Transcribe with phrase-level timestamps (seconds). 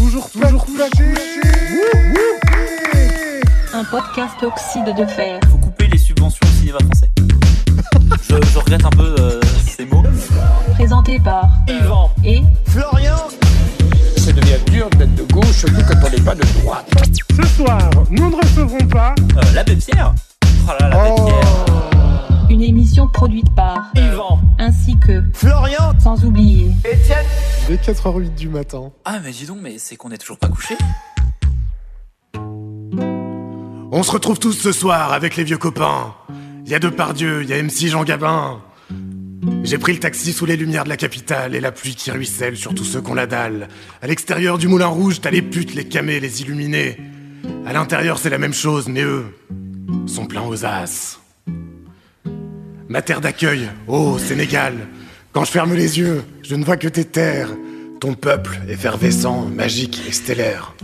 [0.00, 0.84] Toujours, toujours couché.
[3.74, 5.38] Un podcast oxyde de fer.
[5.50, 7.10] faut couper les subventions au cinéma français.
[8.22, 10.02] je, je regrette un peu euh, ces mots.
[10.72, 12.10] Présenté par Yvan.
[12.24, 12.40] et
[14.16, 16.86] Ça devient dur d'être de gauche, surtout quand on n'est pas de droite.
[17.36, 19.14] Ce soir, nous ne recevrons pas.
[19.36, 20.14] Euh, L'abbé Pierre.
[20.66, 21.69] Oh là là, l'abbé Pierre.
[22.60, 24.38] Une émission produite par Yvan.
[24.58, 27.24] ainsi que Florian, sans oublier Étienne,
[27.70, 28.92] est 4h08 du matin.
[29.06, 30.76] Ah mais dis donc, mais c'est qu'on est toujours pas couché
[32.34, 36.14] On se retrouve tous ce soir avec les vieux copains.
[36.66, 38.60] Il y a Depardieu, il y a MC Jean Gabin.
[39.62, 42.58] J'ai pris le taxi sous les lumières de la capitale et la pluie qui ruisselle
[42.58, 43.68] sur tous ceux qu'on la dalle.
[44.02, 46.98] À l'extérieur du Moulin Rouge, t'as les putes, les camés, les illuminés.
[47.64, 49.34] À l'intérieur, c'est la même chose, mais eux
[50.06, 51.20] sont pleins aux as.
[52.90, 54.74] Ma terre d'accueil, oh Sénégal.
[55.32, 57.50] Quand je ferme les yeux, je ne vois que tes terres.
[58.00, 60.74] Ton peuple effervescent, magique et stellaire.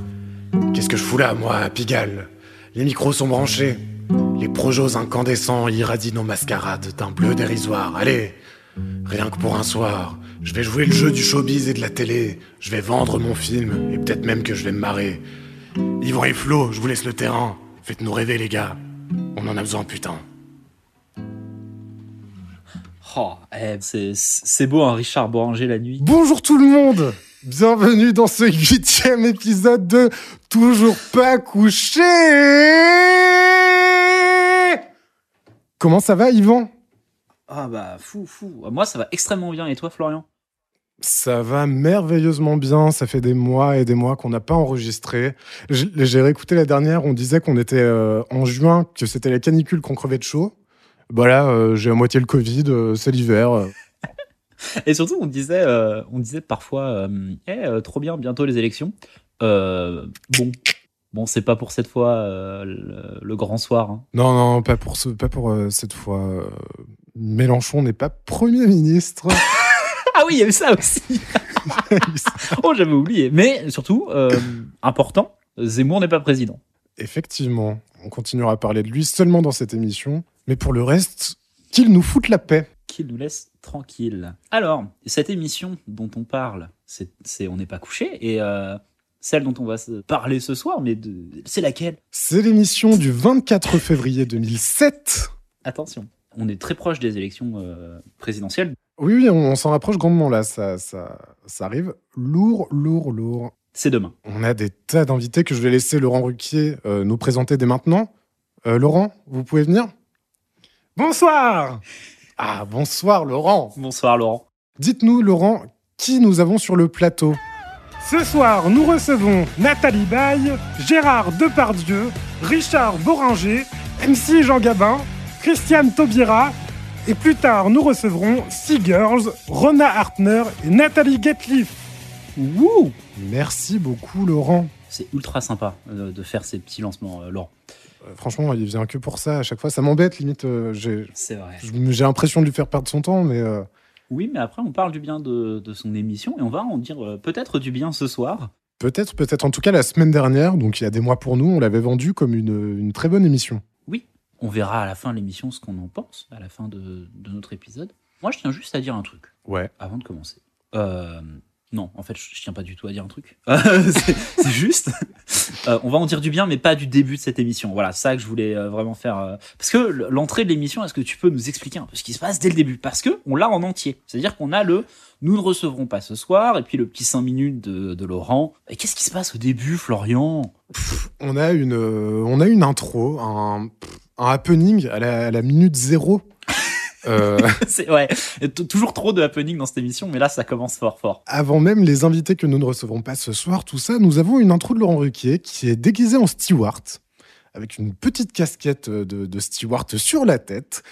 [0.72, 2.28] Qu'est-ce que je fous là, moi, Pigalle?
[2.76, 3.76] Les micros sont branchés.
[4.38, 7.96] Les projos incandescents irradient nos mascarades d'un bleu dérisoire.
[7.96, 8.34] Allez,
[9.04, 11.90] rien que pour un soir, je vais jouer le jeu du showbiz et de la
[11.90, 12.38] télé.
[12.60, 15.20] Je vais vendre mon film et peut-être même que je vais me marrer.
[16.02, 17.58] Yvan et Flo, je vous laisse le terrain.
[17.82, 18.76] Faites-nous rêver, les gars.
[19.36, 20.20] On en a besoin, putain.
[23.18, 26.00] Oh, eh, c'est- beau un Richard Boranger la nuit.
[26.02, 27.14] Bonjour tout le monde
[27.44, 30.10] Bienvenue dans ce huitième épisode de
[30.50, 32.02] Toujours pas couché
[35.78, 36.68] Comment ça va Yvan?
[37.48, 38.64] Ah bah fou, fou.
[38.70, 39.66] Moi ça va extrêmement bien.
[39.66, 40.24] Et toi Florian?
[41.00, 45.34] Ça va merveilleusement bien, ça fait des mois et des mois qu'on n'a pas enregistré.
[45.70, 49.80] J'ai réécouté la dernière, on disait qu'on était euh, en juin, que c'était la canicule
[49.82, 50.54] qu'on crevait de chaud.
[51.12, 53.50] Voilà, euh, j'ai à moitié le Covid, euh, c'est l'hiver.
[54.86, 58.92] Et surtout on disait, euh, on disait parfois, euh, Eh, trop bien, bientôt les élections.
[59.40, 60.52] Bon,
[61.12, 63.90] bon c'est pas pour cette fois le, le grand soir.
[63.90, 64.02] hein.
[64.14, 66.48] Non, non, pas pour, ce, pas pour cette fois.
[67.14, 69.28] Mélenchon n'est pas Premier ministre.
[70.18, 71.02] Ah oui, il y a eu ça aussi.
[72.64, 73.28] oh j'avais oublié.
[73.30, 74.08] Mais surtout
[74.80, 76.58] important, Zemmour n'est pas président.
[76.96, 80.24] Effectivement, on continuera à parler de lui seulement dans cette émission.
[80.46, 81.36] Mais pour le reste,
[81.70, 82.68] qu'il nous foute la paix.
[82.86, 84.34] qu'il nous laisse tranquille.
[84.50, 88.76] Alors, cette émission dont on parle, c'est On n'est pas couché, et euh,
[89.20, 89.76] celle dont on va
[90.06, 90.96] parler ce soir, mais
[91.44, 91.96] c'est laquelle?
[92.12, 95.30] C'est l'émission du 24 février 2007.
[95.64, 98.74] Attention, on est très proche des élections euh, présidentielles.
[98.98, 101.92] Oui, oui, on, on s'en rapproche grandement là, ça, ça, ça arrive.
[102.16, 103.52] Lourd, lourd, lourd.
[103.74, 104.14] C'est demain.
[104.24, 107.66] On a des tas d'invités que je vais laisser Laurent Ruquier euh, nous présenter dès
[107.66, 108.10] maintenant.
[108.66, 109.86] Euh, Laurent, vous pouvez venir?
[110.98, 111.80] Bonsoir
[112.38, 114.46] Ah, bonsoir Laurent Bonsoir Laurent.
[114.78, 115.64] Dites-nous, Laurent,
[115.98, 117.34] qui nous avons sur le plateau?
[118.10, 120.52] Ce soir, nous recevons Nathalie Baye,
[120.86, 123.64] Gérard Depardieu, Richard Boringer,
[124.08, 124.96] MC Jean Gabin,
[125.42, 126.50] Christiane Taubira,
[127.06, 131.74] et plus tard, nous recevrons Sea Girls, Rona Hartner et Nathalie Getliff.
[132.38, 134.66] Wouh Merci beaucoup, Laurent.
[134.88, 137.50] C'est ultra sympa euh, de faire ces petits lancements, euh, Laurent.
[138.06, 139.70] Euh, franchement, il vient que pour ça à chaque fois.
[139.70, 140.44] Ça m'embête, limite.
[140.44, 141.56] euh, j'ai C'est vrai.
[141.62, 143.62] j'ai l'impression de lui faire perdre son temps, mais euh,
[144.10, 146.78] Oui, mais après, on parle du bien de, de son émission, et on va en
[146.78, 148.50] dire euh, peut-être du bien ce soir.
[148.78, 149.44] peut-être, peut-être.
[149.44, 151.60] En tout cas, la semaine dernière, donc il y a des mois pour nous, on
[151.60, 153.62] l'avait vendu comme une, une très bonne émission.
[154.42, 157.08] On verra à la fin de l'émission ce qu'on en pense, à la fin de,
[157.14, 157.92] de notre épisode.
[158.22, 159.22] Moi, je tiens juste à dire un truc.
[159.46, 159.70] Ouais.
[159.78, 160.42] avant de commencer.
[160.74, 161.22] Euh,
[161.76, 163.38] non, en fait, je, tiens pas du tout à dire un truc.
[163.46, 164.90] C'est juste.
[165.66, 167.72] Euh, on va en dire du bien, mais pas du début de cette émission.
[167.72, 169.18] Voilà, ça que je voulais euh, vraiment faire.
[169.18, 172.04] euh, Parce que l'entrée de l'émission, est-ce que tu peux nous expliquer un peu ce
[172.04, 172.78] qui se passe dès le début?
[172.78, 174.00] Parce que on l'a en entier.
[174.06, 174.84] C'est-à-dire qu'on a le
[175.22, 178.52] nous ne recevrons pas ce soir, et puis le petit 5 minutes de, Laurent.
[178.68, 180.42] Et qu'est-ce qui se passe au début, Florian?
[181.18, 183.68] On a une, intro, un,
[184.18, 185.00] un happening à
[185.32, 186.22] la minute zéro.
[187.06, 188.08] Euh, C'est ouais,
[188.38, 190.76] il y a t- toujours trop de happening dans cette émission, mais là, ça commence
[190.76, 191.22] fort, fort.
[191.26, 194.38] avant même les invités que nous ne recevrons pas ce soir, tout ça, nous avons
[194.40, 196.82] une intro de Laurent Ruquier qui est déguisé en steward,
[197.54, 200.82] avec une petite casquette de, de steward sur la tête,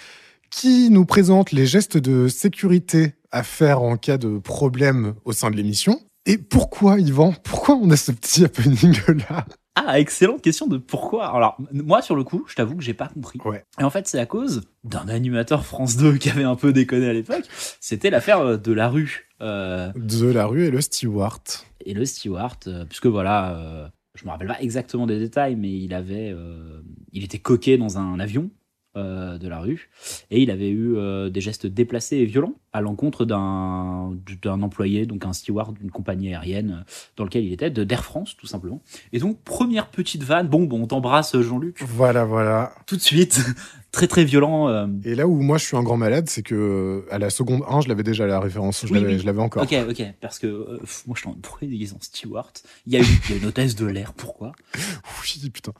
[0.51, 5.51] qui nous présente les gestes de sécurité à faire en cas de problème au sein
[5.51, 5.99] de l'émission.
[6.25, 7.33] Et pourquoi, Yvan?
[7.43, 9.45] Pourquoi on a ce petit happening-là?
[9.75, 11.27] Ah, excellente question de pourquoi.
[11.35, 13.39] Alors, moi, sur le coup, je t'avoue que j'ai pas compris.
[13.43, 13.65] Ouais.
[13.79, 17.09] Et en fait, c'est à cause d'un animateur France 2 qui avait un peu déconné
[17.09, 17.43] à l'époque.
[17.81, 19.27] C'était l'affaire euh, de la rue.
[19.41, 21.41] Euh, De la rue et le steward.
[21.85, 25.71] et le steward, euh, puisque voilà, euh, je me rappelle pas exactement des détails, mais
[25.77, 26.81] il avait, euh,
[27.11, 28.49] il était coqué dans un avion
[28.95, 29.89] euh, de la rue.
[30.31, 35.25] Et il avait eu euh, des gestes déplacés et violents à l'encontre d'un employé, donc
[35.25, 36.83] un steward d'une compagnie aérienne
[37.15, 38.81] dans lequel il était, de d'Air France, tout simplement.
[39.13, 40.47] Et donc, première petite vanne.
[40.49, 41.81] Bon, bon, on t'embrasse, Jean-Luc.
[41.83, 42.73] Voilà, voilà.
[42.85, 43.39] Tout de suite.
[43.91, 44.67] très, très violent.
[44.67, 44.87] euh.
[45.05, 47.81] Et là où moi je suis un grand malade, c'est que à la seconde 1,
[47.81, 49.39] je l'avais déjà la référence, je Oui, l'avais oui.
[49.39, 49.63] encore.
[49.63, 52.51] Ok, ok, parce que pff, moi je suis en pourquoi déguisé en steward?
[52.87, 54.51] Il y a eu il y a une hôtesse de l'air, pourquoi?
[55.23, 55.71] Oui, putain.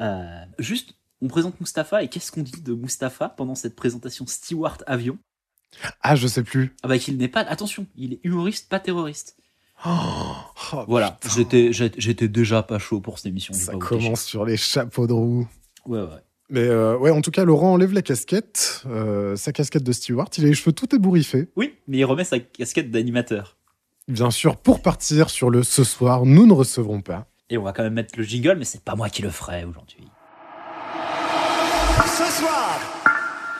[0.59, 5.17] Juste, on présente Mustapha et qu'est-ce qu'on dit de Mustapha pendant cette présentation steward avion?
[6.01, 6.73] Ah, je sais plus.
[6.83, 9.37] Ah bah qu'il n'est pas, attention, il est humoriste, pas terroriste.
[9.85, 11.35] Oh, Voilà, putain.
[11.35, 13.53] j'étais j'étais- déjà pas chaud pour cette émission.
[13.53, 15.47] Ça commence sur les chapeaux de roue.
[15.85, 16.07] Ouais, ouais.
[16.49, 20.29] Mais euh, ouais, en tout cas, Laurent enlève la casquette, euh, sa casquette de steward.
[20.37, 21.49] Il a les cheveux tout ébouriffés.
[21.55, 23.57] Oui, mais il remet sa casquette d'animateur.
[24.07, 27.27] Bien sûr, pour partir sur le ce soir, nous ne recevrons pas.
[27.49, 29.65] Et on va quand même mettre le jingle, mais c'est pas moi qui le ferai
[29.65, 30.07] aujourd'hui.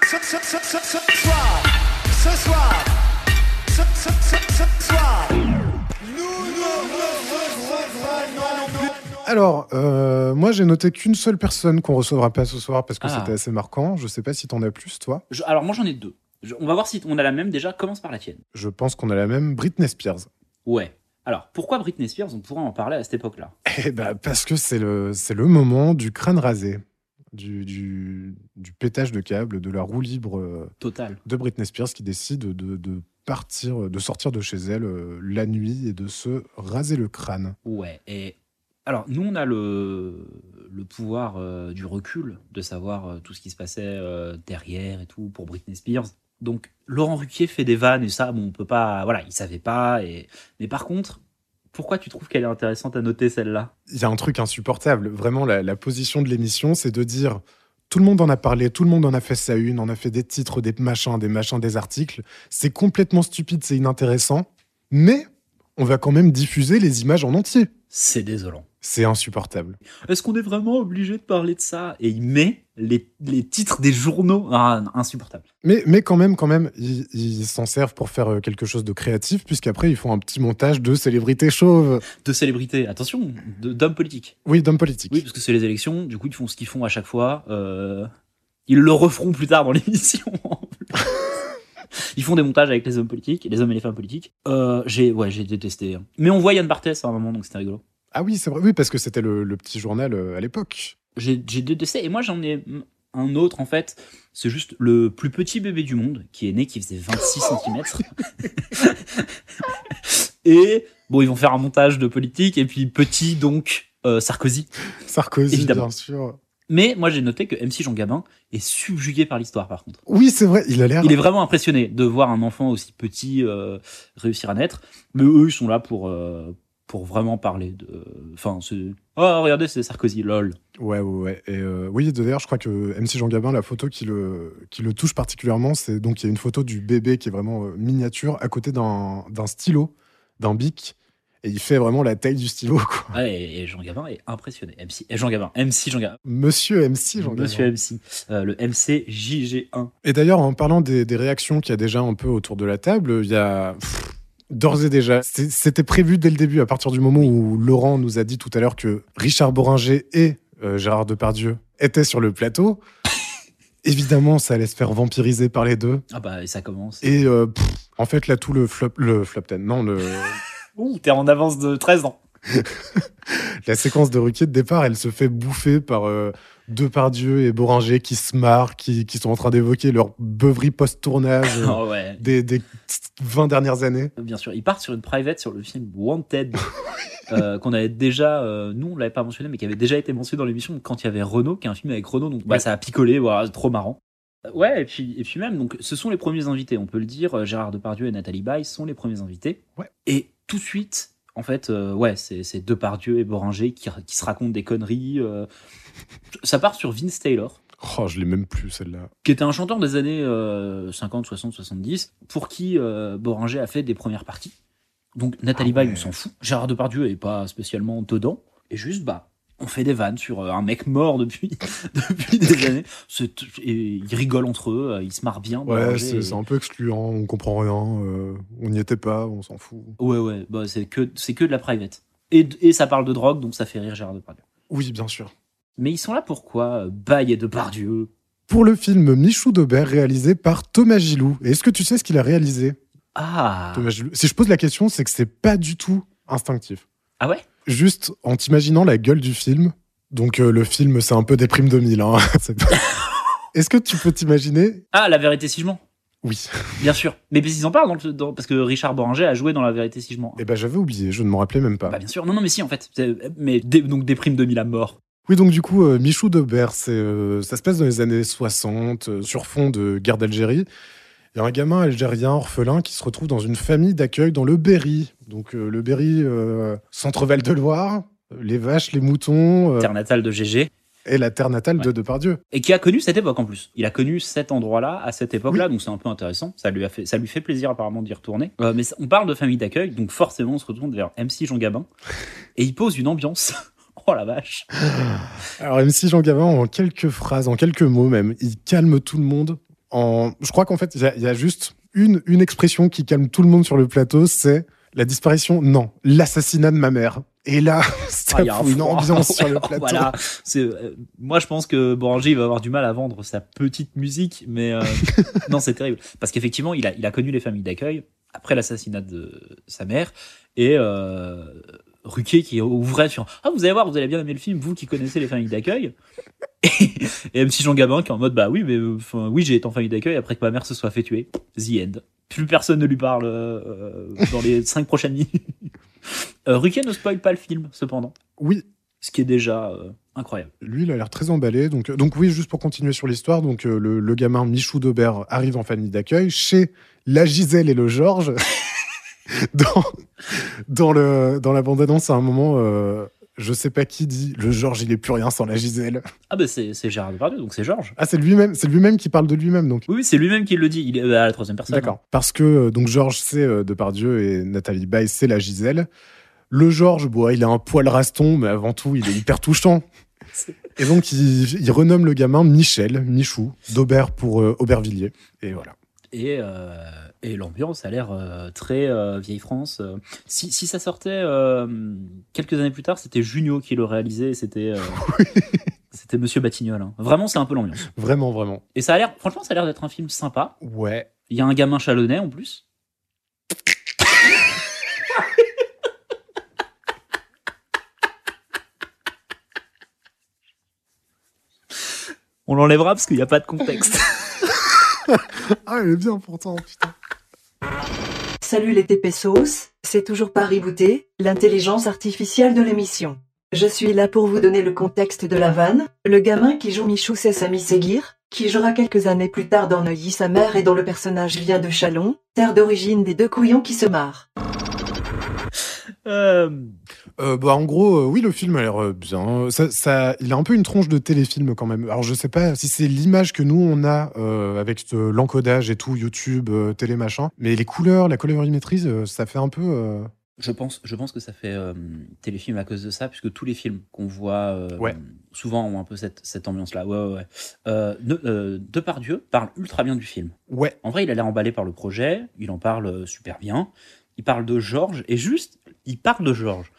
[0.10, 2.86] Ce, soir, ce soir,
[3.68, 3.82] ce,
[4.86, 5.56] soir, nous.
[9.26, 13.08] Alors, euh, moi, j'ai noté qu'une seule personne qu'on recevra pas ce soir parce que
[13.08, 13.18] Ah.
[13.20, 13.96] c'était assez marquant.
[13.98, 15.24] Je sais pas si t'en as plus, toi.
[15.32, 16.16] Je- alors moi j'en ai deux.
[16.44, 17.74] Je- on va voir si on a la même déjà.
[17.74, 18.38] Commence par la tienne.
[18.54, 20.20] Je pense qu'on a la même Britney Spears.
[20.68, 20.96] Ouais.
[21.26, 22.34] Alors pourquoi Britney Spears?
[22.36, 23.52] On pourrait en parler à cette époque-là.
[23.84, 26.78] Eh ben, parce que c'est le, c'est le moment du crâne rasé,
[27.36, 31.18] du, du, du pétage de câble, de la roue libre euh, Total.
[31.26, 35.46] de Britney Spears qui décide de, de partir, de sortir de chez elle euh, la
[35.46, 37.56] nuit et de se raser le crâne.
[37.66, 38.02] Ouais.
[38.08, 38.36] Et
[38.86, 40.28] alors nous on a le
[40.72, 45.02] le pouvoir euh, du recul de savoir euh, tout ce qui se passait euh, derrière
[45.02, 46.08] et tout pour Britney Spears.
[46.42, 49.58] Donc Laurent Ruquier fait des vannes et ça bon on peut pas voilà il savait
[49.60, 50.28] pas et
[50.60, 51.22] mais par contre
[51.76, 53.76] pourquoi tu trouves qu'elle est intéressante à noter celle-là?
[53.92, 55.10] Il y a un truc insupportable.
[55.10, 57.42] Vraiment, la, la position de l'émission, c'est de dire
[57.90, 59.90] tout le monde en a parlé, tout le monde en a fait sa une, on
[59.90, 62.24] a fait des titres, des machins, des machins, des articles.
[62.50, 64.50] C'est complètement stupide, c'est inintéressant,
[64.90, 65.28] mais
[65.78, 67.68] on va quand même diffuser les images en entier.
[67.90, 68.66] C'est désolant.
[68.88, 69.80] C'est insupportable.
[70.08, 73.82] Est-ce qu'on est vraiment obligé de parler de ça Et il met les, les titres
[73.82, 74.48] des journaux?
[74.52, 75.44] Ah, insupportable.
[75.64, 78.94] Mais, mais quand même, quand même, ils s'en servent pour faire euh, quelque chose de
[78.94, 82.00] créatif, puisqu'après, ils font un petit montage de célébrités chauves.
[82.26, 84.38] De célébrités, attention, d'hommes politiques.
[84.46, 85.12] Oui, d'hommes politiques.
[85.16, 87.08] Oui, parce que c'est les élections, du coup, ils font ce qu'ils font à chaque
[87.08, 87.44] fois.
[87.50, 88.06] euh,
[88.68, 90.32] ils le referont plus tard dans l'émission.
[92.18, 94.32] ils font des montages avec les hommes politiques, les hommes et les femmes politiques.
[94.48, 95.96] Euh, j'ai ouais, j'ai détesté.
[95.96, 96.04] hein.
[96.20, 97.82] Mais on voit Yann Barthès à un moment, donc c'était rigolo.
[98.18, 100.98] Ah oui, c'est vrai, oui, parce que c'était le, le petit journal euh, à l'époque.
[101.18, 102.06] J'ai j'ai détesté.
[102.06, 102.64] Et moi, j'en ai
[103.14, 104.02] un autre, en fait.
[104.32, 107.84] C'est juste le plus petit bébé du monde, qui est né, qui faisait 26 cm.
[110.46, 114.68] et bon, ils vont faire un montage de politique, et puis petit, donc, euh, Sarkozy.
[115.08, 115.88] Sarkozy, Évidemment.
[115.88, 116.40] bien sûr.
[116.70, 118.24] Mais moi, j'ai noté que MC Jean Gabin
[118.54, 120.00] est subjugué par l'histoire, par contre.
[120.08, 121.04] Oui, c'est vrai, il a l'air.
[121.04, 123.78] Il est vraiment impressionné de voir un enfant aussi petit euh,
[124.16, 124.82] réussir à naître.
[125.14, 126.56] Mais eux, ils sont là pour, euh,
[126.88, 128.06] pour vraiment parler de.
[128.34, 128.60] Enfin.
[129.18, 130.54] Oh, regardez, c'est Sarkozy, lol.
[130.80, 131.44] Ouais, ouais, ouais.
[131.48, 134.82] Et euh, oui, d'ailleurs, je crois que MC Jean Gabin, la photo qui le, qui
[134.82, 137.66] le touche particulièrement, c'est donc il y a une photo du bébé qui est vraiment
[137.66, 139.96] euh, miniature à côté d'un stylo,
[140.40, 140.96] d'un bic.
[141.44, 143.18] Et il fait vraiment la taille du stylo, quoi.
[143.18, 144.76] Ouais, et, Jean Gabin est impressionné.
[144.80, 146.18] MC, et Jean Gabin, MC Jean Gabin.
[146.26, 147.74] Monsieur MC Jean Monsieur Gabin.
[147.74, 148.00] MC.
[148.32, 149.90] Euh, le MC JG1.
[150.04, 152.66] Et d'ailleurs, en parlant des, des réactions qu'il y a déjà un peu autour de
[152.66, 153.76] la table, il y a.
[153.80, 154.16] pff,
[154.52, 158.20] D'ores et déjà, c'était prévu dès le début, à partir du moment où Laurent nous
[158.20, 162.32] a dit tout à l'heure que Richard Boringer et euh, Gérard Depardieu étaient sur le
[162.32, 162.80] plateau.
[163.84, 166.02] Évidemment, ça allait se faire vampiriser par les deux.
[166.14, 167.04] Ah bah, et ça commence.
[167.04, 167.66] Et euh, pff,
[167.98, 170.00] en fait, là, tout le flop, le flop 10, non, le,
[170.78, 172.20] Ouh, t'es en avance de 13 ans.
[173.68, 176.32] la séquence de Ruquier de départ, elle se fait bouffer par euh,
[176.68, 181.60] Depardieu et Boringer qui se marrent, qui, qui sont en train d'évoquer leur beuverie post-tournage
[181.60, 182.18] euh, Oh ouais.
[182.20, 182.62] des, des
[183.22, 184.12] 20 dernières années.
[184.22, 186.56] Bien sûr, ils partent sur une private sur le film Wanted,
[187.32, 190.14] euh, qu'on avait déjà, euh, nous on l'avait pas mentionné, mais qui avait déjà été
[190.14, 192.46] mentionné dans l'émission quand il y avait Renault, qui est un film avec Renault, donc
[192.46, 192.60] bah, Ouais.
[192.60, 194.00] ça a picolé, voilà, trop marrant.
[194.46, 197.00] Euh, Ouais, et puis, et puis même, donc ce sont les premiers invités, on peut
[197.00, 199.64] le dire, euh, Gérard Depardieu et Nathalie Baye sont les premiers invités.
[199.76, 199.90] Ouais.
[200.06, 204.26] Et tout de suite, en fait, euh, ouais, c'est Depardieu et Boringer qui, qui se
[204.26, 205.20] racontent des conneries.
[205.20, 205.46] euh.
[206.44, 207.62] ça part sur Vince Taylor,
[208.00, 209.10] Oh, je l'ai même plus celle-là.
[209.24, 213.68] qui était un chanteur des années euh, 50, 60, 70, pour qui euh, Boringer a
[213.68, 214.54] fait des premières parties.
[215.16, 216.32] Donc Nathalie Ah Baye, on s'en fout.
[216.42, 218.42] Gérard Depardieu est pas spécialement dedans.
[218.72, 221.50] Et juste, bah, on fait des vannes sur euh, un mec mort depuis,
[221.94, 222.84] depuis des années.
[223.64, 225.62] Et ils rigolent entre eux, euh, ils se marrent bien.
[225.62, 229.42] Ouais, c'est et- un peu excluant, on comprend rien, euh, on n'y était pas, on
[229.42, 229.80] s'en fout.
[230.00, 232.04] Ouais, ouais, bah, c'est que, que de la private.
[232.32, 234.44] Et, ça parle de drogue, donc ça fait rire Gérard Depardieu.
[234.70, 235.32] Oui, bien sûr.
[235.78, 238.10] Mais ils sont là pourquoi Baye et Depardieu?
[238.48, 241.38] Pour le film Michou d'Aubert réalisé par Thomas Gilou.
[241.44, 242.74] Est-ce que tu sais ce qu'il a réalisé?
[243.16, 246.88] Ah Thomas Gilou Si je pose la question, c'est que c'est pas du tout instinctif.
[247.20, 247.40] Ah ouais?
[247.68, 249.72] Juste en t'imaginant la gueule du film.
[250.12, 252.02] Donc euh, le film, c'est un peu des primes 2000.
[252.02, 252.18] Hein.
[253.56, 254.84] Est-ce que tu peux t'imaginer?
[254.92, 255.80] Ah, La Vérité si je mens?
[256.24, 256.48] Oui.
[256.82, 257.16] Bien sûr.
[257.32, 259.72] Mais qu'ils en parlent dans le- dans- parce que Richard Boringer a joué dans La
[259.72, 260.34] Vérité si je mens.
[260.40, 261.90] Eh ben j'avais oublié, je ne m'en rappelais même pas.
[261.90, 262.26] Bah bien sûr.
[262.26, 262.90] Non, non, mais si, en fait.
[263.38, 265.00] Mais des- donc des primes 2000 à mort.
[265.30, 266.30] Oui, donc du coup, euh, Michou
[266.72, 270.66] c'est, euh, ça se passe dans les années 60, euh, sur fond de guerre d'Algérie.
[271.36, 274.46] Il y a un gamin algérien orphelin qui se retrouve dans une famille d'accueil dans
[274.46, 275.14] le Berry.
[275.28, 280.24] Donc euh, le Berry, euh, centre-val de Loire, euh, les vaches, les moutons, Terre natale
[280.24, 280.70] de GG.
[281.08, 281.94] et la terre natale de Ouais.
[281.94, 282.38] Depardieu.
[282.54, 283.70] Et qui a connu cette époque en plus.
[283.76, 286.54] Il a connu cet endroit-là à cette époque-là, donc c'est un peu intéressant.
[286.56, 288.52] Ça lui, a fait, ça lui fait plaisir apparemment d'y retourner.
[288.62, 291.58] Euh, mais on parle de famille d'accueil, donc forcément on se retourne vers MC Jean
[291.58, 291.86] Gabin.
[292.56, 293.54] Et il pose une ambiance.
[294.08, 294.68] oh la vache.
[295.60, 299.26] Alors MC Jean Gabin, en quelques phrases, en quelques mots même, il calme tout le
[299.26, 299.58] monde.
[299.96, 300.34] En...
[300.42, 303.06] Je crois qu'en fait, il y, a- il y a juste une, une expression qui
[303.06, 307.22] calme tout le monde sur le plateau, c'est la disparition, non, l'assassinat de ma mère.
[307.46, 309.78] Et là, ça Ah, un une ambiance sur le plateau.
[309.80, 310.12] Voilà.
[310.44, 313.96] C'est, euh, moi, je pense que Boranger va avoir du mal à vendre sa petite
[313.96, 314.82] musique, mais euh,
[315.50, 316.00] non, c'est terrible.
[316.20, 320.12] Parce qu'effectivement, il a, il a connu les familles d'accueil après l'assassinat de sa mère
[320.58, 321.46] et euh,
[322.04, 324.74] Ruquier qui ouvrait sur Ah, vous allez voir, vous allez bien aimer le film, vous
[324.76, 325.94] qui connaissez les familles d'accueil.
[327.34, 329.56] Et, MC Jean Gabin qui est en mode Bah oui, mais euh, enfin, oui, j'ai
[329.56, 331.30] été en famille d'accueil après que ma mère se soit fait tuer.
[331.58, 332.00] The end.
[332.30, 335.32] Plus personne ne lui parle euh, dans les cinq prochaines minutes.
[336.48, 338.62] Euh, Ruquier ne spoil pas le film, cependant Oui,
[339.02, 340.52] ce qui est déjà euh, incroyable.
[340.62, 341.68] lui, il a l'air très emballé.
[341.68, 345.58] Donc, donc oui, juste pour continuer sur l'histoire, donc le, le gamin Michou d'Aubert arrive
[345.58, 346.70] en famille d'accueil chez
[347.08, 348.36] la Gisèle et le Georges.
[349.56, 349.84] dans,
[350.68, 352.64] dans, le, dans la bande-annonce, à un moment,
[353.38, 356.02] je sais pas qui dit le Georges, il est plus rien sans la Gisèle.
[356.30, 357.94] Ah bah c'est c'est Gérard Depardieu, donc c'est Georges.
[357.98, 359.84] Ah, c'est lui-même, c'est lui-même qui parle de lui-même, donc.
[359.88, 361.76] Oui, oui, c'est lui-même qui le dit, il est euh, à la troisième personne.
[361.76, 362.00] D'accord.
[362.12, 365.88] Parce que euh, donc Georges, c'est euh, Depardieu et Nathalie Baye, c'est la Gisèle.
[366.50, 369.84] Le Georges, bon, il a un poil raston, mais avant tout, il est hyper touchant.
[370.78, 375.14] Et donc, il, il renomme le gamin Michel, Michou, d'Aubert pour euh, Aubervilliers.
[375.42, 375.74] Et voilà.
[376.16, 376.74] Et, euh,
[377.24, 379.82] et l'ambiance a l'air euh, très euh, vieille France.
[380.26, 381.22] Si, si ça sortait
[382.32, 384.72] quelques années plus tard, c'était Junio qui le réalisait, c'était
[385.92, 386.82] c'était Monsieur Batignolles.
[386.82, 386.94] hein.
[386.98, 387.90] Vraiment, c'est un peu l'ambiance.
[387.98, 388.64] Vraiment, vraiment.
[388.76, 390.56] Et ça a l'air, franchement, ça a l'air d'être un film sympa.
[390.62, 391.12] Ouais.
[391.30, 392.66] Il y a un gamin chalonnais en plus.
[402.48, 404.00] On l'enlèvera parce qu'il n'y a pas de contexte.
[405.66, 406.94] Ah, elle est bien pourtant, putain.
[408.42, 413.18] Salut les TP sauce, c'est toujours Paris Bouté, l'intelligence artificielle de l'émission.
[413.52, 416.86] Je suis là pour vous donner le contexte de la vanne, le gamin qui joue
[416.86, 420.64] Michou c'est Samy Seguir, qui jouera quelques années plus tard dans Neuilly sa mère et
[420.64, 424.30] dont le personnage vient de Chalon, terre d'origine des deux couillons qui se marrent.
[426.08, 426.50] Euh,
[427.22, 429.50] Euh, bah, en gros, euh, oui, le film a l'air bien.
[429.50, 431.86] Ça, ça, il a un peu une tronche de téléfilm quand même.
[431.86, 434.12] Alors, je sais pas si c'est l'image que nous, on a
[434.60, 437.30] avec l'encodage et tout, YouTube, télé, machin.
[437.38, 440.04] Mais les couleurs, la colorimétrie, ça fait un peu.
[440.38, 441.56] je, pense, je pense que ça fait
[442.22, 444.96] téléfilm à cause de ça, puisque tous les films qu'on voit Ouais.
[445.32, 446.86] souvent ont un peu cette, cette ambiance-là.
[446.86, 447.14] Ouais, ouais,
[447.66, 447.96] ouais.
[448.04, 450.30] Ne- Depardieu parle ultra bien du film.
[450.50, 450.76] Ouais.
[450.84, 453.70] En vrai, il a l'air emballé par le projet, il en parle super bien.
[454.18, 456.72] Il parle de Georges, et juste, il parle de Georges.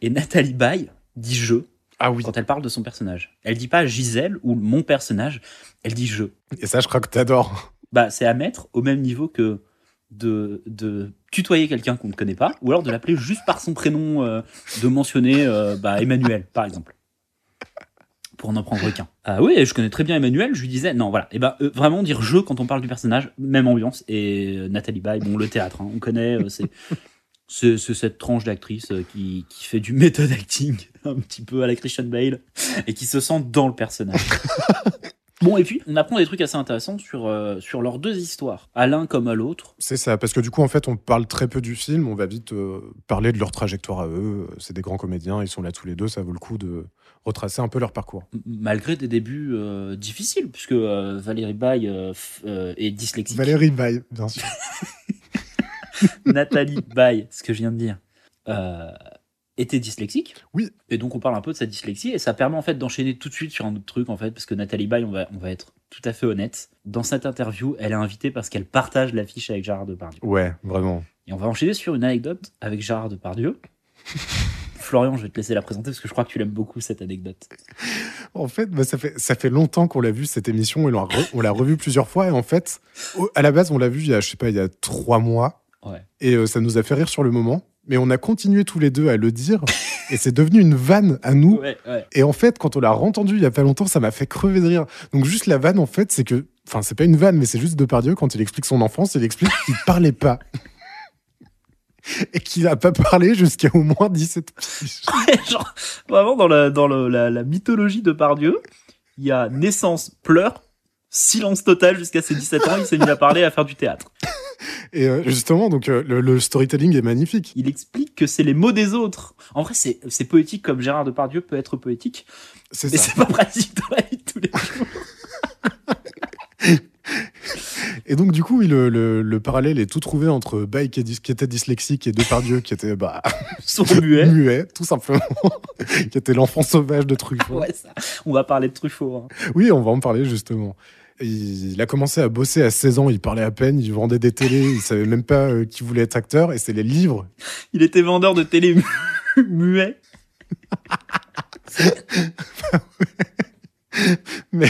[0.00, 1.56] Et Nathalie Baye dit je
[1.98, 2.22] Ah oui.
[2.22, 3.38] quand elle parle de son personnage.
[3.42, 5.40] Elle dit pas Gisèle ou mon personnage,
[5.82, 6.24] elle dit je.
[6.58, 7.74] Et ça, je crois que t'adores.
[7.92, 9.62] Bah, c'est à mettre au même niveau que
[10.10, 13.74] de, de tutoyer quelqu'un qu'on ne connaît pas, ou alors de l'appeler juste par son
[13.74, 14.42] prénom, euh,
[14.82, 16.94] de mentionner euh, bah, Emmanuel, par exemple.
[18.36, 19.08] Pour en prendre qu'un.
[19.26, 21.70] Ah oui, je connais très bien Emmanuel, je lui disais, non, voilà, et ben euh,
[21.74, 25.38] vraiment dire je quand on parle du personnage, même ambiance, et euh, Nathalie Baye, bon,
[25.38, 26.70] le théâtre, hein, on connaît, euh, c'est.
[27.46, 31.66] C'est c'est cette tranche d'actrice qui, qui fait du méthode acting, un petit peu à
[31.66, 32.40] la Christian Bale,
[32.86, 34.24] et qui se sent dans le personnage.
[35.42, 38.86] Bon, et puis, on apprend des trucs assez intéressants sur, sur leurs deux histoires, à
[38.86, 39.74] l'un comme à l'autre.
[39.78, 42.14] C'est ça, parce que du coup, en fait, on parle très peu du film, on
[42.14, 42.54] va vite
[43.08, 44.46] parler de leur trajectoire à eux.
[44.56, 46.86] C'est des grands comédiens, ils sont là tous les deux, ça vaut le coup de
[47.24, 48.24] retracer un peu leur parcours.
[48.46, 52.12] Malgré des débuts euh, difficiles, puisque euh, Valérie Baye euh,
[52.44, 53.36] euh, est dyslexique.
[53.36, 54.44] Valérie Baye, bien sûr.
[56.26, 57.98] Nathalie Baye, ce que je viens de dire,
[58.48, 58.90] euh,
[59.56, 60.34] était dyslexique.
[60.52, 60.70] Oui.
[60.90, 63.16] Et donc on parle un peu de sa dyslexie et ça permet en fait d'enchaîner
[63.16, 65.28] tout de suite sur un autre truc en fait parce que Nathalie Baye, on va,
[65.32, 68.64] on va être tout à fait honnête, dans cette interview, elle est invitée parce qu'elle
[68.64, 70.18] partage l'affiche avec Gérard Depardieu.
[70.24, 71.04] Ouais, vraiment.
[71.26, 73.60] Et on va enchaîner sur une anecdote avec Gérard Depardieu.
[74.94, 76.80] Florian, je vais te laisser la présenter parce que je crois que tu l'aimes beaucoup
[76.80, 77.48] cette anecdote.
[78.32, 80.88] En fait, bah, ça fait, ça fait longtemps qu'on l'a vu cette émission et on
[80.90, 82.28] l'a re- on l'a revu plusieurs fois.
[82.28, 82.80] Et en fait,
[83.34, 84.68] à la base, on l'a vu il y a, je sais pas, il y a
[84.68, 85.64] trois mois.
[85.84, 86.00] Ouais.
[86.20, 87.62] Et euh, ça nous a fait rire sur le moment.
[87.88, 89.64] Mais on a continué tous les deux à le dire.
[90.10, 91.56] et c'est devenu une vanne à nous.
[91.58, 92.06] Ouais, ouais.
[92.12, 94.28] Et en fait, quand on l'a entendu il y a pas longtemps, ça m'a fait
[94.28, 94.86] crever de rire.
[95.12, 97.58] Donc juste la vanne, en fait, c'est que, enfin, c'est pas une vanne, mais c'est
[97.58, 100.38] juste Depardieu quand il explique son enfance, il explique qu'il parlait pas.
[102.32, 105.02] Et qu'il a pas parlé jusqu'à au moins 17 piges.
[105.50, 105.74] Genre,
[106.08, 108.60] vraiment, dans, la, dans le- la, la mythologie de Pardieu,
[109.16, 110.62] il y a naissance, pleurs,
[111.08, 114.12] silence total jusqu'à ses 17 ans, il s'est mis à parler, à faire du théâtre.
[114.92, 117.52] Et euh, justement, donc euh, le, le storytelling est magnifique.
[117.56, 119.34] Il explique que c'est les mots des autres.
[119.54, 122.26] En vrai, c'est c'est poétique comme Gérard Depardieu peut être poétique,
[122.70, 123.04] C'est mais ça.
[123.10, 124.86] c'est pas pratique dans la vie de tous les jours.
[128.06, 131.02] Et donc, du coup, oui, le, le, le parallèle est tout trouvé entre Baye qui,
[131.04, 133.22] qui était dyslexique et Depardieu qui était bah,
[133.64, 134.26] Son muet.
[134.26, 135.20] muet, tout simplement,
[136.10, 137.60] qui était l'enfant sauvage de Truffaut.
[137.60, 137.90] Ouais, ça.
[138.26, 139.16] On va parler de Truffaut.
[139.16, 139.28] hein.
[139.54, 140.76] Oui, on va en parler justement.
[141.20, 144.32] Il a commencé à bosser à 16 ans, il parlait à peine, il vendait des
[144.32, 147.26] télés, il savait même pas euh, qu'il voulait être acteur, et c'est les livres.
[147.72, 148.82] Il était vendeur de télé mu-
[149.48, 149.96] muet.
[154.52, 154.68] Mais,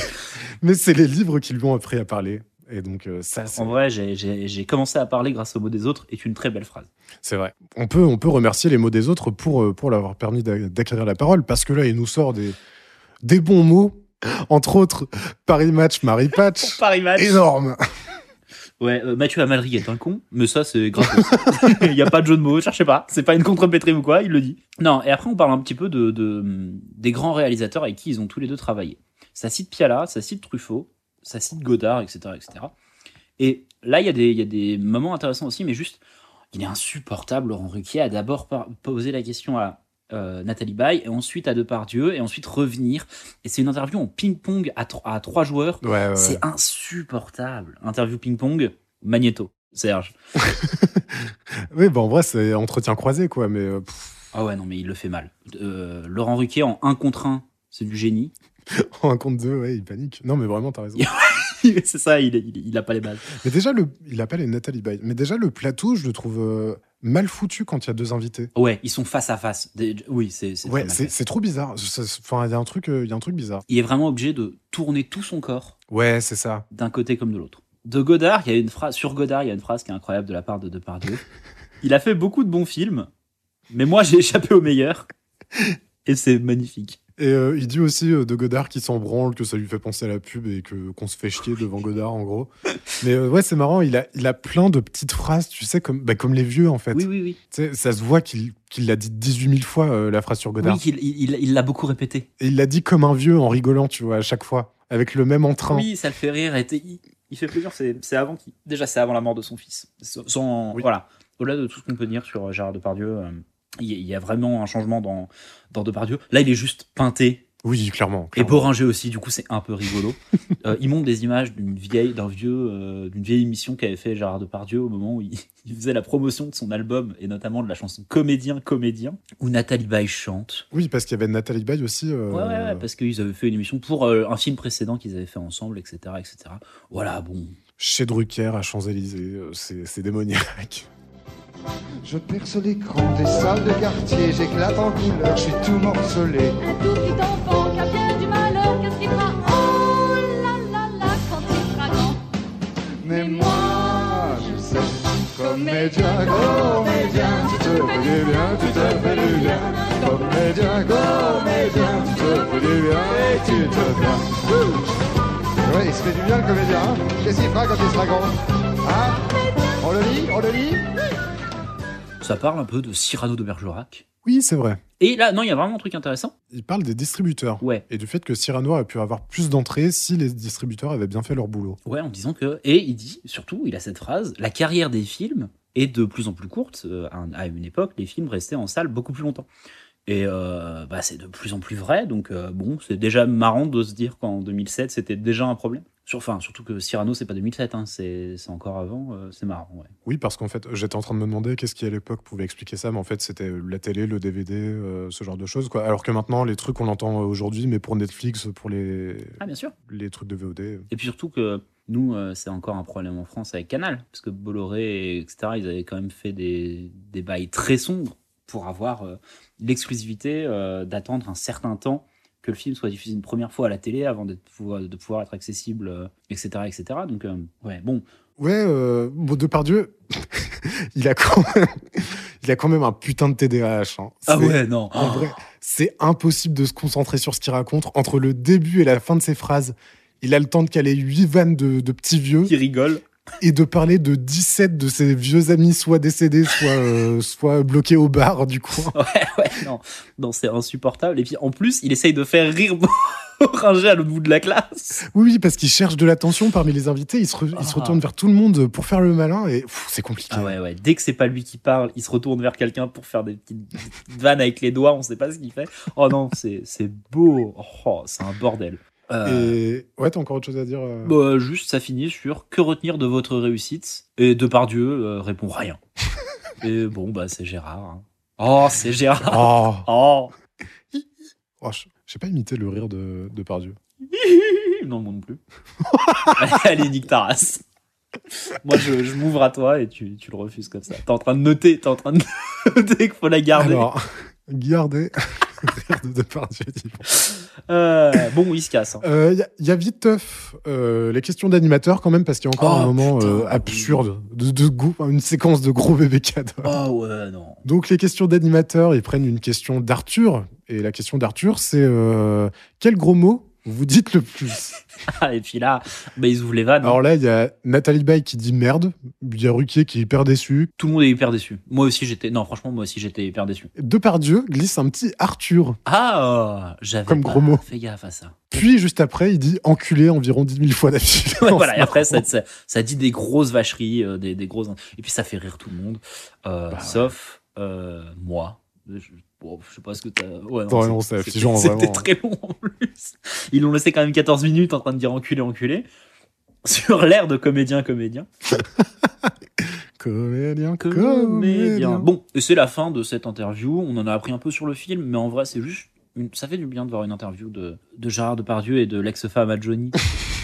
[0.62, 2.43] mais c'est les livres qui lui ont appris à parler.
[2.76, 6.07] Et donc, euh, ça, En vrai, j'ai- commencé à parler grâce aux mots des autres
[6.11, 6.87] est une très belle phrase.
[7.23, 7.54] c'est vrai.
[7.76, 10.69] On peut, on peut remercier les mots des autres pour, euh, pour l'avoir permis d'a-
[10.69, 12.52] d'acquérir la parole, parce que là, il nous sort des,
[13.23, 13.93] des bons mots,
[14.49, 15.07] entre autres,
[15.47, 16.76] Paris Match, Marie Patch.
[16.81, 17.21] Paris Match.
[17.23, 17.76] Énorme.
[18.81, 21.25] Ouais, euh, Mathieu Amalric est un con, mais ça c'est gratos.
[21.83, 23.07] Il n'y a pas de jeu de mots, cherchez pas.
[23.09, 24.57] C'est pas une contre-pétrime ou quoi, il le dit.
[24.81, 28.11] Non, et après on parle un petit peu de, de- des grands réalisateurs avec qui
[28.11, 28.99] ils ont tous les deux travaillé.
[29.33, 30.90] Ça cite Piala, ça cite Truffaut,
[31.25, 32.21] ça cite Godard, etc.
[32.37, 32.66] etc.
[33.40, 35.99] Et là, il y, a des- il y a des moments intéressants aussi, mais juste,
[36.52, 38.49] il est insupportable, Laurent Ruquier, a d'abord
[38.83, 39.81] posé la question à
[40.12, 43.07] euh, Nathalie Baye, et ensuite à Depardieu, et ensuite revenir.
[43.43, 45.81] Et c'est une interview en ping-pong à, tro- à trois joueurs.
[45.83, 46.16] Ouais, ouais, ouais.
[46.16, 47.76] C'est insupportable.
[47.83, 48.71] Interview ping-pong,
[49.02, 50.14] Magneto, Serge.
[51.76, 53.81] Oui, bah en vrai, c'est entretien croisé, quoi, mais euh,
[54.33, 55.31] Ah ouais, non, mais il le fait mal.
[55.61, 58.33] Euh, Laurent Ruquier en 1 contre 1, c'est du génie.
[59.02, 60.23] en un compte deux, ouais, il panique.
[60.25, 60.99] Non, mais vraiment, t'as raison.
[61.62, 63.19] c'est ça, il, il, il a pas les bases.
[63.45, 65.00] Mais déjà, le, il appelle les Nathalie Baye.
[65.02, 68.12] Mais déjà, le plateau, je le trouve euh, mal foutu quand il y a deux
[68.12, 68.49] invités.
[68.56, 69.73] Ouais, ils sont face à face.
[70.08, 70.86] Oui, c'est c'est Ouais,
[71.26, 71.75] trop bizarre.
[72.23, 73.62] Enfin, il y a un truc, euh, il y a un truc bizarre.
[73.69, 76.67] Il est vraiment obligé de tourner tout son corps Ouais, c'est ça.
[76.71, 77.60] d'un côté comme de l'autre.
[77.84, 79.91] De Godard, il y a une phrase sur Godard, il y a une phrase qui
[79.91, 81.19] est incroyable de la part de Depardieu.
[81.82, 83.06] Il a fait beaucoup de bons films,
[83.71, 85.06] mais moi j'ai échappé au meilleur.
[86.06, 87.02] Et c'est magnifique.
[87.19, 89.79] Et euh, il dit aussi euh, de Godard qui s'en branle, que ça lui fait
[89.79, 92.49] penser à la pub et que qu'on se fait chier devant Godard, en gros.
[93.05, 93.81] Mais euh, ouais, c'est marrant.
[93.83, 96.69] Il a, il a plein de petites phrases, tu sais, comme, bah, comme les vieux,
[96.69, 96.95] en fait.
[96.95, 97.37] Oui, oui, oui.
[97.53, 100.41] Tu sais, ça se voit qu'il qu'il l'a dit 18 000 fois, euh, la phrase
[100.41, 100.77] sur Godard.
[100.85, 102.31] Oui, il il- il l'a beaucoup répété.
[102.41, 105.15] Et il l'a dit comme un vieux en rigolant, tu vois, à chaque fois, avec
[105.15, 105.77] le même entrain.
[105.77, 106.57] Oui, ça le fait rire.
[106.57, 106.99] Et il,
[107.31, 107.71] il fait plaisir.
[107.73, 108.53] C'est c'est avant qu'il.
[108.67, 109.87] Déjà, c'est avant la mort de son fils.
[110.37, 110.83] Oui.
[110.83, 111.09] Voilà.
[111.39, 113.31] Au-delà de tout ce qu'on peut dire sur Gérard Depardieu, euh,
[113.80, 115.28] il y, a- vraiment un changement dans,
[115.73, 116.19] dans Depardieu.
[116.30, 117.49] Là, il est juste peinté.
[117.65, 118.26] Oui, clairement.
[118.26, 118.50] Et clairement.
[118.50, 120.15] Boringer aussi, du coup, c'est un peu rigolo.
[120.67, 124.17] Euh, il montre des images d'une vieille, d'un vieux, euh, d'une vieille émission qu'avait fait
[124.17, 127.63] Gérard Depardieu au moment où il, il faisait la promotion de son album et notamment
[127.63, 130.67] de la chanson Comédien, Comédien, où Nathalie Baye chante.
[130.73, 132.10] Oui, parce qu'il y avait Nathalie Baye aussi.
[132.10, 135.15] euh, Ouais, ouais, ouais, parce qu'ils avaient fait une émission pour un film précédent qu'ils
[135.17, 136.37] avaient fait ensemble, etc., etc.
[136.91, 137.47] Voilà, bon.
[137.76, 140.87] Chez Drucker à Champs-Élysées, c'est démoniaque.
[142.05, 146.53] Je perce l'écran des salles de quartier, j'éclate en couleur, je suis tout morcelé.
[146.69, 150.89] Un tout petit enfant qui a bien du malheur, qu'est-ce qu'il fera Oh là là
[151.00, 152.15] là, quand il sera grand.
[153.07, 154.77] Mais moi, je sais,
[155.37, 159.61] comédien, comédien, tu te fais du bien, tu te fais du bien.
[160.05, 165.75] Comédien, comédien, tu te fais du bien et tu te plains.
[165.75, 166.79] Ouais, il se fait du bien le comédien.
[166.83, 166.95] hein.
[167.25, 168.21] Qu'est-ce qu'il fera quand il sera grand
[168.87, 169.15] Hein?
[169.87, 170.77] On le lit On le lit?
[172.25, 174.08] Ça parle un peu de Cyrano de Bergerac.
[174.25, 174.82] Oui, c'est vrai.
[175.00, 176.39] Et là, non, il y a vraiment un truc intéressant.
[176.50, 177.63] Il parle des distributeurs.
[177.63, 177.84] Ouais.
[177.91, 181.23] Et du fait que Cyrano aurait pu avoir plus d'entrées si les distributeurs avaient bien
[181.23, 181.76] fait leur boulot.
[181.84, 182.60] Ouais, en disant que.
[182.65, 186.26] Et il dit, surtout, il a cette phrase la carrière des films est de plus
[186.28, 186.87] en plus courte.
[186.87, 189.47] Euh, à un- à une époque, les films restaient en salle beaucoup plus longtemps.
[190.06, 192.06] Et euh, bah, c'est de plus en plus vrai.
[192.06, 195.84] Donc, euh, bon, c'est déjà marrant de se dire qu'en 2007, c'était déjà un problème.
[196.06, 199.12] Sur, enfin, surtout que Cyrano, c'est pas 2007, hein, c'est encore avant.
[199.14, 199.86] euh, c'est marrant, ouais.
[200.04, 202.45] Oui, parce qu'en fait, j'étais en train de me demander qu'est-ce qui à l'époque pouvait
[202.45, 205.71] expliquer ça, mais en fait, c'était la télé, le DVD, euh, ce genre de choses.
[205.71, 205.84] Quoi.
[205.84, 209.54] Alors que maintenant, les trucs, on l'entend aujourd'hui, mais pour Netflix, pour les, Ah, bien
[209.54, 209.71] sûr.
[209.90, 210.60] les trucs de VOD.
[210.90, 214.21] Et puis surtout que nous, euh, c'est encore un problème en France avec Canal, parce
[214.21, 218.67] que Bolloré, et etc., ils avaient quand même fait des, des bails très sombres pour
[218.69, 219.17] avoir euh,
[219.58, 222.04] l'exclusivité euh, d'attendre un certain temps
[222.45, 224.26] que le film soit diffusé une première fois à la télé avant
[224.57, 226.85] pouvoir- de pouvoir être accessible, euh, etc., etc.
[227.09, 228.02] Donc, euh, ouais, bon,
[228.39, 229.95] Ouais, euh, bon, Depardieu,
[230.97, 231.67] il a quand même,
[232.43, 233.95] il a quand même un putain de TDAH.
[233.99, 234.11] hein.
[234.26, 234.91] Ah ouais, non.
[234.93, 235.30] En vrai,
[235.61, 237.87] c'est impossible de se concentrer sur ce qu'il raconte.
[237.97, 239.75] Entre le début et la fin de ses phrases,
[240.21, 243.00] il a le temps de caler 8 vannes de, de petits vieux Qui rigole.
[243.43, 247.97] Et de parler de 17 de ses vieux amis, soit décédés, soit, euh, soit bloqués
[247.97, 248.84] au bar du coin.
[248.95, 249.80] Ouais, ouais, non,
[250.19, 251.19] non c'est insupportable.
[251.21, 252.75] Et puis en plus, il essaye de faire rire
[253.41, 255.08] Ringer à l'autre bout de la classe.
[255.15, 257.19] Oui, oui, parce qu'il cherche de l'attention parmi les invités.
[257.19, 257.80] Il se, re- il se Ah.
[257.80, 260.30] retourne vers tout le monde pour faire le malin et c'est compliqué.
[260.32, 260.75] Ah ouais, ouais.
[260.76, 263.34] Dès que c'est pas lui qui parle, il se retourne vers quelqu'un pour faire des
[263.34, 264.95] petites, des petites vannes avec les doigts.
[264.95, 265.69] On sait pas ce qu'il fait.
[265.97, 267.54] Oh non, c'est c'est beau.
[267.84, 268.78] Oh, c'est un bordel.
[269.10, 269.26] Euh,
[269.78, 272.60] Et ouais, t'as encore autre chose à dire euh bah, juste, ça finit sur que
[272.60, 274.04] retenir de votre réussite?
[274.19, 275.78] Et Depardieu euh, répond rien.
[276.62, 277.78] Et bon, bah c'est Gérard.
[277.84, 278.02] hein.
[278.38, 279.84] Oh, c'est Gérard.
[279.86, 280.30] Oh,
[280.97, 281.00] Oh.
[281.60, 281.71] Oh,
[282.06, 283.75] sais pas imiter le rire de, de Pardieu.
[284.86, 285.38] Non, moi non plus.
[286.64, 287.62] Allez, nique ta race.
[288.64, 290.95] Moi, je, je m'ouvre à toi et tu, tu le refuses comme ça.
[290.95, 292.23] T'es en train de noter, t'es en train de
[292.76, 293.73] noter qu'il faut la garder.
[293.73, 294.00] Alors,
[294.49, 294.89] rire
[296.04, 296.67] de Depardieu.
[296.75, 296.83] dis.
[297.71, 298.97] Euh, bon, il se casse.
[298.97, 299.00] hein.
[299.07, 302.39] Euh, Il y, a- y a vite teuf euh, les questions d'animateur quand même parce
[302.39, 305.71] qu'il y a encore Oh, un moment putain, absurde de, de go- une séquence de
[305.71, 305.97] gros.
[305.97, 307.47] Oh ouais, non.
[307.65, 311.87] Donc les questions d'animateur, ils prennent une question d'Arthur et la question d'Arthur c'est
[312.80, 314.75] quel gros mot vous dites le plus
[315.33, 315.83] et puis là,
[316.17, 316.83] bah, ils ouvrent les vannes.
[316.83, 319.99] Alors là il y a Nathalie Baye qui dit merde, il y a Ruquier qui
[319.99, 321.59] est hyper déçu, Tout le monde est hyper déçu.
[321.71, 322.31] Moi aussi, j'étais.
[322.31, 323.69] Non, franchement, moi aussi, j'étais hyper déçu.
[323.79, 325.77] Depardieu glisse un petit Arthur.
[325.87, 327.57] Ah, j'avais Comme pas gros mot.
[327.57, 328.33] fait gaffe à ça.
[328.50, 331.35] Puis juste après il dit enculé environ 10 000 fois d'affilée.
[331.43, 334.69] Ouais, voilà, et après, ça, ça, ça dit des grosses vacheries, euh, des, des grosses.
[334.99, 335.99] Et puis, ça fait rire tout le monde.
[336.47, 338.61] Euh, Bah sauf euh, moi.
[338.89, 338.99] Je,
[339.45, 340.26] bon, je sais pas ce que t'as.
[340.26, 343.15] Ouais, non, c'était- très long en plus.
[343.52, 345.85] Ils l'ont laissé quand même 14 minutes en train de dire enculé, enculé.
[346.65, 348.26] Sur l'air de comédien, comédien.
[349.99, 351.99] Comédien, Comédien.
[351.99, 353.80] Bon, et c'est la fin de cette interview.
[353.80, 355.89] On en a appris un peu sur le film, mais en vrai, c'est juste.
[356.17, 356.28] Une...
[356.33, 359.50] Ça fait du bien de voir une interview de, de Gérard Depardieu et de l'ex-femme
[359.50, 359.91] à Johnny.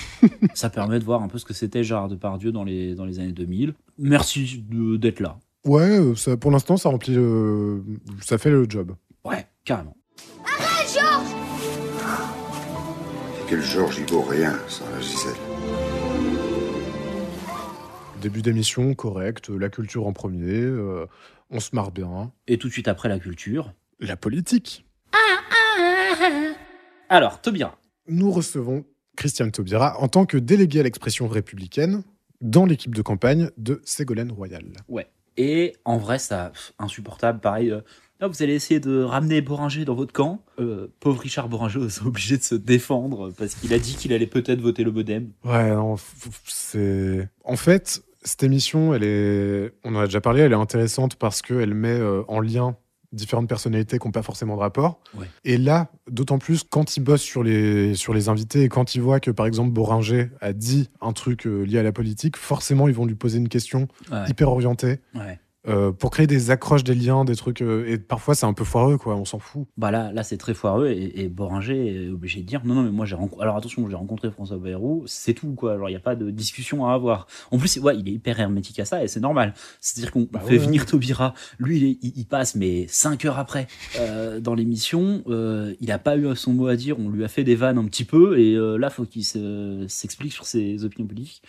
[0.55, 3.19] ça permet de voir un peu ce que c'était Gérard Depardieu dans les, dans les
[3.21, 3.75] années 2000.
[3.99, 5.39] Merci d'être là.
[5.64, 7.83] Ouais, euh, ça, pour l'instant ça remplit le...
[8.23, 8.94] ça fait le job.
[9.25, 9.96] Ouais, carrément.
[13.49, 15.35] Quel Georges, il vaut rien sans la Gisèle.
[18.23, 21.07] Début d'émission correct, la culture en premier, euh,
[21.51, 22.33] on se marre bien.
[22.46, 23.73] Et tout de suite après la culture.
[23.99, 24.87] La politique.
[27.09, 27.77] Alors, Tobira.
[28.07, 28.85] Nous recevons
[29.16, 32.05] Christiane Taubira en tant que délégué à l'expression républicaine
[32.40, 34.64] dans l'équipe de campagne de Ségolène Royal.
[34.88, 35.09] Ouais.
[35.37, 37.40] Et en vrai, ça, insupportable.
[37.40, 37.81] Pareil, euh,
[38.29, 40.43] vous allez essayer de ramener Boringer dans votre camp.
[40.59, 44.27] Euh, pauvre Richard Boringer est obligé de se défendre parce qu'il a dit qu'il allait
[44.27, 45.31] peut-être voter le Modem.
[45.45, 45.97] Ouais, non,
[46.47, 47.29] c'est.
[47.45, 49.73] En fait, cette émission, elle est.
[49.85, 52.77] On en a déjà parlé, elle est intéressante parce qu'elle met euh, en lien
[53.12, 55.01] différentes personnalités qui n'ont pas forcément de rapport.
[55.16, 55.27] Ouais.
[55.44, 59.01] Et là, d'autant plus quand il bosse sur les, sur les invités et quand il
[59.03, 62.87] voit que, par exemple, Boringer a dit un truc euh, lié à la politique, forcément,
[62.88, 64.29] ils vont lui poser une question Ouais.
[64.29, 65.38] hyper orientée Ouais.
[65.68, 67.61] Euh, pour créer des accroches, des liens, des trucs.
[67.61, 69.66] euh, et parfois, c'est un peu foireux, quoi, on s'en fout.
[69.77, 72.83] Bah là, là c'est très foireux et, et Boringer est obligé de dire non, non,
[72.83, 73.42] mais moi j'ai rencontré.
[73.42, 75.73] Alors attention, j'ai rencontré François Bayrou, c'est tout quoi.
[75.75, 77.27] Alors il n'y a pas de discussion à avoir.
[77.51, 79.53] En plus, ouais, il est hyper hermétique à ça et c'est normal.
[79.81, 80.59] C'est-à-dire qu'on Bah fait ouais.
[80.59, 83.66] venir Taubira, lui il, est- il- il passe mais 5 heures après
[83.99, 87.29] euh, dans l'émission, euh, il n'a pas eu son mot à dire, on lui a
[87.29, 90.85] fait des vannes un petit peu et euh, là faut qu'il se- s'explique sur ses
[90.85, 91.42] opinions politiques.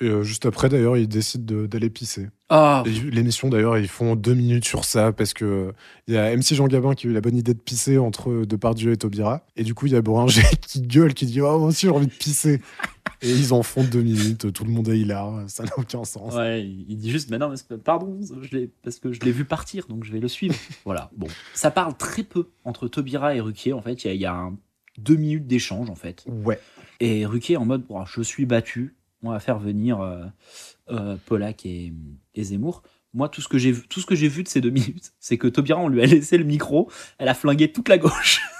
[0.00, 2.28] Et euh, juste après, d'ailleurs, il décide de- d'aller pisser.
[2.50, 5.72] Ah, L'émission, d'ailleurs, ils font deux minutes sur ça parce que
[6.06, 8.44] il y a MC Jean Gabin qui a eu la bonne idée de pisser entre
[8.46, 9.44] Depardieu et Taubira.
[9.56, 11.90] Et du coup, il y a Boringer qui gueule, qui dit Oh, moi aussi, j'ai
[11.90, 12.60] envie de pisser.
[13.22, 16.32] et ils en font deux minutes, tout le monde est hilar, ça n'a aucun sens.
[16.34, 19.86] Ouais, il dit juste, mais non, mais pardon, je parce que je l'ai vu partir,
[19.88, 20.54] donc je vais le suivre.
[20.84, 21.26] voilà, bon.
[21.54, 24.04] Ça parle très peu entre Taubira et Ruquier, en fait.
[24.04, 24.56] Il y a, il y a un-
[24.98, 26.24] deux minutes d'échange, en fait.
[26.28, 26.60] Ouais.
[27.00, 30.24] Et Ruquier en mode, Bon, je suis battu, on va faire venir euh,
[30.90, 31.92] euh, Pollack et,
[32.34, 32.82] et Zemmour.
[33.14, 35.12] Moi, tout ce que j'ai vu, tout ce que j'ai vu de ces deux minutes,
[35.18, 38.40] c'est que Taubira, on lui a laissé le micro, elle a flingué toute la gauche.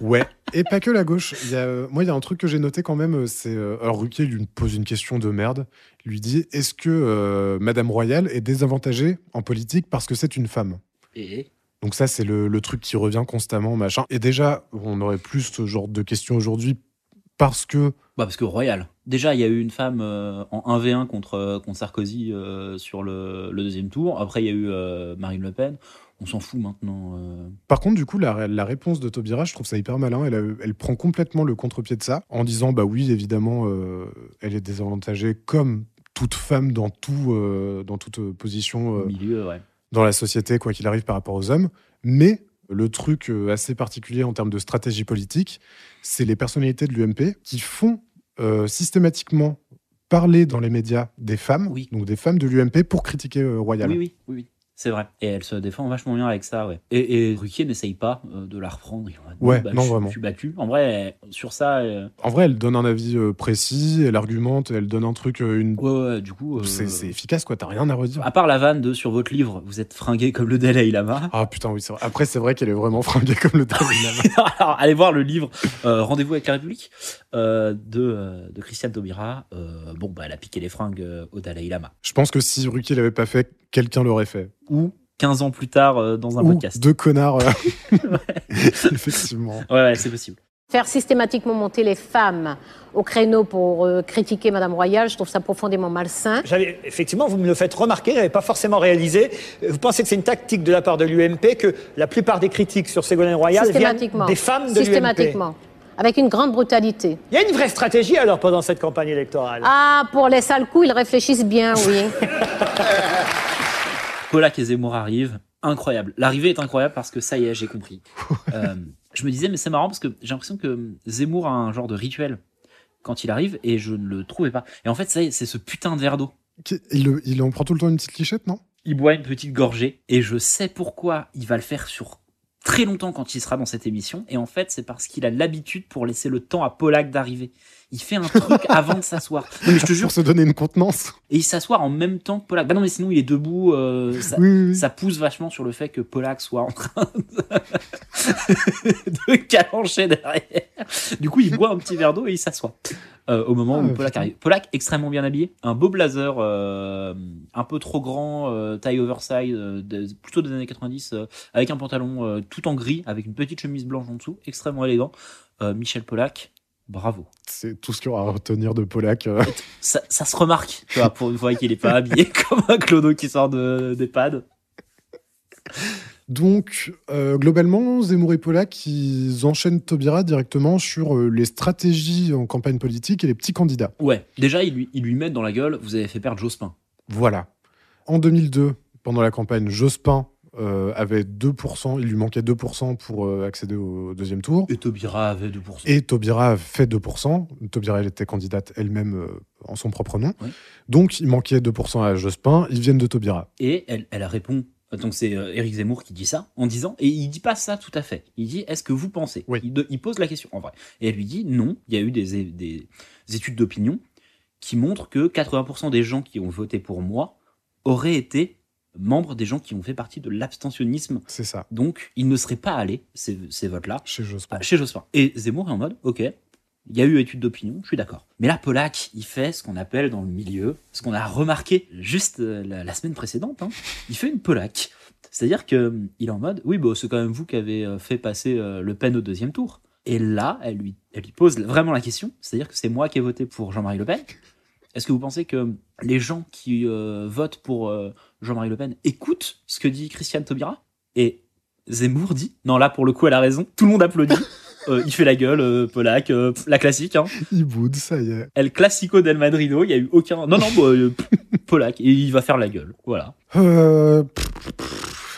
[0.00, 0.24] Ouais.
[0.52, 1.36] Et pas que la gauche.
[1.44, 3.14] Il y a, euh, moi, il y a un truc que j'ai noté quand même.
[3.14, 5.68] euh, C'est alors Ruquier lui pose une question de merde.
[6.04, 10.34] Il lui dit Est-ce que euh, Madame Royale est désavantagée en politique parce que c'est
[10.36, 10.80] une femme?
[11.14, 11.46] Et
[11.80, 14.04] Donc ça, c'est le, le truc qui revient constamment, machin.
[14.10, 16.76] Et déjà, on aurait plus ce genre de questions aujourd'hui
[17.38, 18.88] parce que Bah parce que Royal.
[19.06, 23.02] Déjà, il y a eu une femme euh, en 1v1 contre, contre Sarkozy euh, sur
[23.02, 24.18] le, le deuxième tour.
[24.20, 25.76] Après, il y a eu euh, Marine Le Pen.
[26.20, 27.16] on s'en fout maintenant.
[27.18, 27.48] euh.
[27.68, 30.24] Par contre, du coup, la, la réponse de Taubira, je trouve ça hyper malin.
[30.24, 34.06] Elle, a- elle prend complètement le contre-pied de ça en disant bah oui, évidemment, euh,
[34.40, 39.06] elle est désavantagée comme toute femme dans tout, euh, dans toute euh, position euh, Au
[39.06, 39.60] milieu, ouais.
[39.92, 41.68] dans la société, quoi qu'il arrive par rapport aux hommes.
[42.04, 45.60] Mais le truc euh, assez particulier en termes de stratégie politique,
[46.02, 48.00] c'est les personnalités de l'UMP qui font
[48.40, 49.58] euh, systématiquement
[50.08, 51.88] parler dans les médias des femmes, Oui.
[51.92, 53.90] donc des femmes de l'UMP pour critiquer euh, Royal.
[53.90, 54.50] Oui, oui, oui, oui.
[54.76, 55.06] C'est vrai.
[55.20, 56.80] Et elle se défend vachement bien avec ça, ouais.
[56.90, 59.08] Et, et Ruquier n'essaye pas euh, de la reprendre.
[59.08, 60.06] Il Ouais, bah, non, je, vraiment.
[60.06, 60.52] Je suis battu.
[60.56, 64.16] En vrai, elle- sur ça, euh, En vrai, elle donne un avis euh, précis, elle
[64.16, 65.76] argumente, elle donne un truc, une...
[65.78, 66.62] ouais, ouais, du coup.
[66.64, 67.56] c'est efficace, quoi.
[67.56, 68.24] T'as rien à redire.
[68.26, 71.28] À part la vanne de sur votre livre, vous êtes fringué comme le Dalai Lama.
[71.32, 72.02] Ah putain, oui, c'est vrai.
[72.04, 74.52] Après, c'est vrai qu'elle est vraiment fringuée comme le Dalai Lama.
[74.58, 75.50] Alors, allez voir le livre
[75.84, 76.90] Rendez-vous avec la République
[77.32, 77.74] de,
[78.52, 79.46] de Christiane Taubira.
[79.98, 81.92] Bon, bah, elle a piqué les fringues au Dalai Lama.
[82.02, 84.50] Je pense que si Ruki l'avait pas fait, quelqu'un l'aurait fait.
[84.70, 86.78] Ou 15 ans plus tard euh, dans un Ou podcast.
[86.82, 87.38] deux connards.
[87.40, 87.96] euh,
[88.50, 89.62] Effectivement.
[89.70, 90.38] Ouais, ouais, c'est possible.
[90.70, 92.56] Faire systématiquement monter les femmes
[92.94, 96.42] au créneau pour euh, critiquer Madame Royal, je trouve ça profondément malsain.
[96.84, 99.30] Effectivement, vous me le faites remarquer, je n'avais pas forcément réalisé.
[99.68, 102.48] Vous pensez que c'est une tactique de la part de l'UMP que la plupart des
[102.48, 103.96] critiques sur Ségolène Royal viennent
[104.26, 105.54] des femmes de l'UMP Systématiquement.
[105.96, 107.18] Avec une grande brutalité.
[107.30, 109.62] Il y a une vraie stratégie alors pendant cette campagne électorale?
[109.64, 112.00] Ah, pour les sales coups, ils réfléchissent bien, oui.
[114.34, 115.38] Polak et Zemmour arrivent.
[115.62, 116.12] Incroyable.
[116.16, 118.02] L'arrivée est incroyable parce que ça y est, j'ai compris.
[118.52, 118.74] Euh,
[119.14, 121.86] je me disais, mais c'est marrant parce que j'ai l'impression que Zemmour a un genre
[121.86, 122.38] de rituel
[123.02, 124.64] quand il arrive et je ne le trouvais pas.
[124.84, 126.32] Et en fait, ça y est, c'est ce putain de verre d'eau.
[126.90, 128.58] Il, il en prend tout le temps une petite lichette, non?
[128.84, 132.20] Il boit une petite gorgée et je sais pourquoi il va le faire sur
[132.64, 134.24] très longtemps quand il sera dans cette émission.
[134.28, 137.52] Et en fait, c'est parce qu'il a l'habitude pour laisser le temps à Polak d'arriver.
[137.94, 139.44] Il fait un truc avant de s'asseoir.
[139.66, 140.06] Non, mais je te jure.
[140.08, 141.12] Pour se donner une contenance.
[141.30, 142.66] Et il s'assoit en même temps que Polak.
[142.66, 143.72] Bah non, mais sinon il est debout.
[143.72, 144.74] euh, ça, Oui, oui, oui.
[144.76, 147.22] ça pousse vachement sur le fait que Polak soit en train de,
[149.32, 150.42] de calancher derrière.
[151.20, 152.76] Du coup, il boit un petit verre d'eau et il s'assoit.
[153.30, 153.94] Euh, au moment Ah, où putain.
[153.96, 154.34] Polak arrive.
[154.34, 157.14] Polak extrêmement bien habillé, un beau blazer, euh,
[157.54, 162.42] un peu trop grand, taille oversize, de- plutôt des années 90, euh, avec un pantalon
[162.50, 165.12] tout en gris, avec une petite chemise blanche en dessous, extrêmement élégant.
[165.62, 166.50] Michel Polak,
[166.88, 167.26] bravo.
[167.46, 169.26] C'est tout ce qu'il y aura à retenir de Polak.
[169.26, 169.42] euh.
[169.80, 172.78] Ça, ça se remarque, tu vois, pour une fois qu'il est pas habillé comme un
[172.78, 174.44] clodo qui sort de, d'EHPAD.
[176.28, 182.46] Donc, euh, globalement, Zemmour et Polak, ils enchaînent Taubira directement sur euh, les stratégies en
[182.46, 183.92] campagne politique et les petits candidats.
[184.00, 186.74] Ouais, déjà, ils lui, ils lui mettent dans la gueule, vous avez fait perdre Jospin.
[187.08, 187.48] Voilà.
[188.06, 190.26] En 2002, pendant la campagne, Jospin
[190.58, 194.66] euh, avait 2%, il lui manquait 2% pour euh, accéder au deuxième tour.
[194.70, 195.60] Et Taubira avait 2%.
[195.86, 197.68] Et Taubira a fait 2%.
[197.70, 199.26] Taubira, elle était candidate elle-même euh,
[199.64, 200.32] en son propre nom.
[200.88, 202.66] Donc, il manquait 2% à Jospin.
[202.70, 203.52] Ils viennent de Taubira.
[203.58, 204.64] Et elle, elle répond.
[204.92, 207.76] Donc c'est euh, Éric Zemmour qui dit ça en disant et il dit pas ça
[207.76, 208.22] tout à fait.
[208.36, 209.44] Il dit est-ce que vous pensez?
[209.48, 209.58] Oui.
[209.64, 211.76] il, de- il pose la question en vrai et elle lui dit non.
[211.88, 212.86] Il y a eu des, des
[213.34, 213.98] études d'opinion
[214.60, 217.38] qui montrent que 80% des gens qui ont voté pour moi
[217.84, 218.60] auraient été
[218.98, 221.20] membres des gens qui ont fait partie de l'abstentionnisme.
[221.26, 224.58] C'est ça, Donc ils ne seraient pas allés ces, ces votes-là chez Jospin.
[224.60, 225.04] Ah, chez Jospin.
[225.12, 228.26] Et Zemmour est en mode, ok, il y a eu étude d'opinion, je suis d'accord.
[228.38, 231.88] Mais là, Polak, il fait ce qu'on appelle dans le milieu, ce qu'on a remarqué
[231.98, 233.70] juste euh, la, la semaine précédente, hein,
[234.10, 234.90] il fait une Polak.
[235.34, 237.98] C'est-à-dire que euh, est en mode, oui, bah, c'est quand même vous qui avez euh,
[237.98, 239.80] fait passer euh, Le Pen au deuxième tour.
[240.06, 243.18] Et là, elle lui, elle lui pose vraiment la question, c'est-à-dire que c'est moi qui
[243.18, 244.20] ai voté pour Jean-Marie Le Pen.
[244.94, 248.96] Est-ce que vous pensez que les gens qui euh, votent pour euh, Jean-Marie Le Pen
[249.04, 250.84] écoutent ce que dit Christiane Taubira
[251.16, 251.42] Et
[251.88, 254.34] Zemmour dit, non là pour le coup elle a raison, tout le monde applaudit.
[254.88, 257.16] Euh, il fait la gueule, euh, Polak, euh, la classique.
[257.16, 257.24] Hein.
[257.52, 258.48] Il boude, ça y est.
[258.54, 260.46] El Classico del Madrido, il y a eu aucun.
[260.46, 260.92] Non, non, bah,
[261.66, 262.92] Polak, et il va faire la gueule.
[263.06, 263.34] Voilà.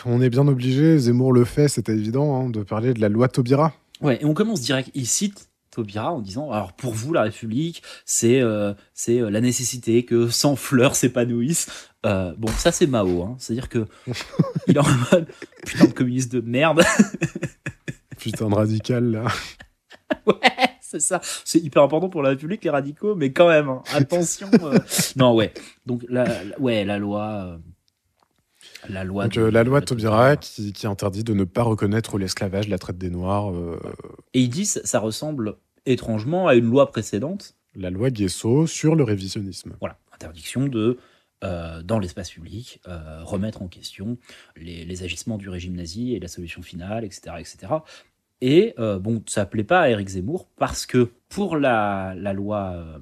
[0.05, 3.27] On est bien obligé, Zemmour le fait, c'était évident, hein, de parler de la loi
[3.27, 3.73] Taubira.
[4.01, 4.89] Ouais, et on commence direct.
[4.93, 5.46] Il cite
[5.77, 10.27] Taubira en disant Alors pour vous, la République, c'est euh, c'est euh, la nécessité que
[10.29, 11.67] 100 fleurs s'épanouissent.
[12.05, 13.35] Euh, bon, ça c'est Mao, hein.
[13.39, 13.85] c'est-à-dire que
[14.67, 15.27] il est en mode
[15.65, 16.81] putain de communiste de merde.
[18.17, 19.25] Putain de radical, là.
[20.25, 20.35] Ouais,
[20.81, 21.19] c'est ça.
[21.45, 24.49] C'est hyper important pour la République, les radicaux, mais quand même, hein, attention.
[24.63, 24.79] euh.
[25.17, 25.53] Non, ouais.
[25.85, 27.23] Donc, la, la- ouais, la loi.
[27.29, 27.57] euh,
[28.89, 32.17] La loi, Donc, de- la loi de Taubira qui, qui interdit de ne pas reconnaître
[32.17, 33.77] l'esclavage, la traite des Noirs, euh,
[34.33, 35.57] Et il dit ça, ça ressemble
[35.91, 37.55] étrangement à une loi précédente.
[37.75, 39.75] la loi Guesso sur le révisionnisme.
[39.79, 40.97] Voilà, interdiction de,
[41.43, 44.17] euh, dans l'espace public, euh, remettre en question
[44.55, 47.35] les, les agissements du régime nazi et la solution finale, etc.
[47.39, 47.73] etc.
[48.41, 52.99] Et euh, bon, ça plaît pas à Éric Zemmour parce que pour la, la loi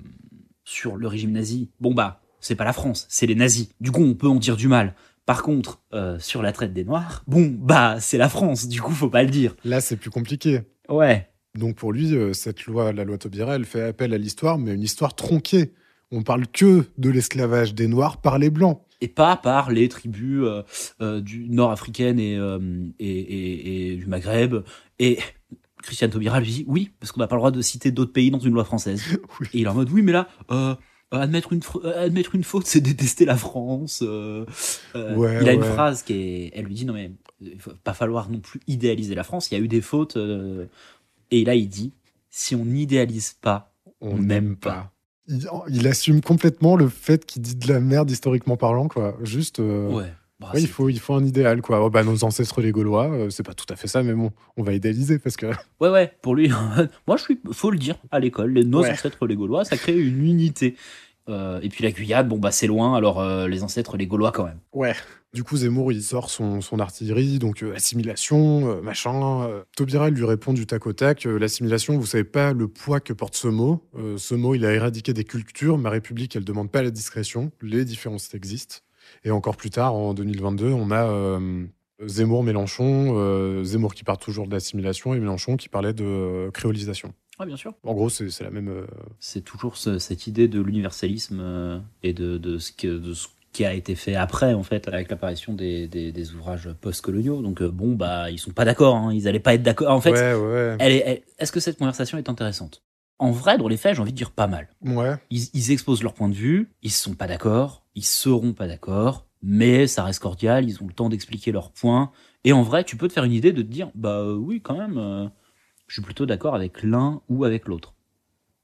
[0.64, 3.70] sur le régime nazi, bon bah, c'est pas la France, c'est les nazis.
[3.82, 4.94] Du coup, on peut en dire du mal.
[5.26, 8.92] Par contre, euh, sur la traite des Noirs, bon, bah, c'est la France, du coup,
[8.92, 9.56] faut pas le dire.
[9.66, 10.62] Là, c'est plus compliqué.
[10.88, 11.28] Ouais.
[11.56, 14.74] Donc pour lui, euh, cette loi, la loi Taubira, elle fait appel à l'histoire, mais
[14.74, 15.72] une histoire tronquée.
[16.12, 18.82] On parle que de l'esclavage des Noirs par les Blancs.
[19.02, 20.62] Et pas par les tribus euh,
[21.02, 22.60] euh, du nord-africaine et, euh,
[23.00, 24.56] et, et- et du Maghreb.
[25.00, 25.18] Et
[25.84, 28.32] Christiane Taubira lui dit oui, parce qu'on n'a pas le droit de citer d'autres pays
[28.32, 29.04] dans une loi française.
[29.54, 30.28] Et il est en mode oui, mais là,
[31.12, 31.62] admettre, une,
[31.96, 34.02] admettre une faute, c'est détester la France.
[34.02, 36.52] Ouais, il a une phrase qui est.
[36.56, 39.52] Elle lui dit non, mais il faut pas falloir non plus idéaliser la France.
[39.52, 40.18] Il y a eu des fautes.
[40.18, 40.66] euh,
[41.32, 41.94] et là, il dit
[42.30, 44.92] si on n'idéalise pas, on n'aime pas.
[45.28, 49.18] Il, il assume complètement le fait qu'il dit de la merde historiquement parlant, quoi.
[49.24, 49.60] Juste.
[49.60, 50.14] euh, Ouais.
[50.38, 51.82] Bah, ouais, il, faut, il faut un idéal, quoi.
[51.82, 54.32] Oh, bah, nos ancêtres, les Gaulois, euh, c'est pas tout à fait ça, mais bon,
[54.58, 55.46] on va idéaliser parce que.
[55.80, 56.50] Ouais, ouais, pour lui,
[57.08, 58.92] moi je suis, faut le dire, à l'école, nos Ouais.
[58.92, 60.76] ancêtres les Gaulois, ça crée une unité.
[61.28, 64.32] Euh, et puis la Guyane, bon bah c'est loin, alors euh, les ancêtres les Gaulois
[64.32, 64.60] quand même.
[64.74, 64.94] Ouais.
[65.34, 69.50] Du coup, Zemmour, il sort son, son artillerie, donc euh, assimilation, machin.
[69.76, 71.26] Taubira, lui répond du tac au tac.
[71.26, 73.84] L'assimilation, vous savez pas le poids que porte ce mot.
[74.18, 75.78] Ce mot, il a éradiqué des cultures.
[75.78, 77.52] Ma République, elle demande pas la discrétion.
[77.62, 78.78] Les différences existent.
[79.26, 81.66] Et encore plus tard, en 2022, on a euh,
[82.06, 87.14] Zemmour, Mélenchon, Zemmour qui parle toujours de l'assimilation et Mélenchon qui parlait de créolisation.
[87.40, 87.74] Ouais, bien sûr.
[87.84, 88.70] En gros, c'est la même.
[88.70, 88.86] euh,
[89.20, 93.28] C'est toujours ce- cette idée de l'universalisme euh, et de, de ce que, de ce
[93.52, 97.42] qui a été fait après, en fait, avec l'apparition des, des, des ouvrages post-coloniaux.
[97.42, 99.92] Donc euh, bon, bah ils sont pas d'accord, hein, ils allaient pas être d'accord.
[99.92, 100.76] En fait, Ouais, ouais.
[100.80, 102.84] elle est, elle- est-ce que cette conversation est intéressante?
[103.18, 104.68] En vrai, dans les faits, j'ai envie de dire pas mal.
[104.84, 105.16] Ouais.
[105.30, 109.26] Ils, ils exposent leur point de vue, ils sont pas d'accord, ils seront pas d'accord,
[109.42, 112.12] mais ça reste cordial, ils ont le temps d'expliquer leurs points.
[112.44, 114.78] Et en vrai, tu peux te faire une idée de te dire, bah oui, quand
[114.78, 115.28] même, euh,
[115.88, 117.94] je suis plutôt d'accord avec l'un ou avec l'autre.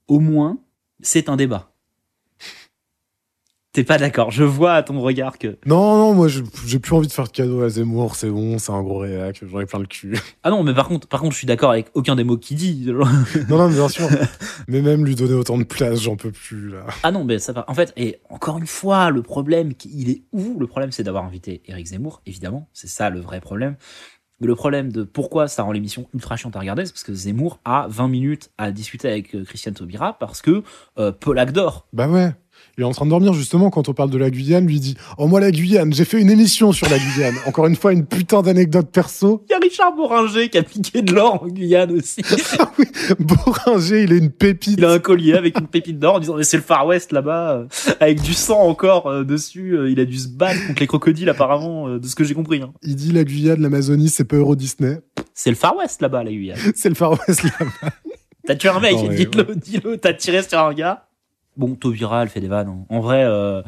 [0.08, 0.60] Au moins,
[1.02, 1.72] c'est un débat.
[3.74, 5.58] T'es pas d'accord, je vois à ton regard que.
[5.66, 8.18] Non, non, moi, j'ai plus envie de faire de cadeau à Zemmour.
[8.18, 9.42] C'est bon, c'est un gros réac.
[9.50, 10.20] J'en ai plein le cul.
[10.44, 12.58] Ah non, mais par contre, par contre, je suis d'accord avec aucun des mots qu'il
[12.58, 12.86] dit.
[13.50, 14.10] non, non, mais bien sûr.
[14.68, 16.86] mais même lui donner autant de place, j'en peux plus, là.
[17.04, 17.64] Ah non, mais ça va.
[17.70, 20.60] En fait, et encore une fois, le problème, il est où?
[20.60, 22.68] Le problème, c'est d'avoir invité Eric Zemmour, évidemment.
[22.74, 23.78] C'est ça le vrai problème.
[24.42, 27.60] Le problème de pourquoi ça rend l'émission ultra chiante à regarder, c'est parce que Zemmour
[27.64, 30.64] a 20 minutes à discuter avec euh, Christiane Taubira parce que
[30.98, 31.88] euh, Polak dort.
[31.94, 32.34] Bah ouais.
[32.78, 34.66] Il est en train de dormir justement quand on parle de la Guyane.
[34.66, 37.36] Lui dit Oh, moi, la Guyane, j'ai fait une émission sur la Guyane.
[37.46, 39.44] Encore une fois, une putain d'anecdote perso.
[39.50, 42.22] Il y a Richard Boringer qui a piqué de l'or en Guyane aussi.
[43.20, 44.76] Boringer, il est une pépite.
[44.78, 47.12] Il a un collier avec une pépite d'or en disant mais c'est le Far West
[47.12, 47.66] là-bas, euh,
[48.00, 49.74] avec du sang encore euh, dessus.
[49.78, 52.62] euh, il a dû se battre contre les crocodiles apparemment, de ce que j'ai compris.
[52.62, 52.72] hein.
[52.84, 55.00] Il dit la Guyane, l'Amazonie, c'est pas Euro Disney.
[55.34, 56.60] C'est le Far West là-bas, la Guyane.
[56.76, 57.94] C'est le Far West là-bas.
[58.46, 61.08] T'as tué un mec, Non, mais dis-le, dis-le, t'as tiré sur un gars.
[61.58, 62.70] Bon, Taubira, elle fait des vannes.
[62.70, 62.86] hein.
[62.90, 63.62] En vrai, euh,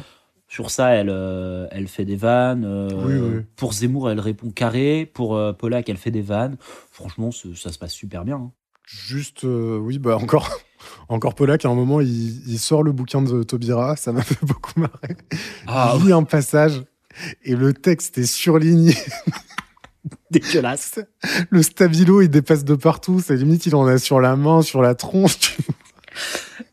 [0.47, 2.63] sur ça, elle, euh, elle fait des vannes.
[2.65, 3.41] euh, Oui, oui.
[3.55, 5.09] Pour Zemmour, elle répond carré.
[5.13, 6.57] Pour Polak, elle fait des vannes.
[6.91, 8.35] Franchement, ça se passe super bien.
[8.37, 8.51] hein.
[8.85, 10.49] Juste, oui, bah encore,
[11.09, 13.95] encore Polak, à un moment, il, il sort le bouquin de Taubira.
[13.95, 15.15] Ça m'a fait beaucoup marrer.
[15.67, 16.83] Ah, il lit un passage
[17.43, 18.93] et le texte est surligné.
[20.31, 20.99] Dégueulasse.
[21.49, 23.21] Le stabilo, il dépasse de partout.
[23.23, 25.57] C'est limite, il en a sur la main, sur la tronche.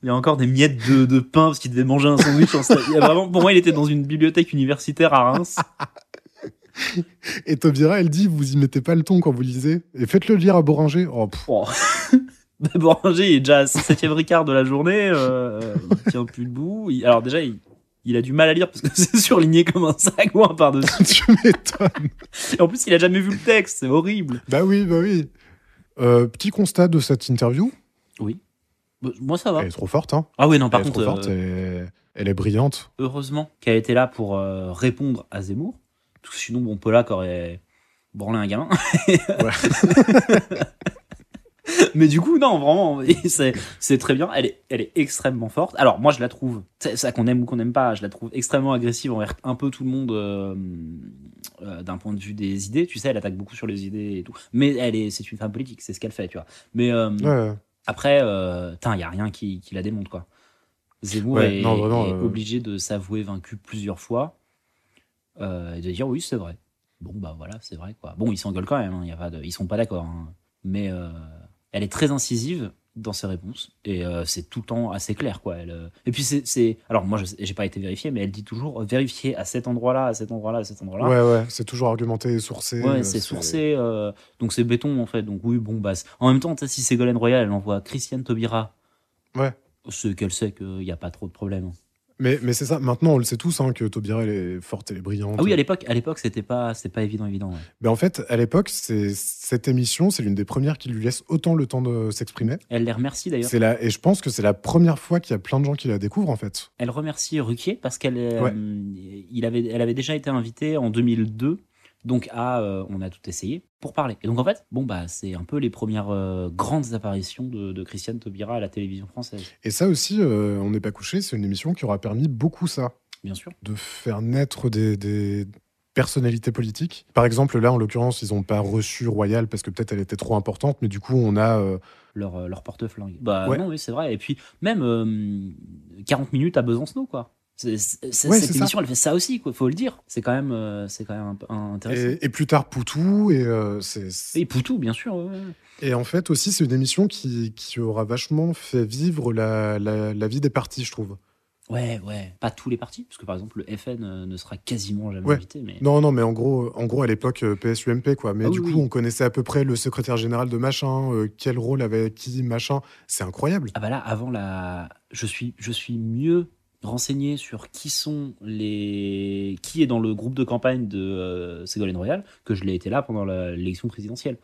[0.02, 2.54] Il y a encore des miettes de, de pain parce qu'il devait manger un sandwich.
[2.54, 5.56] en il y a vraiment, pour moi, il était dans une bibliothèque universitaire à Reims.
[7.46, 9.82] Et Taubira, elle dit, vous y mettez pas le ton quand vous lisez.
[9.94, 11.06] Et faites-le lire à Boringer.
[11.12, 11.28] Oh.
[11.48, 11.64] Oh.
[12.60, 15.08] Bah, Boranger, il est déjà à 7ème Ricard de la journée.
[15.10, 16.88] euh, il tient plus debout.
[16.90, 17.58] Il- alors, déjà, il,
[18.04, 21.04] il a du mal à lire parce que c'est surligné comme un sagouin par-dessus.
[21.24, 22.10] tu m'étonnes.
[22.58, 23.78] Et en plus, il a jamais vu le texte.
[23.80, 24.42] C'est horrible.
[24.50, 25.30] Bah oui, bah oui.
[26.00, 27.72] Euh, petit constat de cette interview.
[28.20, 28.36] Oui.
[29.02, 29.60] Bah, Moi, ça va.
[29.62, 30.26] Elle est trop forte, hein.
[30.38, 32.90] Ah oui, non, par elle est contre, trop forte, euh, elle est brillante.
[32.98, 35.78] heureusement qu'elle était là pour euh, répondre à Zemmour.
[36.22, 37.60] Parce que sinon, bon, Polak aurait
[38.14, 38.68] branlé un gamin.
[41.94, 44.28] Mais du coup, non, vraiment, c'est c'est très bien.
[44.34, 45.74] Elle est, elle est extrêmement forte.
[45.78, 48.08] Alors, moi, je la trouve, c'est ça qu'on aime ou qu'on n'aime pas, je la
[48.08, 50.54] trouve extrêmement agressive envers un peu tout le monde euh,
[51.62, 52.86] euh, d'un point de vue des idées.
[52.86, 54.34] Tu sais, elle attaque beaucoup sur les idées et tout.
[54.52, 56.46] Mais elle est, c'est une femme politique, c'est ce qu'elle fait, tu vois.
[56.74, 57.54] Mais euh, Ouais.
[57.90, 60.26] Après, euh, il n'y a rien qui, qui la démonte, quoi.
[61.02, 64.38] Zemmour Ouais, est, non, vraiment, est euh, obligé de s'avouer vaincu plusieurs fois
[65.40, 66.56] euh, et de dire oui, c'est vrai.
[67.00, 68.14] Bon, bah voilà, c'est vrai, quoi.
[68.18, 70.04] Bon, ils s'engueulent quand même, hein, y a pas de, ils sont pas d'accord.
[70.04, 70.32] hein.
[70.64, 70.90] Mais
[71.72, 72.70] elle est très incisive
[73.00, 75.56] dans ses réponses et euh, c'est tout le temps assez clair, quoi.
[75.56, 76.78] Elle, euh, Et puis, c'est-.
[76.88, 80.14] Alors, moi, j'ai pas été vérifié, mais elle dit toujours vérifier à cet endroit-là, à
[80.14, 81.08] cet endroit-là, à cet endroit-là.
[81.08, 82.80] Ouais, ouais, c'est toujours argumenté et sourcé.
[82.82, 85.22] Ouais, euh, c'est sourcé, euh, donc c'est béton en fait.
[85.22, 88.74] Donc oui, bon, bah, en même temps, si Ségolène Royal, elle envoie Christiane Taubira,
[89.36, 89.52] Ouais.
[89.88, 91.72] c'est qu'elle sait qu'il n'y a pas trop de problème.
[92.20, 94.90] Mais, mais c'est ça, maintenant on le sait tous hein, que Taubira elle est forte,
[94.90, 95.36] elle est brillante.
[95.38, 97.48] Ah oui, à l'époque, à l'époque, c'était pas, c'était pas évident, évident.
[97.48, 97.58] ouais.
[97.80, 101.24] Ben, en fait, à l'époque, c'est cette émission, c'est l'une des premières qui lui laisse
[101.28, 102.56] autant le temps de s'exprimer.
[102.68, 103.48] Elle les remercie d'ailleurs.
[103.48, 105.64] C'est la, et je pense que c'est la première fois qu'il y a plein de
[105.64, 106.70] gens qui la découvrent en fait.
[106.78, 108.50] Elle remercie Ruquier parce qu'elle, euh,
[109.30, 111.58] il avait, elle avait déjà été invitée en 2002,
[112.04, 114.16] donc à, euh, on a tout essayé pour parler.
[114.22, 117.72] Et donc en fait, bon bah c'est un peu les premières euh, grandes apparitions de,
[117.72, 121.20] de Christiane Taubira à la télévision française, Et ça aussi, euh, on n'est pas couché,
[121.22, 122.92] c'est une émission qui aura permis beaucoup ça,
[123.24, 123.52] bien sûr.
[123.62, 125.46] de faire naître des, des
[125.94, 127.06] personnalités politiques.
[127.14, 130.16] Par exemple, là en l'occurrence, ils n'ont pas reçu Royal parce que peut-être elle était
[130.16, 131.60] trop importante, mais du coup, on a.
[132.14, 133.18] Leur, leur porte-flingue.
[133.20, 133.56] Bah Ouais.
[133.56, 134.12] non, oui, c'est vrai.
[134.12, 135.52] Et puis même euh,
[136.06, 137.34] 40 minutes à Besancenot, quoi.
[137.64, 138.58] Ouais, cette ça.
[138.58, 139.52] émission, elle fait ça aussi, quoi.
[139.52, 140.02] Faut le dire.
[140.06, 142.08] C'est quand même, euh, c'est quand même un intéressant.
[142.08, 144.08] et, et plus tard, Poutou, et euh, c'est.
[144.36, 145.14] Et Poutou, bien sûr.
[145.16, 145.26] ouais.
[145.82, 150.12] Et en fait, aussi, c'est une émission qui, qui aura vachement fait vivre la, la,
[150.14, 151.16] la vie des partis, je trouve.
[151.70, 152.34] Ouais, ouais.
[152.40, 155.24] Pas tous les partis, parce que par exemple, le FN euh, ne sera quasiment jamais
[155.26, 155.36] Ouais.
[155.36, 155.62] invité.
[155.64, 155.76] Mais...
[155.80, 158.34] Non, non, mais en gros, en gros à l'époque, PSUMP, quoi.
[158.34, 158.84] Mais Ah du oui, coup, oui.
[158.84, 162.42] on connaissait à peu près le secrétaire général de machin, euh, quel rôle avait qui,
[162.42, 162.80] machin.
[163.06, 163.70] C'est incroyable.
[163.74, 166.48] Ah bah là, avant la, je suis, je suis mieux
[166.82, 171.96] renseigné sur qui sont les, qui est dans le groupe de campagne de euh, Ségolène
[171.96, 174.38] Royal que je l'ai été là pendant l'élection présidentielle.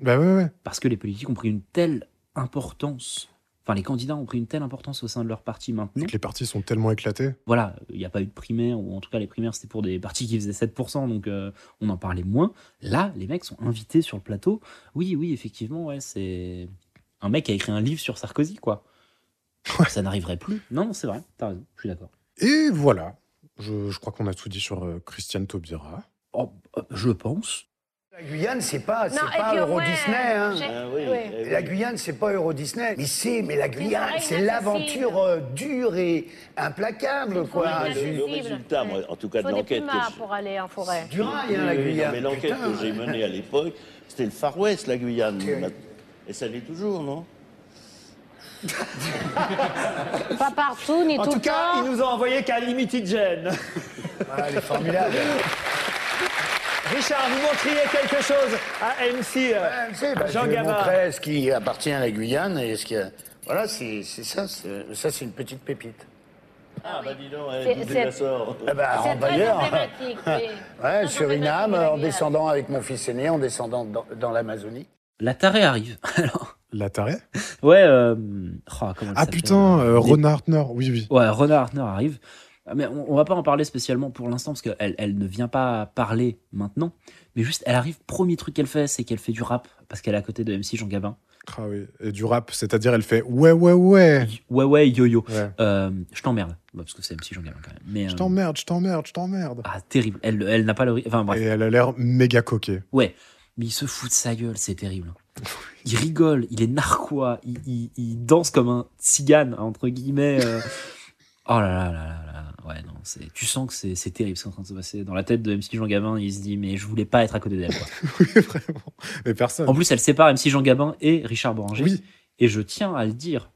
[0.00, 0.50] Bah ouais, ouais.
[0.64, 3.28] Parce que les politiques ont pris une telle importance,
[3.64, 6.04] enfin les candidats ont pris une telle importance au sein de leur parti maintenant.
[6.04, 7.32] Et que les partis sont tellement éclatés.
[7.46, 9.68] Voilà, il n'y a pas eu de primaire, ou en tout cas les primaires c'était
[9.68, 12.52] pour des partis qui faisaient 7%, donc euh, on en parlait moins.
[12.80, 14.60] Là, les mecs sont invités sur le plateau.
[14.94, 16.68] Oui, oui, effectivement, ouais, c'est
[17.20, 18.84] un mec qui a écrit un livre sur Sarkozy, quoi.
[19.88, 20.62] Ça n'arriverait plus.
[20.70, 22.10] Non, non, c'est vrai, t'as raison, je suis d'accord.
[22.38, 23.14] Et voilà.
[23.58, 26.02] Je, je crois qu'on a tout dit sur euh, Christiane Taubira.
[26.32, 27.66] Oh, euh, je pense.
[28.12, 30.16] La Guyane, c'est pas, c'est pas Euro Disney.
[30.34, 30.54] Hein.
[30.56, 31.50] j'ai- Ah oui, eh oui.
[31.50, 32.94] La Guyane, c'est pas Euro Disney.
[32.98, 37.88] Mais c'est, mais la Guyane, c'est l'aventure euh, dure et implacable, quoi.
[37.88, 41.06] Le résultat, moi, en tout cas, de l'enquête que pour aller en forêt.
[41.10, 42.12] Du rail, hein, la Guyane.
[42.12, 42.72] Mais l'enquête Putain.
[42.72, 43.74] que j'ai menée à l'époque,
[44.08, 45.40] c'était le Far West, la Guyane.
[46.26, 47.24] Et ça l'est toujours, non?
[50.38, 51.84] Pas partout, ni En tout tout le cas, temps.
[51.84, 53.50] ils nous ont envoyé qu'à Limited Gen.
[54.30, 55.14] Ah, elle est formidable.
[56.94, 60.72] Richard, vous montriez quelque chose à MC euh, sais, bah, Jean je Gabin.
[60.72, 62.96] montrais ce qui appartient à la Guyane et ce qui.
[62.96, 63.10] a-
[63.46, 64.48] Voilà, c'est c'est ça.
[64.48, 66.06] c'est- Ça, c'est une petite pépite.
[66.84, 70.16] Ah, bah dis donc, elle, c'est- la sort Ah bah, en oui.
[70.82, 74.88] Ouais, Suriname, en descendant avec mon fils aîné, en descendant dans, dans l'Amazonie.
[75.20, 75.98] La tarée arrive.
[76.16, 77.16] Alors, La tarée
[77.62, 78.14] ouais, euh,
[78.82, 81.06] oh, Ah putain, euh, Rona Hartner, oui, oui.
[81.10, 82.18] Ouais, Rona Hartner arrive.
[82.66, 85.26] Ah, Mais on, on va pas en parler spécialement pour l'instant parce qu'elle elle ne
[85.26, 86.92] vient pas parler maintenant.
[87.34, 90.14] Mais juste, elle arrive, premier truc qu'elle fait, c'est qu'elle fait du rap parce qu'elle
[90.14, 91.16] est à côté de MC Jean Gabin.
[91.56, 91.86] Ah oui.
[92.00, 94.28] Et du rap, c'est-à-dire elle fait ouais, ouais, ouais.
[94.50, 95.24] Ouais, ouais, yo yo.
[95.28, 95.50] Ouais.
[95.58, 96.56] Euh, je t'emmerde.
[96.74, 97.82] Bah, parce que c'est MC Jean Gabin quand même.
[97.86, 99.62] Mais, Je euh, t'emmerde, je t'emmerde, je t'emmerde.
[99.64, 100.20] Ah, terrible.
[100.22, 101.02] Elle, elle n'a pas le.
[101.06, 101.40] Enfin, bref.
[101.40, 102.82] Et elle a l'air méga coquée.
[102.92, 103.14] Ouais.
[103.56, 105.12] Mais il se fout de sa gueule, c'est terrible.
[105.86, 110.44] Il rigole, il est narquois, il, il- il danse comme un cigane, entre guillemets.
[110.44, 110.60] euh.
[111.48, 112.44] Oh là là là là là.
[112.68, 114.68] Ouais, non, c'est- tu sens que c'est c'est terrible ce qui est en train de
[114.68, 115.04] se passer.
[115.04, 117.34] Dans la tête de MC Jean Gabin, il se dit, mais je voulais pas être
[117.34, 117.74] à côté d'elle.
[117.74, 117.86] quoi.
[118.20, 118.92] oui, vraiment.
[119.24, 119.68] Mais personne.
[119.68, 121.84] En plus, elle sépare MC Jean Gabin et Richard Boranger.
[121.84, 122.02] Oui.
[122.38, 123.50] Et je tiens à le dire,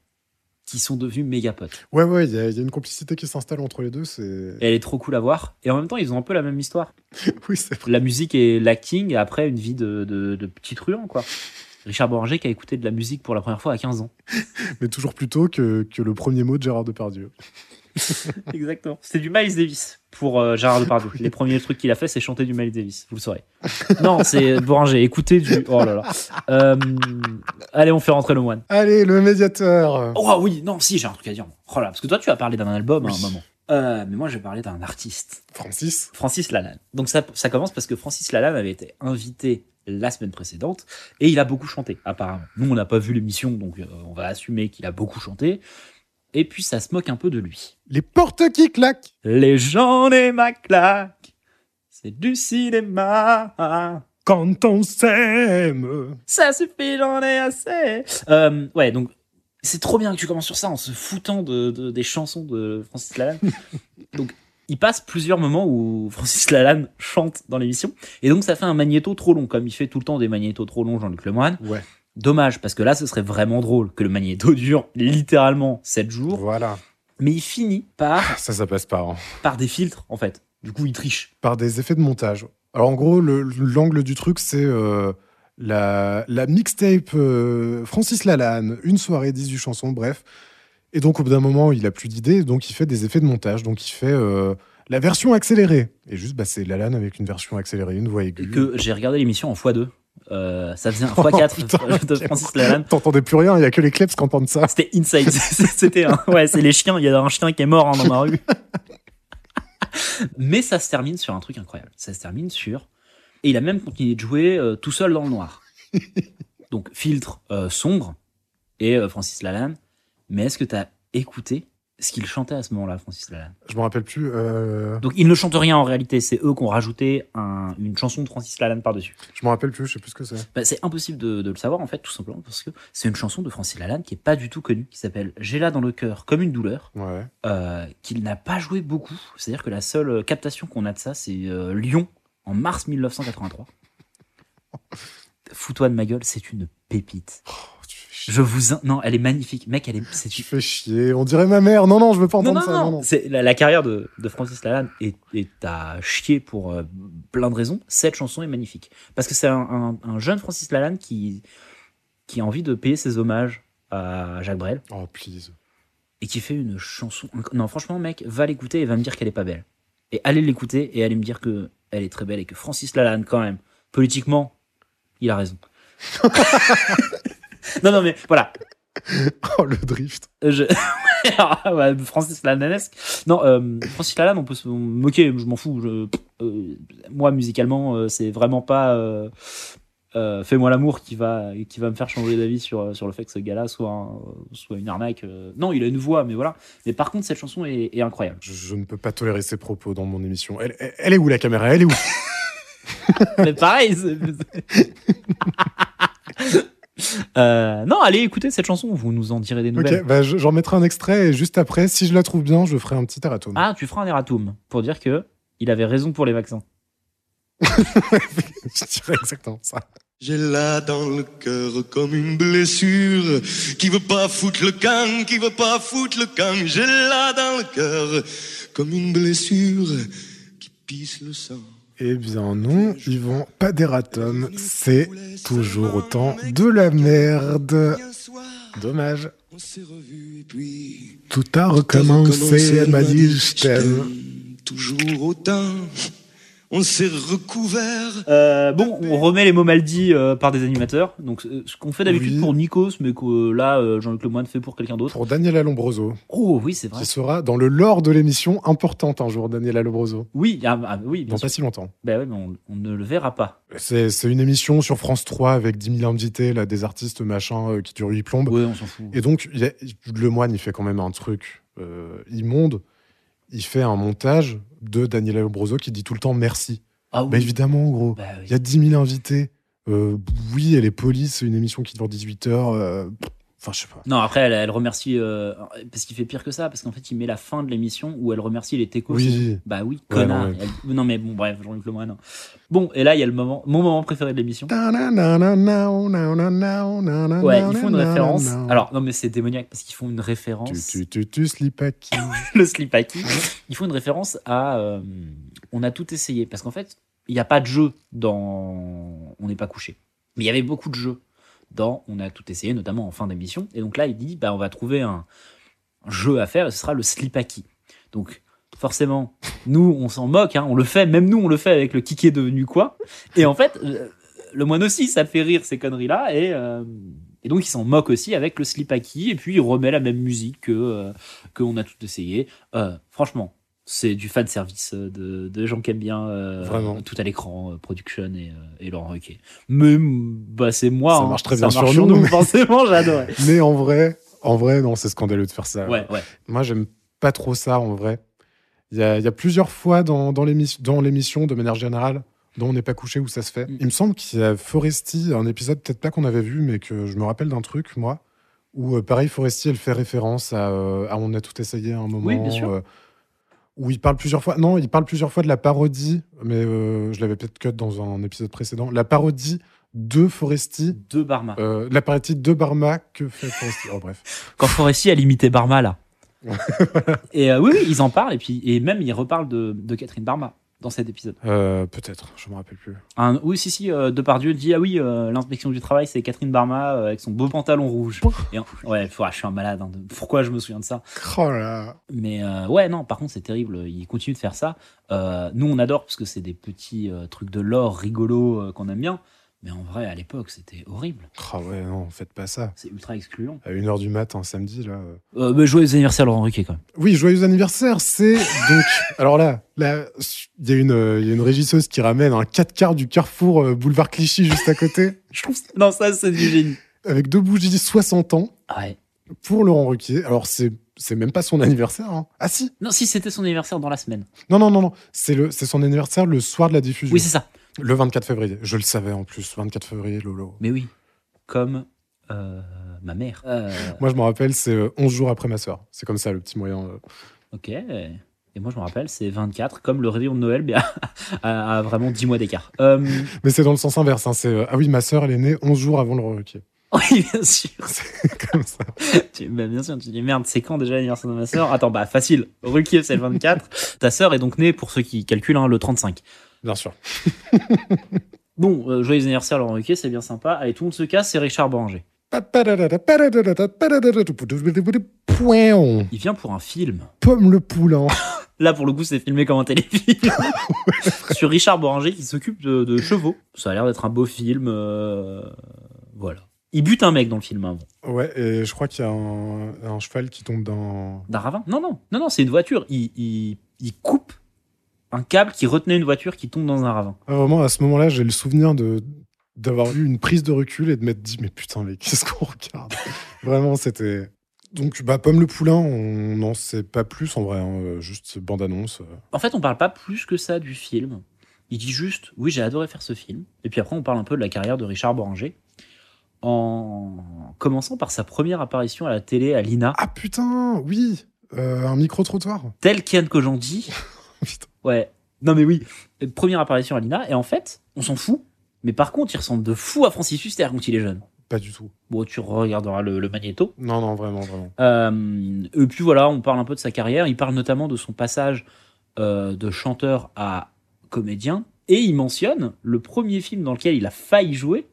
[0.65, 1.87] qu'ils sont devenus méga potes.
[1.91, 4.03] Ouais, ouais, il y, a il y a une complicité qui s'installe entre les deux.
[4.03, 4.23] C'est.
[4.59, 5.55] Et elle est trop cool à voir.
[5.63, 6.91] Et en même temps, ils ont un peu la même histoire.
[7.49, 7.91] oui, c'est vrai.
[7.91, 11.23] La musique et l'acting, et après une vie de, de, de petit truand, quoi.
[11.85, 14.09] Richard Boranger qui a écouté de la musique pour la première fois à 15 ans.
[14.81, 17.31] Mais toujours plus tôt que, que le premier mot de Gérard Depardieu.
[18.53, 18.97] Exactement.
[19.01, 21.09] C'était du Miles Davis pour euh, Gérard Depardieu.
[21.19, 23.07] Les premiers trucs qu'il a fait, c'est chanter du Miles Davis.
[23.09, 23.43] Vous le saurez.
[24.01, 25.03] Non, c'est Boranger.
[25.03, 25.63] Écoutez du.
[25.69, 26.03] Oh là là.
[26.49, 26.75] Euh,
[27.71, 28.63] allez, on fait rentrer le moine.
[28.69, 30.13] Allez, le médiateur.
[30.15, 31.45] Oh oui, non, si, j'ai un truc à dire.
[31.73, 33.41] Oh là, parce que toi, tu as parlé d'un album à un moment.
[33.71, 35.43] Euh, mais moi, je vais parler d'un artiste.
[35.53, 36.09] Francis.
[36.13, 36.79] Francis Lalanne.
[36.93, 40.85] Donc ça, ça commence parce que Francis Lalanne avait été invité la semaine précédente
[41.19, 42.43] et il a beaucoup chanté, apparemment.
[42.57, 45.61] Nous, on n'a pas vu l'émission, donc euh, on va assumer qu'il a beaucoup chanté.
[46.33, 47.77] Et puis, ça se moque un peu de lui.
[47.87, 49.13] Les portes qui claquent.
[49.23, 51.33] Les gens des ma claque,
[51.89, 53.53] c'est du cinéma.
[54.25, 56.17] Quand on s'aime.
[56.25, 58.03] Ça suffit, j'en ai assez.
[58.27, 59.11] Euh, ouais, donc
[59.61, 62.43] c'est trop bien que tu commences sur ça en se foutant de, de- des chansons
[62.43, 63.39] de Francis Lalanne.
[64.13, 64.33] donc
[64.67, 67.91] il passe plusieurs moments où Francis Lalanne chante dans l'émission.
[68.21, 70.27] Et donc ça fait un magnéto trop long, comme il fait tout le temps des
[70.27, 71.57] magnétos trop longs, Jean-Luc Lemoyne.
[71.63, 71.83] Ouais.
[72.15, 76.37] Dommage, parce que là, ce serait vraiment drôle que le magnéto dure littéralement 7 jours.
[76.37, 76.77] Voilà.
[77.19, 79.01] Mais il finit par, Ça, ça passe pas.
[79.01, 79.15] hein.
[79.41, 80.41] par des filtres, en fait.
[80.63, 81.35] Du coup, il triche.
[81.41, 82.45] Par des effets de montage.
[82.73, 85.13] Alors, en gros, le- l'angle du truc, c'est euh,
[85.57, 90.23] la, la mixtape euh, Francis Lalanne, une soirée, 18 chansons, bref.
[90.95, 93.19] Et donc, au bout d'un moment, il a plus d'idées, donc il fait des effets
[93.19, 93.63] de montage.
[93.63, 94.55] Donc, il fait euh,
[94.89, 95.89] la version accélérée.
[96.09, 98.49] Et juste, bah, c'est Lalanne avec une version accélérée, une voix aiguë.
[98.49, 99.89] Que j'ai regardé l'émission en x2.
[100.31, 102.85] Euh, ça faisait un x4 Oh, de Francis Lalanne.
[102.85, 104.67] T'entendais plus rien, il y a que les kleps qui entendent ça.
[104.69, 105.29] C'était inside.
[105.31, 106.97] C'était un- ouais, c'est les chiens.
[106.97, 108.39] Il y a un chien qui est mort hein, dans ma rue.
[110.37, 111.91] Mais ça se termine sur un truc incroyable.
[111.97, 112.87] Ça se termine sur
[113.43, 115.61] et il a même continué de jouer euh, tout seul dans le noir.
[116.71, 118.15] Donc filtre euh, sombre
[118.79, 119.75] et euh, Francis Lalanne.
[120.29, 121.67] Mais est-ce que tu as écouté
[121.97, 123.53] ce qu'il chantait à ce moment-là, Francis Lalanne?
[123.69, 124.29] Je me rappelle plus.
[124.33, 126.19] euh, Donc il ne chante rien en réalité.
[126.19, 129.15] C'est eux qui ont rajouté un- une chanson de Francis Lalanne par-dessus.
[129.33, 130.49] Je me rappelle plus, je sais plus ce que c'est.
[130.53, 133.15] Bah, c'est impossible de, de le savoir en fait, tout simplement parce que c'est une
[133.15, 135.79] chanson de Francis Lalanne qui est pas du tout connue, qui s'appelle J'ai là dans
[135.81, 137.25] le cœur comme une douleur, Ouais.
[137.45, 139.17] euh, qu'il n'a pas joué beaucoup.
[139.37, 142.07] C'est-à-dire que la seule euh, captation qu'on a de ça, c'est euh, Lyon
[142.45, 143.65] en mars 1983.
[145.53, 147.43] Fous-toi de ma gueule, c'est une pépite.
[148.27, 151.13] Je vous in- non, elle est magnifique, mec, elle est c'est Tu fais chier.
[151.13, 151.85] On dirait ma mère.
[151.87, 152.71] Non, non, je veux pas non, entendre non, ça.
[152.71, 153.01] non, Non, non.
[153.03, 156.83] C'est la, la carrière de, de Francis Lalanne est, est à chier pour euh,
[157.31, 157.79] plein de raisons.
[157.87, 161.43] Cette chanson est magnifique parce que c'est un, un- un jeune Francis Lalanne qui
[162.27, 165.51] qui a envie de payer ses hommages à Jacques Brel Oh, please.
[166.21, 167.29] et qui fait une chanson.
[167.53, 169.63] Non, franchement, mec, va l'écouter et va me dire qu'elle est pas belle.
[170.11, 172.95] Et allez l'écouter et allez me dire que elle est très belle et que Francis
[172.95, 173.57] Lalanne, quand même,
[173.91, 174.55] politiquement,
[175.21, 175.57] il a raison.
[177.83, 178.51] non, non, mais voilà.
[179.59, 180.29] Oh, le drift.
[180.43, 180.63] Euh, Je...
[181.73, 182.93] Ouais, Francis Lalannesque.
[183.27, 185.81] Non, euh, Francis Lalanne, on peut se moquer, je m'en fous.
[185.81, 186.07] Je...
[186.41, 186.75] euh,
[187.09, 189.29] moi, musicalement, euh, c'est vraiment pas euh,
[190.15, 193.25] euh, Fais-moi l'amour qui va, qui va me faire changer d'avis sur, sur le fait
[193.25, 194.19] que ce gars-là soit, un-
[194.53, 195.23] soit une arnaque.
[195.25, 195.51] euh.
[195.57, 196.55] Non, il a une voix, mais voilà.
[196.85, 198.37] Mais par contre, cette chanson est, est incroyable.
[198.41, 200.61] Je, je ne peux pas tolérer ces propos dans mon émission.
[200.61, 201.73] Elle, elle- elle est où la caméra?
[201.73, 201.91] Elle est où?
[203.39, 203.93] Mais pareil.
[207.37, 210.01] Euh, non, allez écouter cette chanson, vous nous en direz des nouvelles.
[210.01, 212.65] Ok, bah, je- j'en mettrai un extrait et juste après, si je la trouve bien,
[212.65, 213.53] je ferai un petit erratum.
[213.55, 215.25] Ah, tu feras un erratum pour dire que
[215.59, 216.61] il avait raison pour les vaccins.
[217.61, 219.79] je dirais exactement ça.
[220.21, 223.41] J'ai là dans le cœur comme une blessure
[223.77, 226.53] qui veut pas foutre le camp, qui veut pas foutre le camp.
[226.65, 228.23] J'ai là dans le cœur
[228.73, 229.87] comme une blessure
[230.59, 231.59] qui pisse le sang.
[231.97, 235.09] Eh bien non, Yvan, pas d'erratum, c'est
[235.45, 237.97] toujours autant de la merde.
[238.81, 239.31] Dommage.
[241.29, 244.03] Tout a recommencé, elle m'a dit je t'aime.
[244.65, 245.71] toujours autant.
[246.71, 248.23] On s'est recouvert.
[248.27, 251.13] Euh, bon, on remet les mots mal dits euh, par des animateurs.
[251.19, 252.39] Donc, euh, ce qu'on fait d'habitude Oui.
[252.39, 255.13] pour Nikos, mais que là, euh, Jean-Luc Lemoyne fait pour quelqu'un d'autre.
[255.13, 256.99] Pour Daniela Lombroso, Oh oui, c'est vrai.
[257.01, 260.27] qui sera dans le lore de l'émission importante un jour, Daniela Lombroso.
[260.33, 261.45] Oui, ah, ah, oui, bien Dans sûr.
[261.45, 261.89] pas si longtemps.
[262.03, 263.61] Ben ouais, mais on, on ne le verra pas.
[263.77, 267.81] C'est une émission sur France 3 avec 10 000 invités, là, des artistes machin euh,
[267.81, 268.49] qui durent 8 plombes.
[268.49, 269.05] Ouais, on s'en fout.
[269.13, 269.71] Et donc, il a-
[270.15, 272.81] le moine, il fait quand même un truc euh, immonde.
[273.55, 276.81] Il fait un montage de Daniela Lombroso qui dit tout le temps merci.
[277.13, 277.29] Ah oui.
[277.31, 278.13] Bah évidemment, gros.
[278.15, 278.43] Bah oui.
[278.47, 279.49] Il y a 10 000 invités.
[279.87, 280.17] Euh,
[280.53, 282.69] oui, elle est polie, c'est une émission qui dure 18 heures.
[282.69, 283.07] euh,
[283.65, 284.03] Enfin, je sais pas.
[284.05, 285.17] Non, après, elle, elle remercie.
[285.17, 285.53] euh,
[285.91, 288.15] parce qu'il fait pire que ça, parce qu'en fait, il met la fin de l'émission
[288.19, 289.15] où elle remercie les techos.
[289.15, 289.57] Oui.
[289.65, 290.43] Bah oui, Ouais, connard.
[290.49, 290.57] non, mais-
[290.87, 292.11] Elle- non, mais bon, bref, Jean-Luc Lemoyne.
[292.11, 292.17] hein.
[292.69, 294.67] Bon, et là, il y a le moment, mon moment préféré de l'émission.
[297.43, 298.45] Ouais, ils font une référence.
[298.69, 300.69] Alors, non, mais c'est démoniaque parce qu'ils font une référence.
[300.87, 302.11] Tu, tu, tu, tu, slipaki.
[302.53, 303.23] le slipaki.
[303.69, 304.77] Ils font une référence à.
[304.77, 305.01] euh,
[305.71, 306.45] on a tout essayé.
[306.45, 306.97] Parce qu'en fait,
[307.27, 309.97] il n'y a pas de jeu dans On n'est pas couché.
[310.37, 311.21] Mais il y avait beaucoup de jeux
[311.71, 313.67] dans On a tout essayé, notamment en fin d'émission.
[313.73, 315.25] Et donc là, il dit bah, on va trouver un
[316.07, 317.65] jeu à faire et ce sera le slipaki.
[318.11, 318.43] Donc,
[318.77, 320.55] forcément, nous, on s'en moque.
[320.55, 321.05] hein, on le fait.
[321.05, 322.97] Même nous, on le fait avec le est devenu quoi.
[323.35, 324.09] Et en fait, euh,
[324.53, 326.33] le moine aussi, ça fait rire ces conneries-là.
[326.35, 326.53] Et.
[326.53, 326.83] euh,
[327.45, 330.17] et donc il s'en moque aussi avec le slipaki et puis il remet la même
[330.17, 331.13] musique que euh,
[331.77, 332.47] a tout essayé.
[332.73, 333.53] Euh, franchement,
[333.85, 337.01] c'est du fan service euh, de, de gens qui aiment bien euh, Vraiment.
[337.01, 339.39] tout à l'écran, euh, production et, et Laurent Ruquier.
[339.69, 341.15] Mais bah c'est moi.
[341.17, 341.27] Ça hein.
[341.29, 343.27] marche très Ça bien marche sur nous, mais- Forcément, j'adorais.
[343.47, 345.87] Mais en vrai, en vrai, non, c'est scandaleux de faire ça.
[345.87, 346.21] Ouais, ouais.
[346.47, 346.87] Moi, j'aime
[347.19, 348.19] pas trop ça, en vrai.
[348.91, 352.23] Il y a, il y a plusieurs fois dans, dans l'émission, de manière générale,
[352.57, 353.67] dont on n'est pas couché où ça se fait.
[353.67, 353.77] Mm.
[353.79, 356.79] Il me semble qu'il y a Foresti, un épisode peut-être pas qu'on avait vu, mais
[356.79, 358.19] que je me rappelle d'un truc, moi,
[358.73, 362.07] où euh, pareil, Foresti, elle fait référence à, à On a tout essayé à un
[362.07, 362.25] moment.
[362.25, 362.81] Oui, bien sûr.
[363.77, 364.57] Où il parle plusieurs fois.
[364.57, 368.01] Non, il parle plusieurs fois de la parodie, mais euh, je l'avais peut-être cut dans
[368.01, 368.89] un épisode précédent.
[368.91, 369.59] La parodie
[369.93, 370.97] de Foresti.
[371.09, 371.55] De Barma.
[371.59, 373.87] Euh, la parodie de Barma que fait Foresti?
[373.93, 374.53] Oh, bref.
[374.57, 375.97] Quand Foresti a limité Barma là.
[377.33, 379.95] Et euh, oui, oui, ils en parlent et puis et même ils reparlent de, de
[379.95, 380.53] Catherine Barma
[380.85, 381.35] dans cet épisode.
[381.45, 382.95] Euh, Peut-être, je me rappelle plus.
[383.17, 386.51] Un- oui, si, si, euh, Depardieu dit Ah oui, euh, l'inspection du travail, c'est Catherine
[386.51, 388.21] Barma euh, avec son beau pantalon rouge.
[388.53, 389.81] Et ouais, faut- ah, je suis un malade.
[389.81, 391.01] hein, de- pourquoi je me souviens de ça?
[391.37, 391.95] Oh là.
[392.13, 393.87] Mais euh, ouais, non, par contre, c'est terrible.
[393.87, 394.75] Il continue de faire ça.
[395.09, 399.19] Nous, on adore parce que c'est des petits trucs de l'or rigolos qu'on aime bien.
[399.65, 401.27] Mais en vrai, à l'époque, c'était horrible.
[401.51, 402.71] Ah ouais, non, faites pas ça.
[402.75, 403.59] C'est ultra excluant.
[403.65, 404.99] À 1h du matin, samedi, là.
[405.35, 405.53] euh.
[405.55, 406.81] Mais joyeux anniversaire, Laurent Ruquier, quand même.
[406.97, 408.35] Oui, joyeux anniversaire, c'est
[408.69, 408.83] donc...
[409.17, 410.05] Alors là, là,
[410.59, 413.07] il y, a une, euh, y a une régisseuse qui ramène un 4 quarts du
[413.07, 415.19] Carrefour euh, boulevard Clichy juste à côté.
[415.31, 416.75] Je trouve ça- Non, ça, c'est du génie.
[417.03, 418.97] Avec deux bougies 60 ans Ouais.
[419.41, 420.23] pour Laurent Ruquier.
[420.25, 422.09] Alors, c'est c'est même pas son anniversaire.
[422.09, 422.25] hein.
[422.39, 424.23] Ah si Non, si c'était son anniversaire dans la semaine.
[424.49, 424.91] Non, non, non, non.
[425.11, 427.13] C'est le- c'est son anniversaire le soir de la diffusion.
[427.13, 427.49] Oui, c'est ça.
[427.79, 428.57] Le 24 février.
[428.61, 429.53] Je le savais en plus.
[429.57, 430.55] 24 février, Lolo.
[430.59, 430.87] Mais oui,
[431.45, 431.85] comme
[432.31, 432.61] euh,
[433.03, 433.43] ma mère.
[433.45, 433.69] Euh,
[433.99, 435.83] Moi, je me rappelle, c'est euh, 11 jours après ma soeur.
[435.91, 436.79] C'est comme ça, le petit moyen.
[436.85, 436.97] euh.
[437.53, 437.69] ok.
[437.69, 440.73] Et moi, je me rappelle, c'est 24, comme le réveillon de Noël, mais
[441.43, 442.71] à, vraiment 10 mois d'écart.
[442.79, 442.97] Euh,
[443.43, 444.25] Mais c'est dans le sens inverse.
[444.27, 444.33] hein.
[444.33, 446.61] C'est euh, Ah oui, ma soeur, elle est née 11 jours avant Laurent Ruquier.
[446.93, 447.69] oui, bien sûr.
[447.85, 448.77] C'est comme ça.
[449.33, 451.73] Tu- bah, bien sûr, tu dis merde, c'est quand déjà l'anniversaire de ma sœur?
[451.73, 452.47] Attends, bah facile.
[452.63, 453.97] Ruquier, c'est le 24.
[453.99, 456.19] Ta sœur est donc née, pour ceux qui calculent, hein, le 35.
[456.65, 456.91] Bien sûr.
[458.57, 460.53] Bon, euh, joyeux anniversaire Laurent Ruquier, c'est bien sympa.
[460.53, 462.05] Allez, tout le monde se casse, c'est Richard Boranger.
[466.09, 466.99] Il vient pour un film.
[467.19, 468.07] Pomme le poulain.
[468.59, 470.31] Là, pour le coup, c'est filmé comme un téléfilm.
[471.31, 473.35] Sur Richard Boranger qui s'occupe de, de chevaux.
[473.55, 474.67] Ça a l'air d'être un beau film.
[474.69, 475.41] euh,
[476.15, 476.39] Voilà.
[476.71, 477.79] Il bute un mec dans le film avant.
[478.07, 481.23] Ouais, et je crois qu'il y a un, un cheval qui tombe dans.
[481.27, 482.85] D'un ravin Non, non, non, non, c'est une voiture.
[482.87, 484.31] Il, il, il coupe
[485.11, 487.15] un câble qui retenait une voiture qui tombe dans un ravin.
[487.27, 489.01] Ah, vraiment, à ce moment-là, j'ai le souvenir de
[489.55, 492.45] d'avoir eu une prise de recul et de m'être dit, mais putain, mais qu'est-ce qu'on
[492.45, 492.93] regarde?
[493.43, 494.29] Vraiment, c'était.
[494.73, 498.37] Donc, bah, Pomme le Poulain, on n'en sait pas plus en vrai, hein, euh, juste
[498.39, 498.99] bande-annonce.
[498.99, 499.05] euh.
[499.31, 501.21] En fait, on parle pas plus que ça du film.
[501.69, 503.45] Il dit juste, oui, j'ai adoré faire ce film.
[503.63, 505.55] Et puis après, on parle un peu de la carrière de Richard Boranger.
[506.41, 511.87] En commençant par sa première apparition à la télé à l'INA, Ah putain, oui euh,
[511.87, 513.89] Un micro-trottoir tel Kian Kojandi.
[514.85, 515.11] Ouais.
[515.41, 515.83] Non, mais oui.
[516.23, 517.29] Euh, Première apparition à l'INA.
[517.29, 518.41] Et en fait, on s'en fout.
[518.83, 521.21] Mais par contre, il ressemble de fou à Francis Huster quand il est jeune.
[521.49, 521.91] Pas du tout.
[522.09, 523.73] Bon, tu regarderas le, le magnéto.
[523.77, 524.71] Non, non, vraiment, vraiment.
[524.79, 527.27] Euh, et puis voilà, on parle un peu de sa carrière.
[527.27, 528.65] Il parle notamment de son passage
[529.19, 530.69] euh, de chanteur à
[531.09, 531.65] comédien.
[531.87, 534.87] Et il mentionne le premier film dans lequel il a failli jouer.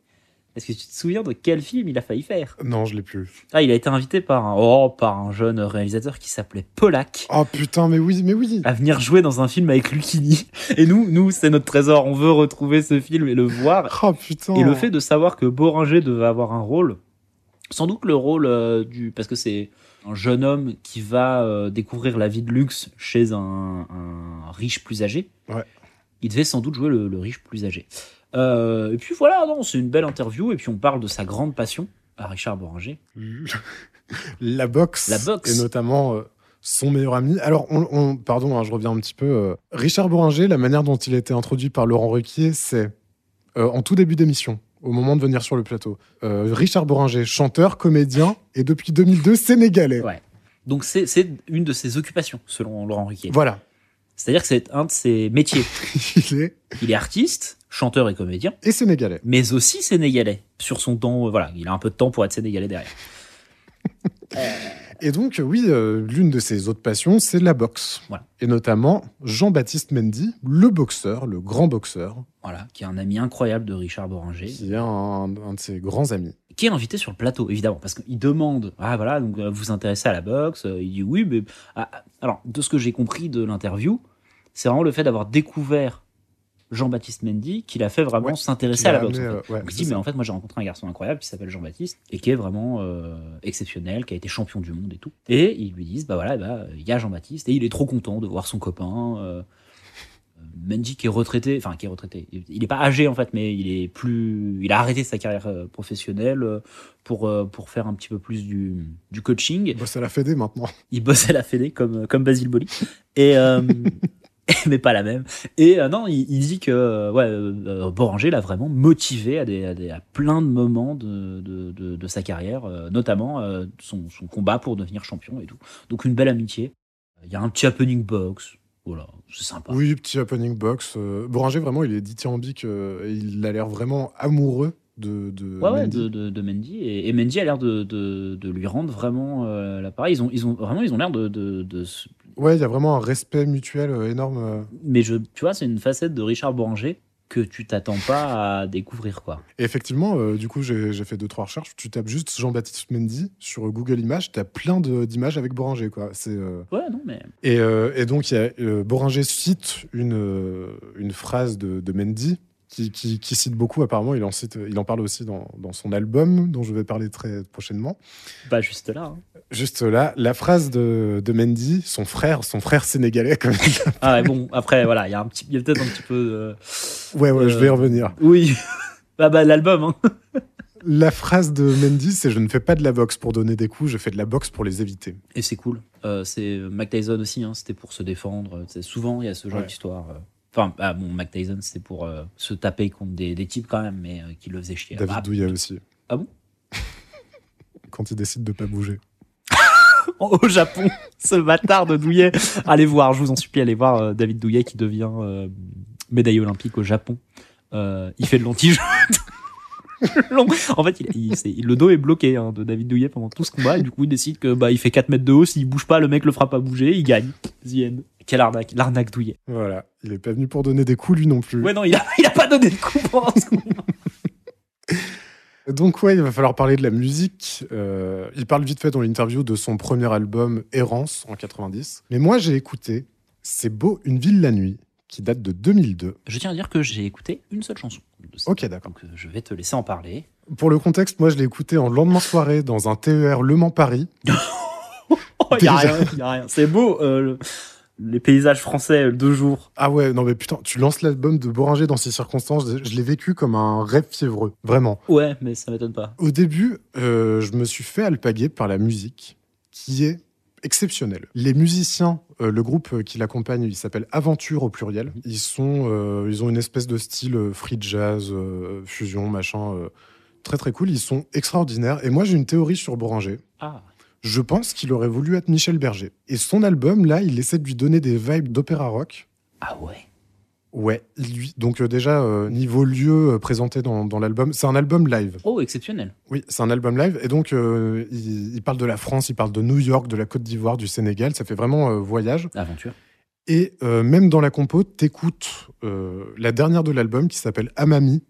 [0.55, 2.57] Est-ce que tu te souviens de quel film il a failli faire?
[2.63, 3.47] Non, je l'ai plus.
[3.55, 7.27] Ah, il a été invité par un, oh, par un jeune réalisateur qui s'appelait Polak
[7.31, 10.47] Oh putain, mais oui, mais oui à venir jouer dans un film avec Lucini.
[10.77, 12.07] Et nous, nous, c'est notre trésor.
[12.07, 14.01] On veut retrouver ce film et le voir.
[14.03, 16.99] Oh putain Et le fait de savoir que Boringer devait avoir un rôle,
[17.71, 19.11] sans doute le rôle euh, du.
[19.11, 19.71] Parce que c'est
[20.07, 24.85] un jeune homme qui va euh, découvrir la vie de luxe chez un, un riche
[24.85, 25.31] plus âgé.
[25.49, 25.65] Ouais.
[26.21, 27.87] Il devait sans doute jouer le, le riche plus âgé.
[28.35, 30.53] Euh, et puis voilà, non, c'est une belle interview.
[30.53, 32.99] Et puis on parle de sa grande passion à Richard Boringer.
[34.41, 35.09] La boxe.
[35.09, 35.55] La boxe.
[35.57, 36.23] Et notamment euh,
[36.61, 37.39] son meilleur ami.
[37.41, 39.27] Alors, on, on- pardon, hein, je reviens un petit peu.
[39.27, 42.91] euh, Richard Bouranger, la manière dont il a été introduit par Laurent Ruquier, c'est
[43.55, 45.99] en tout début d'émission, au moment de venir sur le plateau.
[46.23, 50.01] Richard Bouranger, chanteur, comédien, et depuis 2002, sénégalais.
[50.01, 50.23] Ouais.
[50.67, 53.31] Donc c'est c'est une de ses occupations, selon Laurent Ruquier.
[53.31, 53.59] Voilà.
[54.17, 55.65] C'est-à-dire que c'est un de ses métiers.
[56.17, 56.55] il est.
[56.81, 58.53] Il est artiste, chanteur et comédien.
[58.63, 59.21] Et sénégalais.
[59.25, 60.45] Mais aussi sénégalais.
[60.61, 62.91] Sur son temps, euh, voilà, il a un peu de temps pour être sénégalais derrière.
[65.05, 68.03] Et donc, oui, euh, l'une de ses autres passions, c'est la boxe.
[68.09, 68.25] Voilà.
[68.41, 73.65] Et notamment Jean-Baptiste Mendy, le boxeur, le grand boxeur, Voilà, qui est un ami incroyable
[73.65, 74.47] de Richard Boringer.
[74.47, 76.37] qui est un, un de ses grands amis.
[76.55, 79.57] qui est invité sur le plateau, évidemment, parce qu'il demande, ah voilà, donc euh, vous
[79.57, 81.43] vous intéressez à la boxe, il dit oui, mais
[81.75, 82.05] ah, ah.
[82.21, 84.01] alors de ce que j'ai compris de l'interview,
[84.55, 86.02] c'est vraiment le fait d'avoir découvert
[86.73, 89.19] Jean-Baptiste Mendy qui l'a fait vraiment Ouais, s'intéresser à l'a boxe.
[89.19, 89.53] amené, en fait.
[89.53, 91.51] euh, ouais, Donc dit, mais en fait, moi j'ai rencontré un garçon incroyable qui s'appelle
[91.51, 95.13] Jean-Baptiste et qui est vraiment euh, exceptionnel, qui a été champion du monde et tout.
[95.29, 97.87] Et ils lui disent, bah voilà, bah, il y a Jean-Baptiste et il est trop
[97.87, 99.17] content de voir son copain.
[99.19, 99.43] euh,
[100.67, 103.55] Mendy qui est retraité, enfin qui est retraité, il n'est pas âgé en fait, mais
[103.55, 106.45] il est plus, il a arrêté sa carrière professionnelle
[107.05, 109.67] pour pour faire un petit peu plus du, du coaching.
[109.69, 110.69] Il bosse à la Fédé maintenant.
[110.91, 112.67] Il bosse à la Fédé comme comme Basile Boli
[113.15, 113.63] et euh,
[114.67, 115.25] mais pas la même.
[115.57, 119.45] Et euh, non, il, il dit que euh, ouais, euh, Boranger l'a vraiment motivé à,
[119.45, 123.41] des, à, des- à plein de moments de, de, de, de sa carrière, euh, notamment
[123.41, 125.59] euh, son, son combat pour devenir champion et tout.
[125.91, 126.73] Donc une belle amitié.
[127.25, 128.57] Il y a un petit happening box.
[128.85, 129.73] Voilà, c'est sympa.
[129.73, 130.95] Oui, petit happening box.
[130.97, 132.65] Euh, Bouranger, vraiment, il est dithyrambique.
[132.65, 135.97] euh, et il a l'air vraiment amoureux de, de Ouais, ouais, Mendy.
[135.99, 136.79] de, de, de Mendy.
[136.79, 140.15] Et, et Mendy a l'air de, lui rendre vraiment euh, l'appareil.
[140.15, 141.29] Ils ont, ils ont, vraiment, ils ont l'air de,
[142.37, 144.39] Ouais, il y a vraiment un respect mutuel euh, énorme.
[144.39, 144.63] euh.
[144.83, 148.67] Mais je, tu vois, c'est une facette de Richard Boranger que tu t'attends pas à
[148.67, 149.41] découvrir, quoi.
[149.59, 151.75] Et effectivement, euh, du coup, j'ai fait deux trois recherches.
[151.77, 156.11] Tu tapes juste Jean-Baptiste Mendy sur Google Images, tu as plein d'images avec Boranger, quoi.
[156.13, 157.23] C'est euh, Ouais, non, mais.
[157.43, 160.67] Et, euh, et donc, il y a, Boranger cite une,
[160.97, 162.39] une phrase de, de Mendy
[162.75, 163.83] qui, qui- qui cite beaucoup.
[163.83, 166.85] Apparemment, il en, cite, il en parle aussi dans, dans son album, dont je vais
[166.85, 167.99] parler très prochainement.
[168.51, 169.03] Bah, juste là.
[169.15, 169.19] hein.
[169.51, 173.95] Juste là, la phrase de, de Mendy, son frère, son frère sénégalais, il l'appelle.
[174.01, 176.03] Ah, ouais, bon, après, voilà, il y a, un petit- y a peut-être un petit
[176.03, 176.55] peu.
[177.15, 178.15] Ouais, ouais, je vais y euh, revenir.
[178.23, 178.55] Oui.
[179.19, 179.95] bah, bah, l'album, hein.
[180.85, 183.69] La phrase de Mendy, c'est Je ne fais pas de la boxe pour donner des
[183.69, 185.15] coups, je fais de la boxe pour les éviter.
[185.37, 185.81] Et c'est cool.
[186.05, 188.65] Euh, c'est Mac Tyson aussi, hein, c'était pour se défendre.
[188.81, 189.67] Souvent, il y a ce genre Ouais.
[189.67, 190.07] d'histoire.
[190.55, 193.81] Enfin, ah, bon, Mac Tyson, c'était pour euh, se taper contre des, des types quand
[193.83, 194.97] même, mais euh, qui le faisaient chier.
[194.97, 195.79] David Ah, Douillet aussi.
[196.09, 196.27] Ah bon?
[197.91, 199.01] Quand il décide de pas bouger.
[200.21, 200.89] Au Japon,
[201.19, 202.33] ce bâtard de Douillet.
[202.67, 205.09] Allez voir, je vous en supplie, allez voir euh, David Douillet qui devient
[206.11, 207.17] médaille olympique au Japon.
[207.73, 208.73] Il fait de l'anti
[210.31, 210.47] Long.
[210.77, 213.45] En fait, il, il- c'est- le dos est bloqué hein, de David Douillet pendant tout
[213.45, 215.45] ce combat et du coup il décide que bah il fait 4 mètres de haut,
[215.45, 217.31] s'il bouge pas, le mec le fera pas bouger, il gagne.
[217.65, 217.97] The end.
[218.27, 219.37] Quelle arnaque, l'arnaque Douillet.
[219.47, 221.63] Voilà, il est pas venu pour donner des coups, lui non plus.
[221.63, 223.85] Ouais non, il a, il a pas donné de coup pendant ce combat.
[225.69, 227.65] Donc ouais, il va falloir parler de la musique.
[227.73, 232.05] Euh, il parle vite fait dans l'interview de son premier album Errance en 90.
[232.11, 233.07] Mais moi j'ai écouté
[233.43, 236.17] C'est beau une ville la nuit qui date de 2002.
[236.27, 238.01] Je tiens à dire que j'ai écouté une seule chanson.
[238.47, 238.91] Ok, d'accord.
[238.93, 240.25] Donc euh, je vais te laisser en parler.
[240.57, 243.57] Pour le contexte, moi je l'ai écouté en lendemain de soirée dans un TER Le
[243.57, 244.09] Mans Paris.
[245.51, 246.45] Oh, y a rien, y a rien.
[246.49, 247.39] C'est beau, euh, le-
[248.05, 249.73] les paysages français, deux jours.
[249.77, 253.03] Ah ouais, non mais putain, tu lances l'album de Boranger dans ces circonstances, je l'ai
[253.03, 255.01] vécu comme un rêve fiévreux, vraiment.
[255.09, 256.15] Ouais, mais ça m'étonne pas.
[256.19, 259.39] Au début, euh, je me suis fait alpaguer par la musique,
[259.71, 260.19] qui est
[260.63, 261.27] exceptionnelle.
[261.35, 265.13] Les musiciens, euh, le groupe euh, qui l'accompagne, il s'appelle Aventure au pluriel.
[265.25, 268.33] Ils sont, euh, ils ont une espèce de style free jazz,
[268.85, 269.89] fusion, machin,
[270.43, 270.91] très très cool.
[270.91, 272.05] Ils sont extraordinaires.
[272.05, 273.41] Et moi, j'ai une théorie sur Boranger.
[273.61, 273.83] Ah.
[274.23, 276.13] Je pense qu'il aurait voulu être Michel Berger.
[276.29, 279.29] Et son album, là, il essaie de lui donner des vibes d'opéra rock.
[279.61, 280.07] Ah ouais?
[280.73, 281.53] Ouais, lui.
[281.59, 285.37] Donc euh, déjà euh, niveau lieu euh, présenté dans, dans l'album, c'est un album live.
[285.45, 286.15] Oh, exceptionnel.
[286.31, 289.53] Oui, c'est un album live et donc il, il parle de la France, il parle
[289.53, 291.35] de New York, de la Côte d'Ivoire, du Sénégal.
[291.35, 292.49] Ça fait vraiment voyage.
[292.55, 292.93] Aventure.
[293.49, 295.69] Et même dans la compo, t'écoutes
[296.39, 298.23] la dernière de l'album qui s'appelle Amami.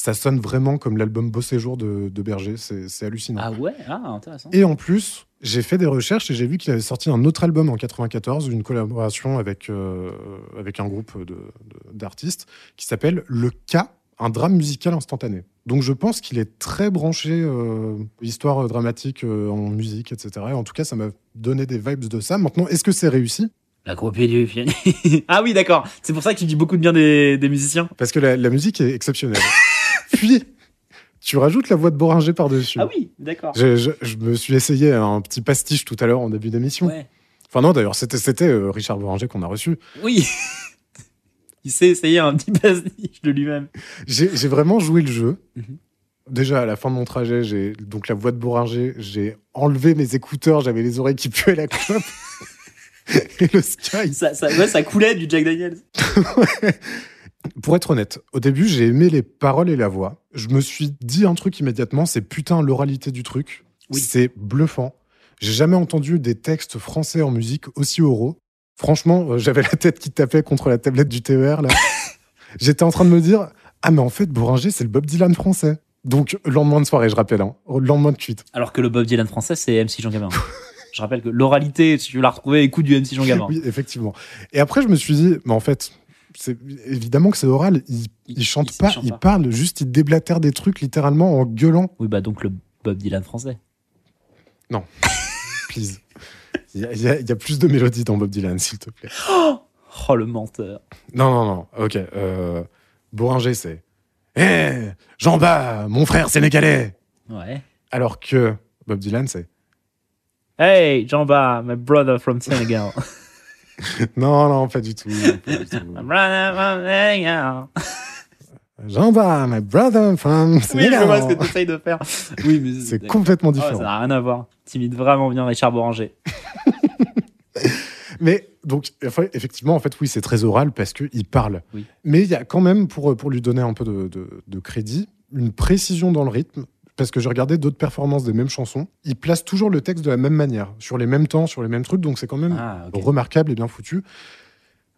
[0.00, 2.54] Ça sonne vraiment comme l'album Beau Séjour de, de Berger.
[2.56, 3.42] C'est hallucinant.
[3.44, 4.48] Ah ouais, ah intéressant.
[4.50, 7.44] Et en plus, j'ai fait des recherches et j'ai vu qu'il avait sorti un autre
[7.44, 10.10] album en 94, une collaboration avec, euh,
[10.58, 11.12] avec un groupe
[11.92, 12.46] d'artistes
[12.78, 15.42] qui s'appelle Le Cas, un drame musical instantané.
[15.66, 20.30] Donc je pense qu'il est très branché euh, histoire dramatique euh, en musique, etc.
[20.48, 22.38] Et en tout cas, ça m'a donné des vibes de ça.
[22.38, 23.52] Maintenant, est-ce que c'est réussi?
[23.84, 24.48] La copie du
[25.28, 25.86] ah oui, d'accord.
[26.00, 27.86] C'est pour ça que tu dis beaucoup de bien des, des musiciens.
[27.98, 29.42] Parce que la, la musique est exceptionnelle.
[30.20, 30.44] Puis,
[31.20, 32.78] tu rajoutes la voix de Boringer par-dessus.
[32.80, 33.52] Ah oui, d'accord.
[33.56, 36.86] Je, je- je me suis essayé un petit pastiche tout à l'heure en début d'émission.
[36.88, 37.06] Ouais.
[37.48, 39.78] Enfin non, d'ailleurs, c'était euh, Richard Boranger qu'on a reçu.
[40.02, 40.26] Oui.
[41.64, 43.68] Il sait essayer un petit pastiche de lui-même.
[44.06, 45.36] J'ai vraiment joué le jeu.
[45.56, 45.78] Mhm.
[46.30, 49.94] Déjà, à la fin de mon trajet, j'ai donc la voix de Boranger, j'ai enlevé
[49.94, 52.02] mes écouteurs, j'avais les oreilles qui puaient la clope.
[53.40, 54.14] Et le Sky.
[54.14, 55.78] Ça, ça, ouais, ça coulait du Jack Daniels.
[57.62, 60.22] Pour être honnête, au début, j'ai aimé les paroles et la voix.
[60.34, 63.64] Je me suis dit un truc immédiatement, c'est putain l'oralité du truc.
[63.92, 64.94] C'est bluffant.
[65.40, 68.36] J'ai jamais entendu des textes français en musique aussi oraux.
[68.76, 71.70] Franchement, euh, j'avais la tête qui tapait contre la tablette du TER là.
[72.60, 73.48] J'étais en train de me dire
[73.82, 75.78] ah mais en fait Bouranger c'est le Bob Dylan français.
[76.04, 78.44] Donc lendemain de soirée, je rappelle, hein, lendemain de cuite.
[78.52, 80.28] Alors que le Bob Dylan français, c'est MC Jean Gabin.
[80.92, 83.46] Je rappelle que l'oralité, si tu veux la retrouver, écoute du MC Jean Gabin.
[83.48, 84.14] Oui, effectivement.
[84.52, 85.92] Et après, je me suis dit, mais en fait,
[86.86, 87.82] évidemment que c'est oral.
[87.88, 89.18] Il, il chante pas, chante il pas.
[89.18, 91.90] parle, juste il déblatère des trucs littéralement en gueulant.
[91.98, 92.52] Oui, bah donc le
[92.84, 93.58] Bob Dylan français.
[94.70, 94.84] Non,
[95.68, 96.00] please.
[96.74, 98.58] Il y, a- il y a- il y a plus de mélodies dans Bob Dylan,
[98.58, 99.10] s'il te plaît.
[100.08, 100.80] Oh, le menteur.
[101.14, 101.66] Non, non, non.
[101.78, 101.96] Ok.
[101.96, 102.62] Euh,
[103.12, 103.82] Bouranger, c'est.
[104.36, 106.96] Hé, Jean Bas, mon frère sénégalais.
[107.28, 107.60] Ouais.
[107.90, 108.54] Alors que
[108.86, 109.48] Bob Dylan, c'est.
[110.62, 112.92] Hey, Jean-Bas, my brother from Senegal.
[114.16, 115.08] Non, non, pas du tout.
[115.44, 115.76] pas du tout.
[115.86, 117.68] My brother from Senegal.
[118.88, 121.98] Jean Bas, my brother from Oui, je vois ce que tu essayes de faire.
[122.46, 123.76] Oui, mais C'est complètement ouais, différent.
[123.78, 124.46] ça n'a rien à voir.
[124.64, 126.14] T'imites vraiment bien Richard Boranger.
[128.20, 128.90] Mais donc,
[129.32, 131.62] effectivement, en fait, oui, c'est très oral parce qu'il parle.
[131.74, 131.86] Oui.
[132.04, 134.58] Mais il y a quand même, pour, pour lui donner un peu de, de- de
[134.60, 136.64] crédit, une précision dans le rythme.
[137.00, 138.86] Parce que j'ai regardé d'autres performances des mêmes chansons.
[139.04, 141.68] Ils placent toujours le texte de la même manière, sur les mêmes temps, sur les
[141.68, 144.04] mêmes trucs, donc c'est quand même Ah, remarquable et bien foutu.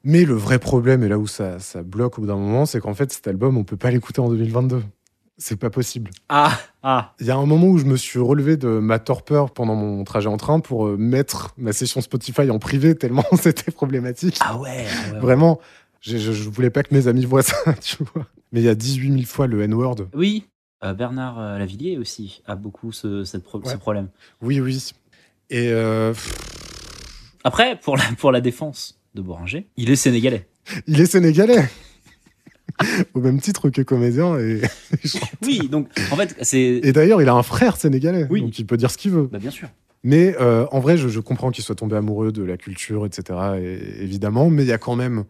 [0.02, 2.80] Mais le vrai problème, et là où ça, ça bloque au bout d'un moment, c'est
[2.80, 4.82] qu'en fait, cet album, on peut pas l'écouter en 2022.
[5.38, 6.10] C'est pas possible.
[6.28, 7.14] Ah, ah.
[7.20, 10.02] Il y a un moment où je me suis relevé de ma torpeur pendant mon
[10.02, 14.38] trajet en train pour euh, mettre ma session Spotify en privé tellement c'était problématique.
[14.40, 15.20] Ah ouais, ouais, ouais.
[15.20, 15.60] Vraiment,
[16.00, 18.26] je, je voulais pas que mes amis voient ça, tu vois.
[18.50, 20.08] Mais il y a 18 000 fois le N-word.
[20.14, 20.48] Oui,
[20.84, 23.76] euh, Bernard euh, Lavillier aussi a beaucoup ce, cette pro- ce Ouais.
[23.78, 24.08] problème.
[24.40, 24.92] Oui, oui.
[25.50, 26.12] Et euh,
[27.44, 30.46] Après, pour la, pour la défense de Boranger, il est sénégalais.
[30.86, 31.68] il est sénégalais.
[33.14, 34.38] Au même titre que comédien.
[34.38, 34.62] Et,
[35.42, 36.80] Oui, donc en fait, c'est.
[36.82, 38.26] et d'ailleurs, il a un frère sénégalais.
[38.30, 38.40] Oui.
[38.40, 39.28] Donc il peut dire ce qu'il veut.
[39.30, 39.68] Bah, bien sûr.
[40.04, 43.38] Mais en vrai, je, je comprends qu'il soit tombé amoureux de la culture, etc.
[43.60, 45.24] et- évidemment, mais il y a quand même.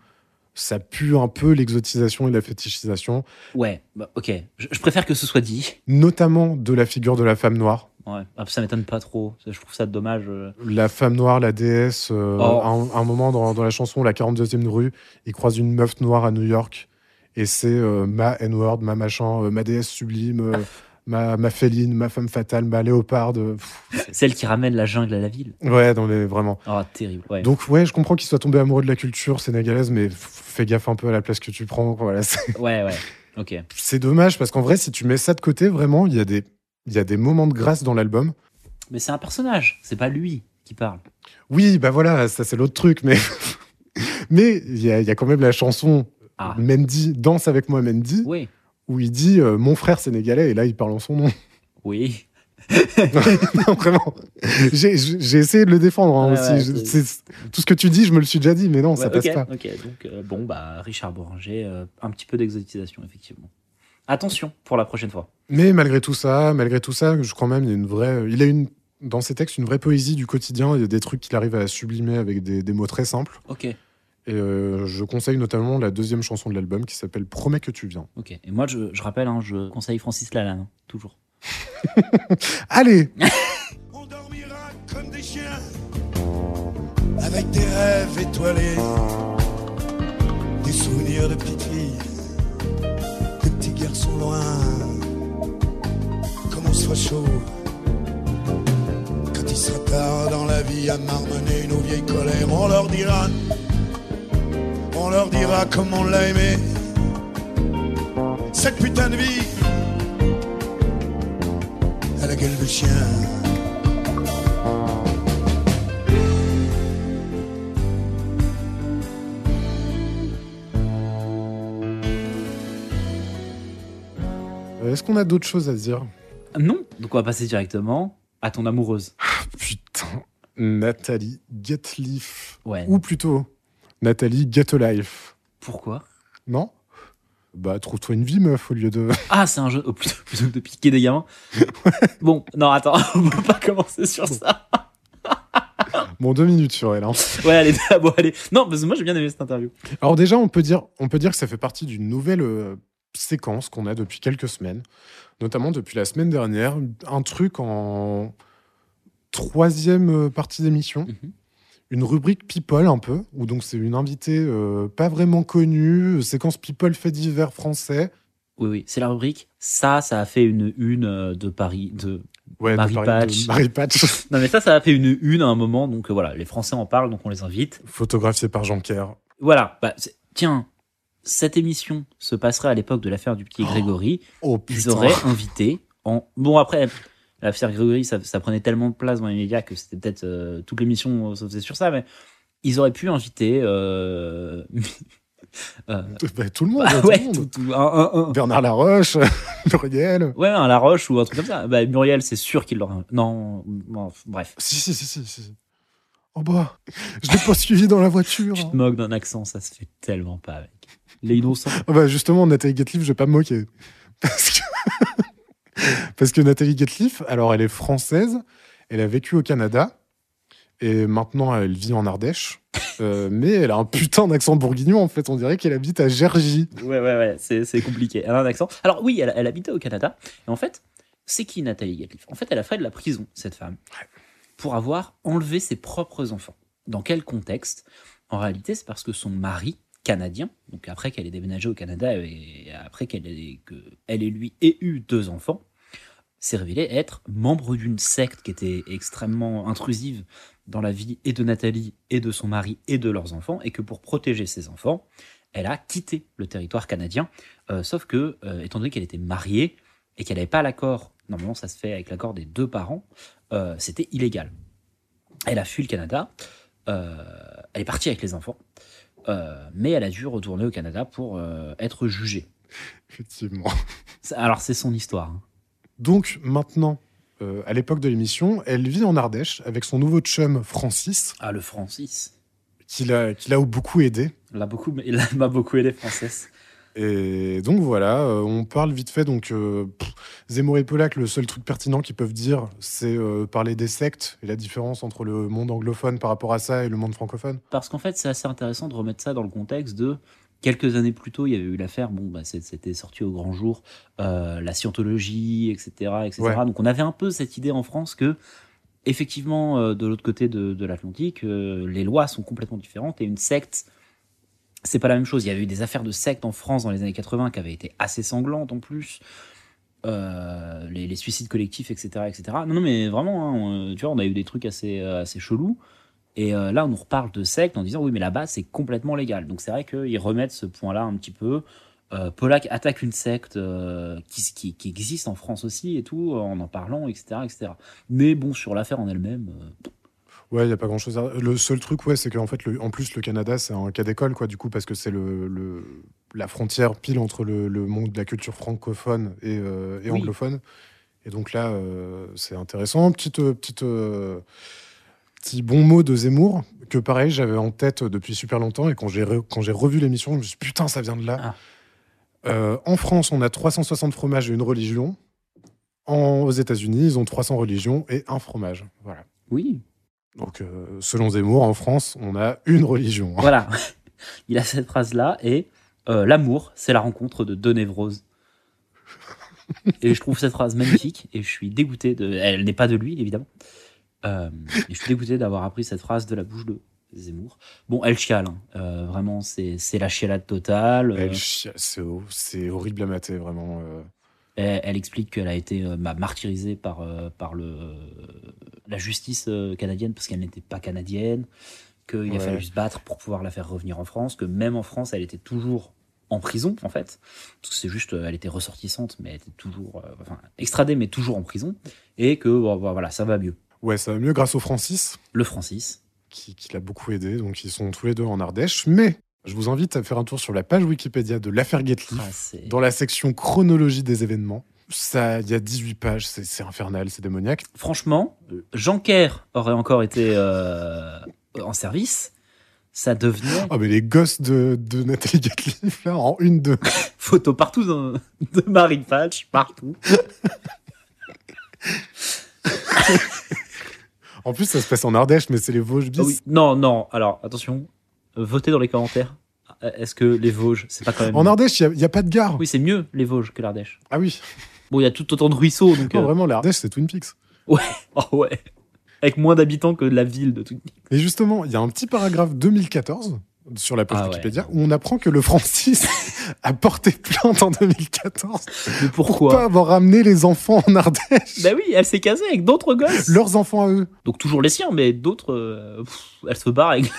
[0.54, 3.24] Ça pue un peu l'exotisation et la fétichisation,
[3.54, 4.30] Ouais, bah, ok.
[4.58, 5.76] Je, je préfère que ce soit dit.
[5.86, 7.88] notamment de la figure de la femme noire.
[8.04, 9.34] Ouais, ah, ça m'étonne pas trop.
[9.46, 10.24] Je trouve ça dommage.
[10.28, 10.50] euh.
[10.64, 12.60] La femme noire, la déesse, euh, Oh.
[12.62, 14.92] à un, un moment dans, dans la chanson La 42e rue,
[15.24, 16.88] il croise une meuf noire à New York
[17.36, 20.58] et c'est euh, ma N-word, ma machin, euh, ma déesse sublime, euh,
[21.06, 23.56] ma, ma féline, ma femme fatale, ma léoparde.
[23.56, 24.08] pff.
[24.12, 25.54] Celle qui ramène la jungle à la ville.
[25.62, 26.58] ouais, dans les, vraiment.
[26.66, 27.22] Oh, terrible.
[27.30, 27.42] Ouais.
[27.42, 30.88] Donc ouais, je comprends qu'il soit tombé amoureux de la culture sénégalaise, mais fais gaffe
[30.88, 31.92] un peu à la place que tu prends.
[31.92, 32.20] Voilà,
[32.58, 32.94] Ouais, ouais.
[33.38, 33.54] Ok.
[33.74, 36.24] c'est dommage parce qu'en vrai, si tu mets ça de côté, vraiment, il y a
[36.26, 36.44] des,
[36.86, 38.32] y a des moments de grâce dans l'album.
[38.90, 40.98] Mais c'est un personnage, c'est pas lui qui parle.
[41.48, 43.16] Oui, bah voilà, ça c'est l'autre truc, mais
[44.30, 46.06] mais il y a, il y a quand même la chanson
[46.38, 46.54] Ah.
[46.58, 48.48] Mendy, Danse avec moi Mendy, Oui.
[48.92, 51.30] Où il dit euh, mon frère sénégalais et là il parle en son nom.
[51.84, 52.26] Oui.
[53.66, 54.14] non, vraiment.
[54.72, 56.52] J'ai j'ai essayé de le défendre hein, aussi.
[56.52, 58.68] ouais, Je- c'est- c'est- tout ce que tu dis, je me le suis déjà dit,
[58.68, 59.46] mais non, ça passe pas.
[59.52, 63.50] Ok, donc euh, bon, bah Richard Boranger, euh, un petit peu d'exotisation, effectivement.
[64.06, 65.28] Attention pour la prochaine fois.
[65.48, 68.24] Mais malgré tout ça, malgré tout ça, je crois même il y a une vraie,
[68.28, 68.68] il a une
[69.00, 70.76] dans ses textes une vraie poésie du quotidien.
[70.76, 73.40] Il y a des trucs qu'il arrive à sublimer avec des, des mots très simples.
[73.48, 73.66] Ok,
[74.26, 77.88] Et euh, je conseille notamment la deuxième chanson de l'album qui s'appelle Promets que tu
[77.88, 78.06] viens.
[78.16, 78.30] ok.
[78.44, 81.18] Et moi, je, je rappelle, hein, je conseille Francis Lalanne, hein, toujours.
[82.68, 83.10] Allez,
[83.92, 85.58] On dormira comme des chiens
[87.18, 88.76] avec des rêves étoilés,
[90.64, 91.98] des souvenirs de petites filles,
[93.44, 94.40] de petits garçons loin.
[96.52, 97.24] Comme on sera chaud
[99.34, 103.26] quand il sera tard dans la vie à marmonner nos vieilles colères, on leur dira,
[105.32, 106.56] dira comme on l'a aimé.
[108.52, 109.42] Cette putain de vie
[112.22, 112.88] à la gueule de chien.
[124.92, 126.04] est-ce qu'on a d'autres choses à dire
[126.58, 129.14] Non, donc on va passer directement à ton amoureuse.
[129.58, 130.22] Putain,
[130.56, 132.60] Nathalie Getliff.
[132.64, 132.84] Ouais.
[132.88, 133.46] Ou plutôt,
[134.02, 135.36] Nathalie Get a Life.
[135.60, 136.02] Pourquoi?
[136.46, 136.70] Non?
[137.54, 139.08] Bah, trouve-toi une vie, meuf, au lieu de.
[139.30, 141.24] Ah, c'est un jeu, oh, plutôt, plutôt que de piquer des gamins.
[142.20, 144.68] Bon, non, attends, on peut pas commencer sur ça.
[146.18, 147.04] Bon, deux minutes sur elle.
[147.04, 147.12] hein.
[147.44, 148.32] Ouais, allez, bon, allez.
[148.52, 149.70] Non, parce que moi j'ai bien aimé cette interview.
[150.00, 152.76] Alors, déjà, on peut dire, on peut dire que ça fait partie d'une nouvelle euh,
[153.14, 154.82] séquence qu'on a depuis quelques semaines,
[155.40, 156.76] notamment depuis la semaine dernière.
[157.06, 158.34] Un truc en
[159.30, 161.06] troisième euh, partie d'émission.
[161.92, 166.56] Une rubrique People un peu, où donc c'est une invitée euh, pas vraiment connue, séquence
[166.56, 168.10] People fait divers français.
[168.56, 169.48] Oui, oui, c'est la rubrique.
[169.58, 172.22] Ça, ça a fait une une euh, de Paris, de
[172.60, 173.42] Ouais, Marie Patch.
[173.42, 174.26] de Marie Patch.
[174.30, 175.86] non, mais ça, ça a fait une une à un moment.
[175.86, 177.82] Donc euh, voilà, les Français en parlent, donc on les invite.
[177.84, 179.14] Photographié par Jean Kerr.
[179.38, 179.78] Voilà.
[179.82, 179.94] Bah,
[180.34, 180.66] tiens,
[181.22, 184.20] cette émission se passerait à l'époque de l'affaire du petit Grégory.
[184.40, 186.26] Oh, Ils auraient invité en.
[186.38, 186.88] Bon, après,
[187.42, 190.24] l'affaire Grégory, ça, ça prenait tellement de place dans les médias que c'était peut-être.
[190.24, 192.04] euh, toute l'émission se faisait sur ça, mais
[192.62, 193.60] ils auraient pu inviter.
[193.62, 194.64] euh,
[195.90, 196.02] euh,
[196.36, 196.84] Bah, tout le monde.
[196.84, 197.34] bah, tout ouais, le monde.
[197.34, 199.16] tout- tout- un- un- un- Bernard Laroche,
[199.72, 200.32] Muriel.
[200.36, 201.66] Ouais, un Laroche ou un truc comme ça.
[201.66, 202.94] Bah, Muriel, c'est sûr qu'il l'aurait.
[203.10, 204.54] Non, bon, bref.
[204.58, 205.24] Si, si, si, si.
[205.24, 205.54] si.
[206.34, 206.78] Oh bah,
[207.22, 208.54] je l'ai pas suivi dans la voiture.
[208.54, 210.70] Tu te moques d'un accent, ça se fait tellement pas avec.
[211.22, 211.70] Les innocents.
[211.86, 213.66] Ah bah justement, Nathalie Gatliff, je vais pas me moquer.
[214.18, 214.60] Parce que...
[216.16, 218.38] Parce que Nathalie Gatliff, alors elle est française,
[218.88, 219.98] elle a vécu au Canada,
[220.80, 222.60] et maintenant elle vit en Ardèche.
[223.00, 225.28] Euh, mais elle a un putain d'accent bourguignon, en fait.
[225.28, 226.68] On dirait qu'elle habite à Gergy.
[226.82, 228.22] Ouais, ouais, ouais, c'est, c'est compliqué.
[228.24, 228.68] Elle a un accent.
[228.84, 230.16] Alors, oui, elle, elle habitait au Canada.
[230.46, 230.82] Et en fait,
[231.26, 233.76] c'est qui Nathalie Gatliff En fait, elle a fait de la prison, cette femme,
[234.56, 236.56] pour avoir enlevé ses propres enfants.
[236.86, 237.84] Dans quel contexte?
[238.28, 242.16] En réalité, c'est parce que son mari, canadien, donc après qu'elle ait déménagé au Canada
[242.16, 243.60] et après qu'elle et
[244.18, 245.64] lui aient eu deux enfants,
[246.42, 250.24] s'est révélé être membre d'une secte qui était extrêmement intrusive
[250.66, 253.70] dans la vie et de Nathalie et de son mari et de leurs enfants, et
[253.70, 255.06] que pour protéger ses enfants,
[255.52, 257.28] elle a quitté le territoire canadien,
[257.70, 259.76] euh, sauf que, euh, étant donné qu'elle était mariée
[260.16, 263.06] et qu'elle n'avait pas l'accord, normalement ça se fait avec l'accord des deux parents,
[263.52, 264.52] euh, c'était illégal.
[265.46, 266.32] Elle a fui le Canada,
[266.86, 268.56] elle est partie avec les enfants,
[269.74, 272.48] mais elle a dû retourner au Canada pour euh, être jugée.
[273.10, 273.64] Effectivement.
[274.36, 275.30] Alors c'est son histoire.
[275.30, 275.42] hein.
[275.98, 276.98] Donc maintenant,
[277.42, 281.34] euh, à l'époque de l'émission, elle vit en Ardèche avec son nouveau chum Francis.
[281.40, 282.34] Ah, le Francis.
[282.86, 284.32] Qui l'a, qui l'a beaucoup aidé.
[284.52, 286.48] Beaucoup, il m'a beaucoup aidé, Frances.
[286.94, 289.24] Et donc voilà, euh, on parle vite fait.
[289.24, 290.14] Donc euh, pff,
[290.48, 294.38] Zemmour et Pollack, le seul truc pertinent qu'ils peuvent dire, c'est euh, parler des sectes
[294.42, 297.60] et la différence entre le monde anglophone par rapport à ça et le monde francophone.
[297.70, 300.16] Parce qu'en fait, c'est assez intéressant de remettre ça dans le contexte de
[300.60, 303.52] quelques années plus tôt, il y avait eu l'affaire, bon, bah, c'était sorti au grand
[303.52, 303.82] jour,
[304.20, 306.42] euh, la scientologie, etc., etc.
[306.42, 306.54] Ouais.
[306.54, 308.36] Donc on avait un peu cette idée en France que,
[309.04, 313.86] effectivement, de l'autre côté de, de l'Atlantique, les lois sont complètement différentes et une secte,
[314.84, 315.44] c'est pas la même chose.
[315.44, 317.58] Il y avait eu des affaires de sectes en France dans les années 80 qui
[317.58, 319.20] avaient été assez sanglantes en plus.
[320.04, 322.42] Euh, les, suicides collectifs, etc., etc.
[322.66, 325.22] Non, non, mais vraiment, hein, euh, tu vois, on a eu des trucs assez, euh,
[325.22, 325.78] assez chelous.
[326.34, 329.46] Et là, on nous reparle de secte en disant oui, mais là-bas, c'est complètement légal.
[329.46, 331.60] Donc c'est vrai qu'ils remettent ce point-là un petit peu.
[332.36, 333.58] Pollack attaque une secte
[334.30, 337.40] qui, qui, existe en France aussi et tout, en en parlant, etc.
[337.44, 337.72] etc.
[338.08, 339.50] Mais bon, sur l'affaire en elle-même,
[340.52, 341.32] Ouais, il n'y a pas grand chose à...
[341.40, 344.04] Le seul truc, ouais, c'est qu'en fait, le- en plus, le Canada, c'est un cas
[344.04, 346.02] d'école, quoi, du coup, parce que c'est le, le-
[346.34, 350.20] la frontière pile entre le, le monde de la culture francophone et, euh, et Oui.
[350.20, 350.60] anglophone.
[351.24, 353.10] Et donc là, euh, c'est intéressant.
[353.12, 354.40] Petite, euh, petite, euh,
[355.40, 359.08] petit bon mot de Zemmour, que pareil, j'avais en tête depuis super longtemps, et quand
[359.08, 359.42] j'ai re-
[359.72, 361.54] revu l'émission, je me suis dit, putain, ça vient de là.
[362.44, 365.16] Euh, en France, on a 360 fromages et une religion.
[366.04, 368.84] En, aux États-Unis, ils ont 300 religions et un fromage.
[369.04, 369.24] Voilà.
[369.50, 369.80] Oui.
[370.36, 373.34] Donc, euh, selon Zemmour, en France, on a une religion.
[373.38, 373.68] voilà.
[374.48, 375.68] Il a cette phrase-là et
[376.08, 378.24] euh, l'amour, c'est la rencontre de deux névroses.
[380.02, 382.32] et je trouve cette phrase magnifique et je suis dégoûté de.
[382.34, 383.46] Elle n'est pas de lui, évidemment.
[384.24, 384.48] Euh,
[384.88, 386.80] et je suis dégoûté d'avoir appris cette phrase de la bouche de
[387.12, 387.58] Zemmour.
[387.88, 388.46] Bon, elle chiale.
[388.74, 389.06] hein.
[389.06, 391.10] Vraiment, c'est la chialade totale.
[392.28, 393.82] C'est horrible à mater, vraiment.
[394.58, 394.62] Euh.
[394.62, 397.94] Elle, elle explique qu'elle a été euh, ma- martyrisée par, euh, par le,
[398.86, 401.46] la justice euh, canadienne parce qu'elle n'était pas canadienne,
[402.08, 404.82] qu'il a fallu se battre pour pouvoir la faire revenir en France, que même en
[404.82, 405.92] France, elle était toujours
[406.30, 407.20] en prison, en fait.
[407.60, 410.96] Parce que c'est juste, euh, elle était ressortissante, mais elle était toujours, euh, enfin, extradée,
[410.96, 411.74] mais toujours en prison.
[412.18, 413.54] Et que, bon, bon, voilà, ça va mieux.
[413.82, 415.18] Ouais, ça va mieux grâce au Francis.
[415.32, 416.02] Le Francis.
[416.30, 417.36] Qui, qui l'a beaucoup aidé.
[417.36, 418.86] Donc, ils sont tous les deux en Ardèche.
[418.86, 422.18] Mais je vous invite à faire un tour sur la page Wikipédia de l'affaire Gately,
[422.20, 424.64] Ah, dans la section chronologie des événements.
[424.88, 427.64] Ça, il y a 18 pages, c'est infernal, c'est démoniaque.
[427.74, 428.36] Franchement,
[428.74, 431.18] Jean Kerr aurait encore été euh,
[431.60, 432.32] en service.
[432.92, 436.76] Ça devenait Oh, mais les gosses de, de Nathalie Gatliff, là, en une, deux.
[437.16, 438.18] photo partout de,
[438.52, 439.96] de Marine Falch, partout.
[444.44, 446.18] En plus, ça se passe en Ardèche, mais c'est les Vosges bis.
[446.20, 446.38] Ah oui.
[446.46, 447.86] Non, non, alors attention,
[448.36, 449.34] votez dans les commentaires.
[449.82, 451.36] Est-ce que les Vosges, c'est pas quand même.
[451.36, 452.56] En Ardèche, il n'y a, pas de gare.
[452.58, 453.98] Oui, c'est mieux les Vosges que l'Ardèche.
[454.10, 454.40] Ah oui.
[454.90, 456.12] Bon, il y a tout autant de ruisseaux, donc.
[456.14, 457.26] Non, euh, vraiment, l'Ardèche, c'est Twin Peaks.
[457.66, 457.80] Ouais,
[458.14, 458.60] oh ouais.
[459.22, 460.94] Avec moins d'habitants que la ville de Twin Peaks.
[461.10, 463.40] Et justement, il y a un petit paragraphe 2014
[463.76, 464.28] sur la page Ah ouais.
[464.30, 466.06] Wikipédia où on apprend que le Francis
[466.62, 468.60] a porté plainte en 2014
[469.02, 471.62] Mais pour pourquoi pas avoir ramené les enfants en Ardèche.
[471.62, 473.28] Bah oui, elle s'est casée avec d'autres gosses.
[473.28, 474.08] Leurs enfants à eux.
[474.24, 476.04] Donc toujours les siens, mais d'autres, euh,
[476.48, 477.10] elle se barre avec.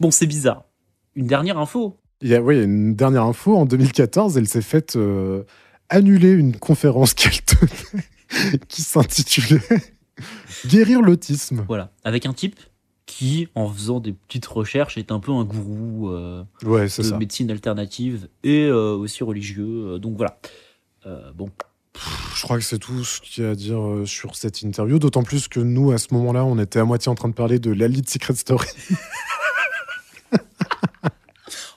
[0.00, 0.64] Bon, c'est bizarre.
[1.14, 1.96] Une dernière info.
[2.20, 3.56] Il y a, oui, une dernière info.
[3.56, 5.44] En 2014, elle s'est faite euh,
[5.88, 9.60] annuler une conférence qu'elle tenait qui s'intitulait
[10.66, 11.64] Guérir l'autisme.
[11.68, 12.58] Voilà, avec un type
[13.06, 17.16] qui, en faisant des petites recherches, est un peu un gourou euh, Ouais, de ça.
[17.16, 19.98] médecine alternative et euh, aussi religieux.
[19.98, 20.38] donc voilà.
[21.34, 21.48] Bon,
[22.34, 24.98] Je crois que c'est tout ce qu'il y a à dire sur cette interview.
[24.98, 27.58] D'autant plus que nous, à ce moment-là, on était à moitié en train de parler
[27.58, 28.68] de Lali de Secret Story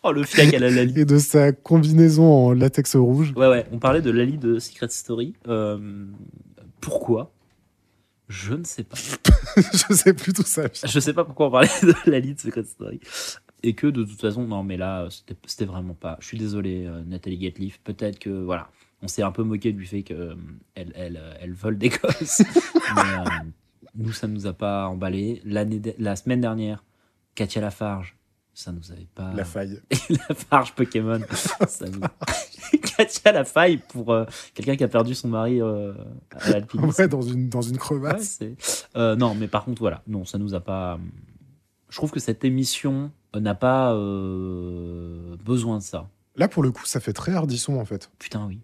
[0.03, 1.01] oh le fiac à la Lali.
[1.01, 3.33] et de sa combinaison en latex rouge.
[3.35, 5.33] Ouais, ouais, on parlait de Lali de Secret Story.
[5.47, 6.05] Euh,
[6.79, 7.31] pourquoi?
[8.29, 8.97] Je ne sais pas.
[9.57, 10.63] Je sais plus tout ça.
[10.85, 12.99] Je sais pas pourquoi on parlait de Lali de Secret Story.
[13.63, 15.07] Et que de toute façon, non, mais là,
[15.45, 16.17] c'était vraiment pas.
[16.21, 17.79] Je suis désolé, euh, Nathalie Gatliff.
[17.83, 18.69] Peut-être que, voilà,
[19.03, 20.37] on s'est un peu moqué du fait qu'elle
[20.75, 22.41] elle, elle, euh, elle vole des gosses.
[22.95, 23.23] mais euh,
[23.95, 25.41] nous, ça nous a pas emballé.
[25.45, 26.83] La semaine dernière,
[27.35, 28.15] Katia Lafarge
[28.61, 29.33] ça nous avait pas.
[29.33, 29.81] La faille.
[30.29, 31.19] la farge Pokémon.
[31.67, 31.99] ça nous...
[32.97, 35.93] Katia la faille pour euh, quelqu'un qui a perdu son mari euh,
[36.31, 37.01] à l'alpinisme.
[37.01, 38.39] Ouais, dans une, dans une crevasse.
[38.95, 40.99] Euh, non, mais par contre, voilà, non, ça nous a pas.
[41.89, 43.93] Je trouve que cette émission n'a pas
[45.43, 46.07] besoin de ça.
[46.35, 48.09] Là, pour le coup, ça fait très Hardisson, en fait.
[48.19, 48.59] Putain, oui.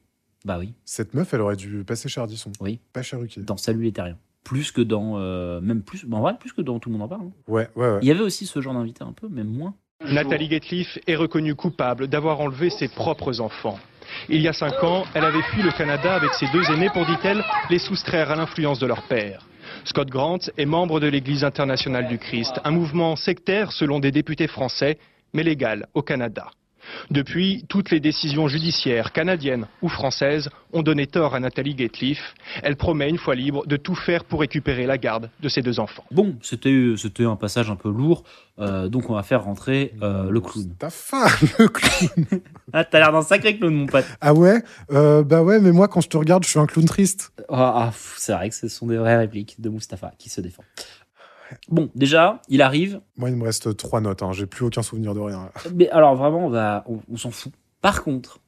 [0.45, 0.73] Bah oui.
[0.85, 2.51] Cette meuf, elle aurait dû passer chez Hardisson.
[2.61, 2.79] Oui.
[2.93, 3.41] Pas chez Ruquier.
[3.43, 4.17] Dans Salut les Terriens.
[4.43, 5.17] Plus que dans.
[5.17, 6.05] euh, même plus.
[6.05, 7.23] bah, en vrai, plus que dans Tout le monde en parle.
[7.23, 7.31] hein.
[7.49, 7.99] Ouais, ouais, ouais.
[8.01, 9.75] Il y avait aussi ce genre d'invité un peu, mais moins.
[10.05, 13.79] Nathalie Gateliff est reconnue coupable d'avoir enlevé ses propres enfants.
[14.29, 17.05] Il y a cinq ans, elle avait fui le Canada avec ses deux aînés pour,
[17.05, 19.45] dit-elle, les soustraire à l'influence de leur père.
[19.83, 24.47] Scott Grant est membre de l'Église internationale du Christ, un mouvement sectaire selon des députés
[24.47, 24.97] français,
[25.33, 26.51] mais légal au Canada.
[27.11, 32.35] Depuis, toutes les décisions judiciaires canadiennes ou françaises ont donné tort à Nathalie Gateliff.
[32.63, 35.79] Elle promet, une fois libre, de tout faire pour récupérer la garde de ses deux
[35.79, 36.03] enfants.
[36.11, 38.23] Bon, c'était c'était un passage un peu lourd,
[38.59, 40.73] euh, donc on va faire rentrer euh, le clown.
[40.77, 41.25] Ta fin,
[41.59, 42.41] le clown.
[42.73, 44.05] ah, t'as l'air d'un sacré clown, mon pote.
[44.19, 44.61] Ah ouais?
[44.91, 47.31] Euh, Bah ouais, mais moi, quand je te regarde, je suis un clown triste.
[47.49, 50.63] Ah, ah, c'est vrai que ce sont des vraies répliques de Mustapha qui se défend.
[51.69, 53.01] Bon, déjà, il arrive.
[53.17, 54.23] Moi, il me reste trois notes.
[54.23, 54.31] Hein.
[54.33, 55.49] J'ai plus aucun souvenir de rien.
[55.73, 57.53] Mais alors vraiment, on va, on, on s'en fout.
[57.81, 58.39] Par contre,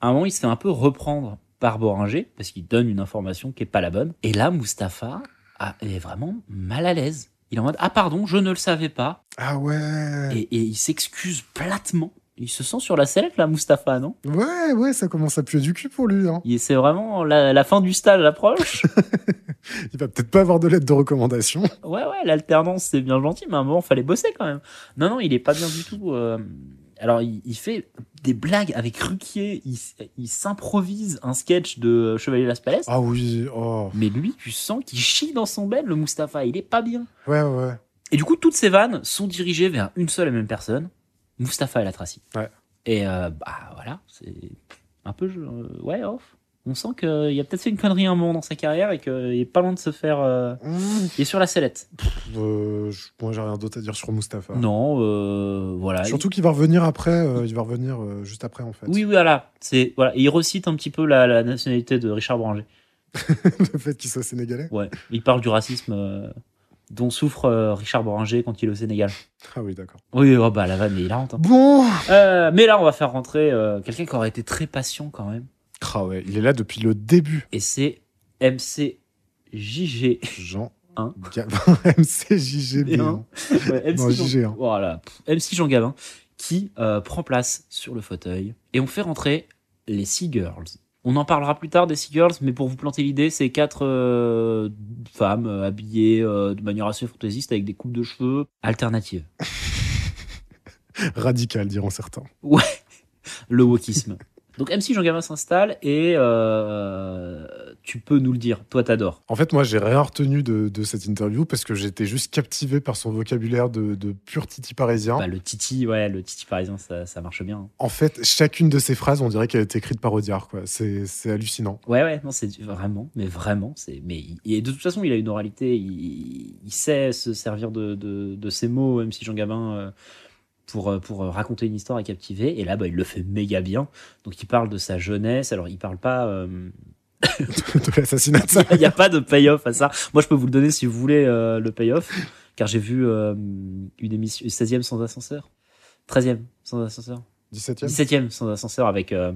[0.00, 3.00] à un moment, il se fait un peu reprendre par Boringer parce qu'il donne une
[3.00, 4.12] information qui est pas la bonne.
[4.22, 5.22] Et là, Mustapha
[5.58, 7.30] ah, est vraiment mal à l'aise.
[7.50, 9.24] Il est en mode ah pardon, je ne le savais pas.
[9.38, 10.30] Ah ouais.
[10.34, 12.12] Et, et il s'excuse platement.
[12.40, 14.14] Il se sent sur la sellette là, Mustapha, non?
[14.24, 16.28] Ouais, ouais, ça commence à puer du cul pour lui.
[16.28, 16.40] Hein.
[16.58, 18.82] C'est vraiment la, la fin du stage approche.
[19.92, 21.62] Il va peut-être pas avoir de lettre de recommandation.
[21.84, 24.60] Ouais, ouais, l'alternance, c'est bien gentil, mais à un moment, fallait bosser quand même.
[24.96, 26.12] Non, non, il est pas bien du tout.
[26.12, 26.38] euh.
[27.00, 27.90] Alors, il, il fait
[28.22, 29.62] des blagues avec Ruquier,
[30.16, 32.80] il s'improvise un sketch de Chevalier Las Palais.
[32.86, 33.90] Ah oui, oh.
[33.94, 37.04] Mais lui, tu sens qu'il chie dans son bed, le Mustapha, il est pas bien.
[37.26, 37.74] Ouais, ouais.
[38.10, 40.88] Et du coup, toutes ces vannes sont dirigées vers une seule et même personne,
[41.38, 42.22] Mustapha El Atrassi.
[42.34, 42.48] Ouais.
[42.86, 44.32] Et euh, bah voilà, c'est
[45.04, 45.26] un peu.
[45.26, 46.36] euh, ouais, off.
[46.66, 47.08] On sent qu'il
[47.40, 49.10] a peut-être fait une connerie un moment dans sa carrière et qu'il
[49.40, 50.20] est pas loin de se faire.
[50.20, 50.54] euh,
[51.16, 51.88] Il est sur la sellette.
[52.36, 54.54] Euh, je- moi, j'ai rien d'autre à dire sur Mustapha.
[54.54, 56.04] Non, euh, voilà.
[56.04, 57.10] Surtout qu'il va revenir après.
[57.26, 58.84] euh, il va revenir euh, juste après, en fait.
[58.86, 59.50] Oui, oui, voilà.
[59.60, 60.14] C'est voilà.
[60.14, 62.66] Et il recite un petit peu la, la nationalité de Richard Boranger.
[63.72, 64.68] le fait qu'il soit sénégalais.
[64.70, 64.90] Ouais.
[65.10, 66.28] Il parle du racisme euh,
[66.90, 69.10] dont souffre euh, Richard Boranger quand il est au Sénégal.
[69.56, 70.00] Ah oui, d'accord.
[70.12, 71.34] Oui, oh bah la vanne est hilarante.
[71.34, 71.38] hein.
[71.40, 71.84] Bon.
[72.10, 75.30] Euh, mais là, on va faire rentrer euh, quelqu'un qui aurait été très patient quand
[75.30, 75.46] même.
[75.94, 77.46] Ah ouais, il est là depuis le début.
[77.52, 78.00] Et c'est
[79.52, 80.20] MCJG.
[80.38, 80.72] Jean.
[80.96, 81.38] Hein un-
[81.84, 84.54] ouais, Non, MC Jean- JG, hein.
[84.58, 85.94] Voilà, MC Jean Gabin
[86.36, 89.48] qui euh, prend place sur le fauteuil et on fait rentrer
[89.86, 90.64] les Seagirls.
[91.10, 94.68] On en parlera plus tard des Seagirls, mais pour vous planter l'idée, c'est quatre euh,
[95.10, 99.24] femmes euh, habillées euh, de manière assez fantaisiste avec des coupes de cheveux alternatives.
[101.16, 102.24] Radical, diront certains.
[102.42, 102.60] Ouais,
[103.48, 104.18] le wokisme.
[104.58, 109.22] Donc MC Jean Gabin s'installe et euh, tu peux nous le dire, toi t'adores.
[109.28, 112.80] En fait, moi, j'ai rien retenu de, de cette interview parce que j'étais juste captivé
[112.82, 115.16] par son vocabulaire de, de pur titi parisien.
[115.16, 117.60] Bah, le titi, ouais, le titi parisien, ça, ça marche bien.
[117.60, 117.68] hein.
[117.78, 120.60] En fait, chacune de ces phrases, on dirait qu'elle a été écrite par Audiard, quoi.
[120.66, 121.80] C'est c'est hallucinant.
[121.86, 124.02] Ouais, ouais, non, c'est vraiment, mais vraiment, c'est.
[124.04, 128.50] Mais et de toute façon, il a une oralité, il, il sait se servir de,
[128.50, 129.90] ces mots, même si Jean Gabin, euh,
[130.66, 132.60] pour, euh, pour raconter une histoire et captiver.
[132.60, 133.88] Et là, bah, il le fait méga bien.
[134.24, 135.52] Donc, il parle de sa jeunesse.
[135.52, 136.26] Alors, il parle pas.
[136.26, 136.68] euh,
[137.40, 139.90] de l'assassinat de sa Il n'y a pas de payoff à ça.
[140.14, 142.10] Moi, je peux vous le donner si vous voulez euh, le payoff,
[142.56, 143.34] car j'ai vu euh,
[143.98, 145.50] une émission, 16e sans ascenseur,
[146.08, 147.22] 13e sans ascenseur,
[147.54, 149.32] 17e 17e sans ascenseur avec euh,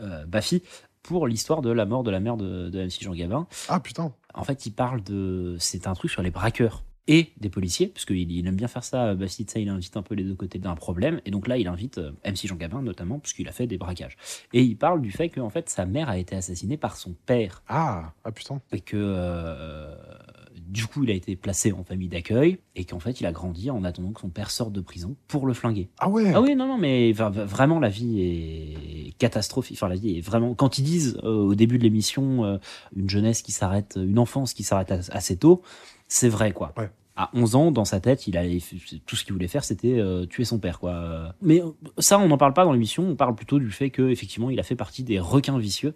[0.00, 0.62] euh, Baffy
[1.02, 3.46] pour l'histoire de la mort de la mère de, de MC Jean Gabin.
[3.68, 4.12] Ah putain.
[4.34, 5.56] En fait, il parle de.
[5.58, 8.84] C'est un truc sur les braqueurs et des policiers, parce qu'il il aime bien faire
[8.84, 9.14] ça.
[9.14, 11.20] Baffy, tu sais, il invite un peu les deux côtés d'un problème.
[11.24, 14.16] Et donc là, il invite euh, MC Jean Gabin, notamment, puisqu'il a fait des braquages.
[14.52, 17.14] Et il parle du fait que, en fait, sa mère a été assassinée par son
[17.26, 17.62] père.
[17.66, 18.60] Ah, ah putain.
[18.72, 18.96] Et que.
[18.96, 19.94] euh,
[20.68, 23.70] du coup, il a été placé en famille d'accueil et qu'en fait, il a grandi
[23.70, 25.88] en attendant que son père sorte de prison pour le flinguer.
[25.98, 29.78] Ah ouais Ah oui, non, non, mais vraiment, la vie est catastrophique.
[29.78, 30.54] Enfin, la vie est vraiment.
[30.54, 32.58] Quand ils disent euh, au début de l'émission euh,
[32.94, 35.62] une jeunesse qui s'arrête, une enfance qui s'arrête as- assez tôt,
[36.08, 36.72] c'est vrai, quoi.
[36.76, 36.90] Ouais.
[37.16, 38.42] À 11 ans, dans sa tête, il a
[39.04, 41.34] tout ce qu'il voulait faire, c'était euh, tuer son père, quoi.
[41.42, 43.02] Mais euh, ça, on n'en parle pas dans l'émission.
[43.08, 45.94] On parle plutôt du fait que, effectivement, il a fait partie des requins vicieux,